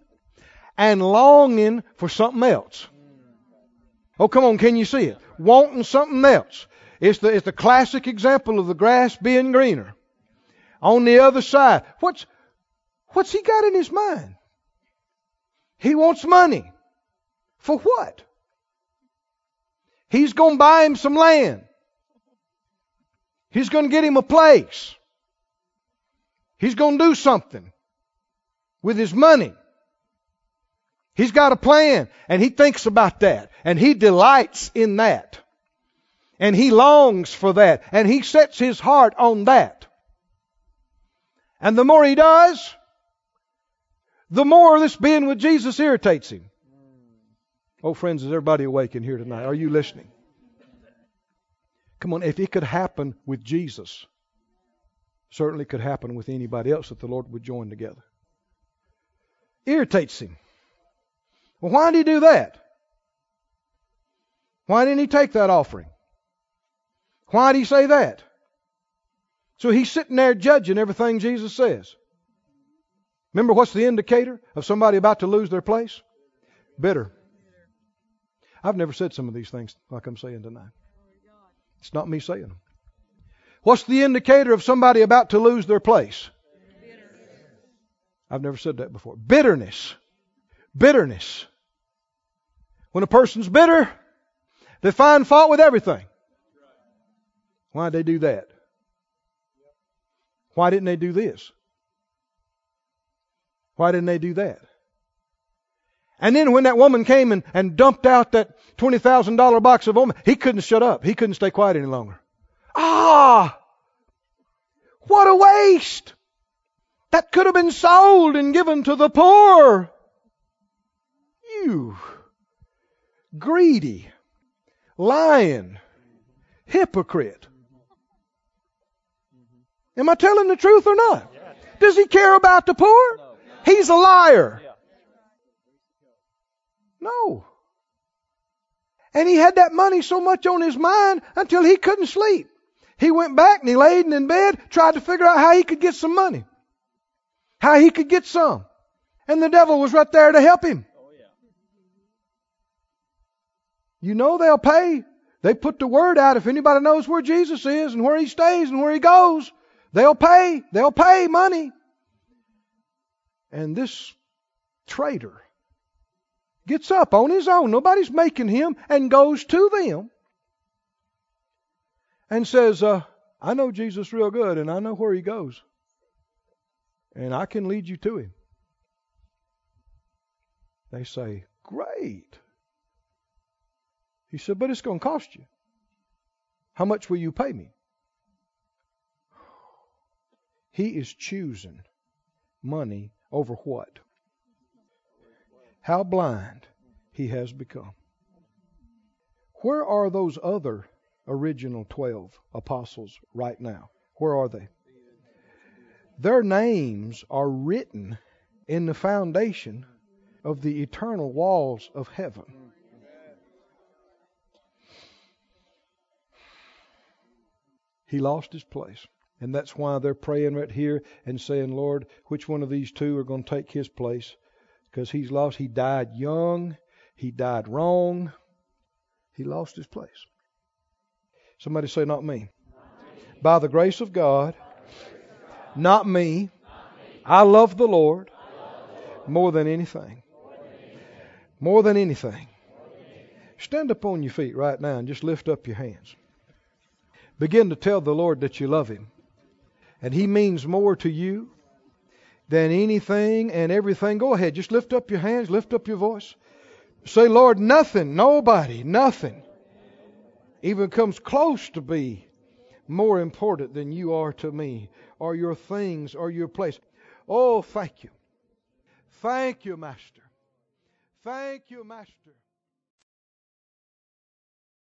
and 0.80 1.00
longing 1.00 1.84
for 1.98 2.10
something 2.10 2.42
else. 2.42 2.88
Oh, 4.20 4.30
come 4.30 4.46
on, 4.46 4.58
can 4.58 4.76
you 4.76 4.86
see 4.86 5.04
it? 5.04 5.20
Wanting 5.38 5.84
something 5.84 6.26
else. 6.26 6.66
It's 7.00 7.20
the, 7.20 7.28
it's 7.28 7.46
the 7.46 7.52
classic 7.52 8.08
example 8.08 8.58
of 8.58 8.66
the 8.66 8.74
grass 8.74 9.16
being 9.16 9.52
greener. 9.52 9.94
On 10.82 11.06
the 11.06 11.20
other 11.20 11.44
side, 11.44 11.84
what's, 12.00 12.26
what's 13.10 13.32
he 13.32 13.44
got 13.44 13.66
in 13.66 13.76
his 13.76 13.92
mind? 13.92 14.38
He 15.80 15.96
wants 15.96 16.26
money. 16.26 16.72
For 17.58 17.78
what? 17.78 18.22
He's 20.10 20.34
going 20.34 20.56
to 20.56 20.60
buy 20.60 20.84
him 20.84 20.96
some 20.96 21.16
land. 21.16 21.64
He's 23.52 23.70
going 23.70 23.86
to 23.86 23.92
get 23.92 24.04
him 24.04 24.18
a 24.18 24.22
place. 24.22 24.96
He's 26.58 26.76
going 26.76 26.98
to 26.98 27.06
do 27.06 27.16
something 27.16 27.72
with 28.82 28.98
his 28.98 29.14
money. 29.14 29.54
He's 31.16 31.32
got 31.32 31.52
a 31.52 31.58
plan 31.58 32.10
and 32.28 32.42
he 32.42 32.50
thinks 32.50 32.86
about 32.86 33.22
that 33.22 33.52
and 33.64 33.80
he 33.80 33.94
delights 33.94 34.72
in 34.76 34.98
that. 34.98 35.40
And 36.40 36.56
he 36.56 36.72
longs 36.72 37.34
for 37.34 37.54
that 37.54 37.84
and 37.92 38.08
he 38.08 38.22
sets 38.22 38.58
his 38.58 38.80
heart 38.80 39.14
on 39.18 39.46
that. 39.46 39.86
And 41.62 41.78
the 41.78 41.84
more 41.86 42.06
he 42.06 42.16
does, 42.16 42.74
the 44.30 44.46
more 44.46 44.80
this 44.80 44.96
being 44.96 45.26
with 45.26 45.40
Jesus 45.40 45.80
irritates 45.80 46.32
him. 46.32 46.50
Oh, 47.84 47.94
friends, 47.94 48.24
is 48.24 48.30
everybody 48.30 48.66
awake 48.66 48.96
in 48.96 49.04
here 49.04 49.18
tonight? 49.18 49.46
Are 49.46 49.54
you 49.54 49.70
listening? 49.70 50.12
Come 52.00 52.14
on, 52.14 52.24
if 52.24 52.40
it 52.40 52.52
could 52.52 52.64
happen 52.64 53.16
with 53.26 53.44
Jesus, 53.44 54.06
certainly 55.32 55.66
could 55.66 55.82
happen 55.82 56.16
with 56.16 56.30
anybody 56.30 56.72
else 56.72 56.90
that 56.90 57.00
the 57.00 57.08
Lord 57.08 57.32
would 57.32 57.44
join 57.44 57.70
together. 57.70 58.04
Irritates 59.66 60.20
him. 60.20 60.38
Well, 61.62 61.72
why 61.72 61.92
did 61.92 61.98
he 62.00 62.04
do 62.14 62.20
that? 62.22 62.58
Why 64.66 64.86
didn't 64.86 65.00
he 65.00 65.08
take 65.08 65.34
that 65.34 65.50
offering? 65.50 65.88
Why 67.28 67.54
did 67.54 67.60
he 67.60 67.66
say 67.66 67.88
that? 67.88 68.24
So 69.58 69.72
he's 69.72 69.92
sitting 69.92 70.16
there 70.16 70.34
judging 70.34 70.78
everything 70.78 71.20
Jesus 71.20 71.54
says. 71.54 71.96
Remember 73.34 73.54
what's 73.54 73.74
the 73.74 73.86
indicator 73.86 74.42
of 74.56 74.66
somebody 74.66 74.98
about 74.98 75.20
to 75.20 75.28
lose 75.28 75.50
their 75.50 75.62
place? 75.62 76.02
Bitter. 76.80 77.12
I've 78.64 78.78
never 78.78 78.94
said 78.94 79.14
some 79.14 79.28
of 79.28 79.34
these 79.34 79.50
things 79.50 79.76
like 79.90 80.08
I'm 80.08 80.18
saying 80.18 80.44
tonight. 80.44 80.70
It's 81.80 81.94
not 81.94 82.10
me 82.10 82.20
saying 82.20 82.42
them. 82.42 82.60
What's 83.64 83.84
the 83.84 84.04
indicator 84.04 84.54
of 84.54 84.64
somebody 84.64 85.02
about 85.02 85.32
to 85.32 85.40
lose 85.40 85.66
their 85.66 85.80
place? 85.80 86.30
I've 88.30 88.42
never 88.42 88.58
said 88.58 88.78
that 88.78 88.94
before. 88.94 89.16
Bitterness. 89.16 89.96
Bitterness. 90.78 91.46
When 92.92 93.04
a 93.04 93.08
person's 93.08 93.50
bitter, 93.50 93.90
they 94.82 94.92
find 94.92 95.28
fault 95.28 95.50
with 95.50 95.60
everything. 95.60 96.06
Why'd 97.72 97.94
they 97.94 98.04
do 98.04 98.20
that? 98.20 98.48
Why 100.54 100.70
didn't 100.70 100.86
they 100.86 100.96
do 100.96 101.12
this? 101.12 101.52
Why 103.80 103.94
didn't 103.94 104.08
they 104.08 104.18
do 104.18 104.34
that? 104.34 104.60
And 106.20 106.36
then 106.36 106.52
when 106.52 106.66
that 106.66 106.76
woman 106.76 107.06
came 107.06 107.32
and, 107.32 107.44
and 107.54 107.78
dumped 107.78 108.06
out 108.06 108.34
that 108.34 108.58
$20,000 108.78 109.64
box 109.64 109.88
of 109.88 109.98
ointment, 109.98 110.20
he 110.26 110.36
couldn't 110.36 110.66
shut 110.66 110.84
up. 110.84 111.06
He 111.06 111.16
couldn't 111.16 111.36
stay 111.36 111.50
quiet 111.50 111.78
any 111.78 111.86
longer. 111.86 112.20
Ah! 112.76 113.58
What 115.04 115.30
a 115.30 115.36
waste! 115.36 116.14
That 117.12 117.32
could 117.32 117.46
have 117.46 117.56
been 117.56 117.72
sold 117.72 118.36
and 118.36 118.54
given 118.54 118.84
to 118.84 118.98
the 118.98 119.10
poor. 119.10 119.90
You 121.64 121.96
greedy, 123.38 124.10
lying, 124.98 125.80
hypocrite. 126.66 127.48
Am 129.96 130.10
I 130.10 130.16
telling 130.16 130.50
the 130.50 130.58
truth 130.58 130.86
or 130.86 130.96
not? 130.98 131.34
Does 131.80 131.96
he 131.96 132.08
care 132.08 132.36
about 132.36 132.66
the 132.66 132.74
poor? 132.74 133.29
He's 133.70 133.90
a 133.90 133.96
liar. 133.96 134.62
No. 137.00 137.46
And 139.14 139.30
he 139.30 139.36
had 139.36 139.56
that 139.58 139.74
money 139.74 140.02
so 140.02 140.20
much 140.20 140.48
on 140.48 140.62
his 140.62 140.76
mind 140.76 141.22
until 141.36 141.64
he 141.64 141.78
couldn't 141.78 142.08
sleep. 142.08 142.50
He 142.98 143.12
went 143.12 143.36
back 143.36 143.60
and 143.60 143.70
he 143.70 143.76
laid 143.76 144.08
in 144.08 144.28
bed, 144.28 144.58
tried 144.72 144.96
to 144.96 145.02
figure 145.02 145.28
out 145.28 145.38
how 145.38 145.56
he 145.56 145.64
could 145.64 145.80
get 145.80 145.94
some 145.94 146.16
money. 146.16 146.46
How 147.60 147.80
he 147.80 147.92
could 147.92 148.10
get 148.10 148.26
some. 148.26 148.66
And 149.28 149.42
the 149.42 149.50
devil 149.50 149.80
was 149.80 149.94
right 149.94 150.12
there 150.12 150.32
to 150.32 150.42
help 150.42 150.64
him. 150.64 150.86
Oh, 150.98 151.12
you 154.02 154.16
know 154.16 154.40
they'll 154.40 154.58
pay. 154.58 155.04
They 155.44 155.54
put 155.54 155.78
the 155.78 155.88
word 155.88 156.18
out. 156.18 156.38
If 156.38 156.48
anybody 156.48 156.82
knows 156.82 157.08
where 157.08 157.22
Jesus 157.22 157.66
is 157.66 157.94
and 157.94 158.04
where 158.04 158.18
he 158.18 158.28
stays 158.28 158.70
and 158.70 158.82
where 158.82 158.94
he 158.94 159.00
goes, 159.00 159.52
they'll 159.94 160.16
pay. 160.16 160.64
They'll 160.74 160.92
pay 160.92 161.28
money. 161.30 161.72
And 163.52 163.76
this 163.76 164.14
traitor 164.88 165.42
gets 166.68 166.92
up 166.92 167.14
on 167.14 167.30
his 167.30 167.48
own. 167.48 167.72
Nobody's 167.72 168.12
making 168.12 168.48
him 168.48 168.76
and 168.90 169.10
goes 169.10 169.44
to 169.46 169.70
them 169.74 170.12
and 172.30 172.48
says, 172.48 172.84
uh, 172.84 173.02
I 173.42 173.54
know 173.54 173.72
Jesus 173.72 174.14
real 174.14 174.32
good 174.32 174.58
and 174.58 174.70
I 174.70 174.80
know 174.80 174.94
where 174.94 175.14
he 175.14 175.22
goes. 175.22 175.62
And 177.16 177.34
I 177.34 177.46
can 177.46 177.68
lead 177.68 177.88
you 177.88 177.98
to 177.98 178.18
him. 178.18 178.34
They 180.92 181.04
say, 181.04 181.46
Great. 181.64 182.40
He 184.32 184.38
said, 184.38 184.58
But 184.58 184.70
it's 184.70 184.82
going 184.82 185.00
to 185.00 185.04
cost 185.04 185.36
you. 185.36 185.46
How 186.74 186.86
much 186.86 187.10
will 187.10 187.18
you 187.18 187.32
pay 187.32 187.52
me? 187.52 187.74
He 190.72 190.90
is 190.90 191.14
choosing 191.14 191.82
money 192.64 193.12
over 193.32 193.54
what? 193.64 194.00
How 195.82 196.04
blind 196.04 196.68
he 197.12 197.28
has 197.30 197.52
become. 197.52 197.92
Where 199.62 199.86
are 199.86 200.10
those 200.10 200.38
other 200.42 200.88
original 201.28 201.86
12 201.90 202.40
apostles 202.54 203.20
right 203.34 203.60
now? 203.60 203.90
Where 204.16 204.36
are 204.36 204.48
they? 204.48 204.70
Their 206.18 206.44
names 206.44 207.24
are 207.30 207.50
written 207.50 208.18
in 208.68 208.86
the 208.86 208.94
foundation 208.94 209.86
of 210.44 210.62
the 210.62 210.82
eternal 210.82 211.32
walls 211.32 211.90
of 211.96 212.08
heaven. 212.10 212.46
He 218.06 218.20
lost 218.20 218.54
his 218.54 218.64
place. 218.64 219.08
And 219.42 219.56
that's 219.56 219.76
why 219.76 220.00
they're 220.00 220.14
praying 220.14 220.56
right 220.56 220.72
here 220.72 221.04
and 221.26 221.40
saying, 221.40 221.74
Lord, 221.74 222.08
which 222.26 222.50
one 222.50 222.62
of 222.62 222.70
these 222.70 222.92
two 222.92 223.18
are 223.18 223.24
going 223.24 223.44
to 223.44 223.50
take 223.50 223.72
his 223.72 223.88
place? 223.88 224.36
Because 224.92 225.12
he's 225.12 225.32
lost. 225.32 225.58
He 225.58 225.68
died 225.68 226.10
young. 226.14 226.78
He 227.16 227.32
died 227.32 227.68
wrong. 227.68 228.32
He 229.34 229.44
lost 229.44 229.76
his 229.76 229.88
place. 229.88 230.26
Somebody 231.58 231.88
say, 231.88 232.06
not 232.06 232.24
me. 232.24 232.50
By 233.42 233.60
the 233.60 233.70
grace 233.70 234.02
of 234.02 234.12
God, 234.12 234.56
not 235.76 236.08
me. 236.08 236.50
I 237.26 237.44
love 237.44 237.78
the 237.78 237.88
Lord 237.88 238.32
more 239.28 239.52
than 239.52 239.68
anything. 239.68 240.24
More 241.60 241.84
than 241.84 241.98
anything. 241.98 242.48
Stand 243.58 243.92
up 243.92 244.06
on 244.06 244.24
your 244.24 244.32
feet 244.32 244.56
right 244.56 244.80
now 244.80 244.98
and 244.98 245.08
just 245.08 245.24
lift 245.24 245.50
up 245.50 245.68
your 245.68 245.76
hands. 245.76 246.16
Begin 247.38 247.70
to 247.70 247.76
tell 247.76 248.02
the 248.02 248.16
Lord 248.16 248.42
that 248.42 248.60
you 248.60 248.68
love 248.68 248.90
Him. 248.90 249.12
And 250.02 250.14
He 250.14 250.28
means 250.28 250.66
more 250.66 250.96
to 250.98 251.10
you 251.10 251.52
than 252.48 252.72
anything 252.72 253.52
and 253.52 253.72
everything. 253.72 254.18
Go 254.18 254.34
ahead, 254.34 254.56
just 254.56 254.72
lift 254.72 254.94
up 254.94 255.12
your 255.12 255.20
hands, 255.20 255.50
lift 255.50 255.74
up 255.74 255.88
your 255.88 255.98
voice. 255.98 256.36
Say, 257.06 257.28
Lord, 257.28 257.60
nothing, 257.60 258.16
nobody, 258.16 258.84
nothing 258.84 259.44
even 260.62 260.90
comes 260.90 261.20
close 261.20 261.70
to 261.70 261.82
be 261.82 262.28
more 262.88 263.20
important 263.20 263.74
than 263.74 263.92
you 263.92 264.14
are 264.14 264.34
to 264.34 264.52
me, 264.52 264.90
or 265.20 265.36
your 265.36 265.56
things, 265.56 266.16
or 266.16 266.32
your 266.32 266.48
place. 266.48 266.80
Oh, 267.28 267.62
thank 267.62 268.04
you. 268.04 268.10
Thank 269.22 269.66
you, 269.66 269.78
Master. 269.78 270.24
Thank 271.24 271.64
you, 271.70 271.84
Master. 271.84 272.34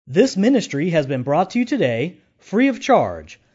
This 0.07 0.37
ministry 0.37 0.91
has 0.91 1.05
been 1.05 1.23
brought 1.23 1.51
to 1.51 1.59
you 1.59 1.65
today 1.65 2.17
free 2.37 2.69
of 2.69 2.79
charge 2.79 3.39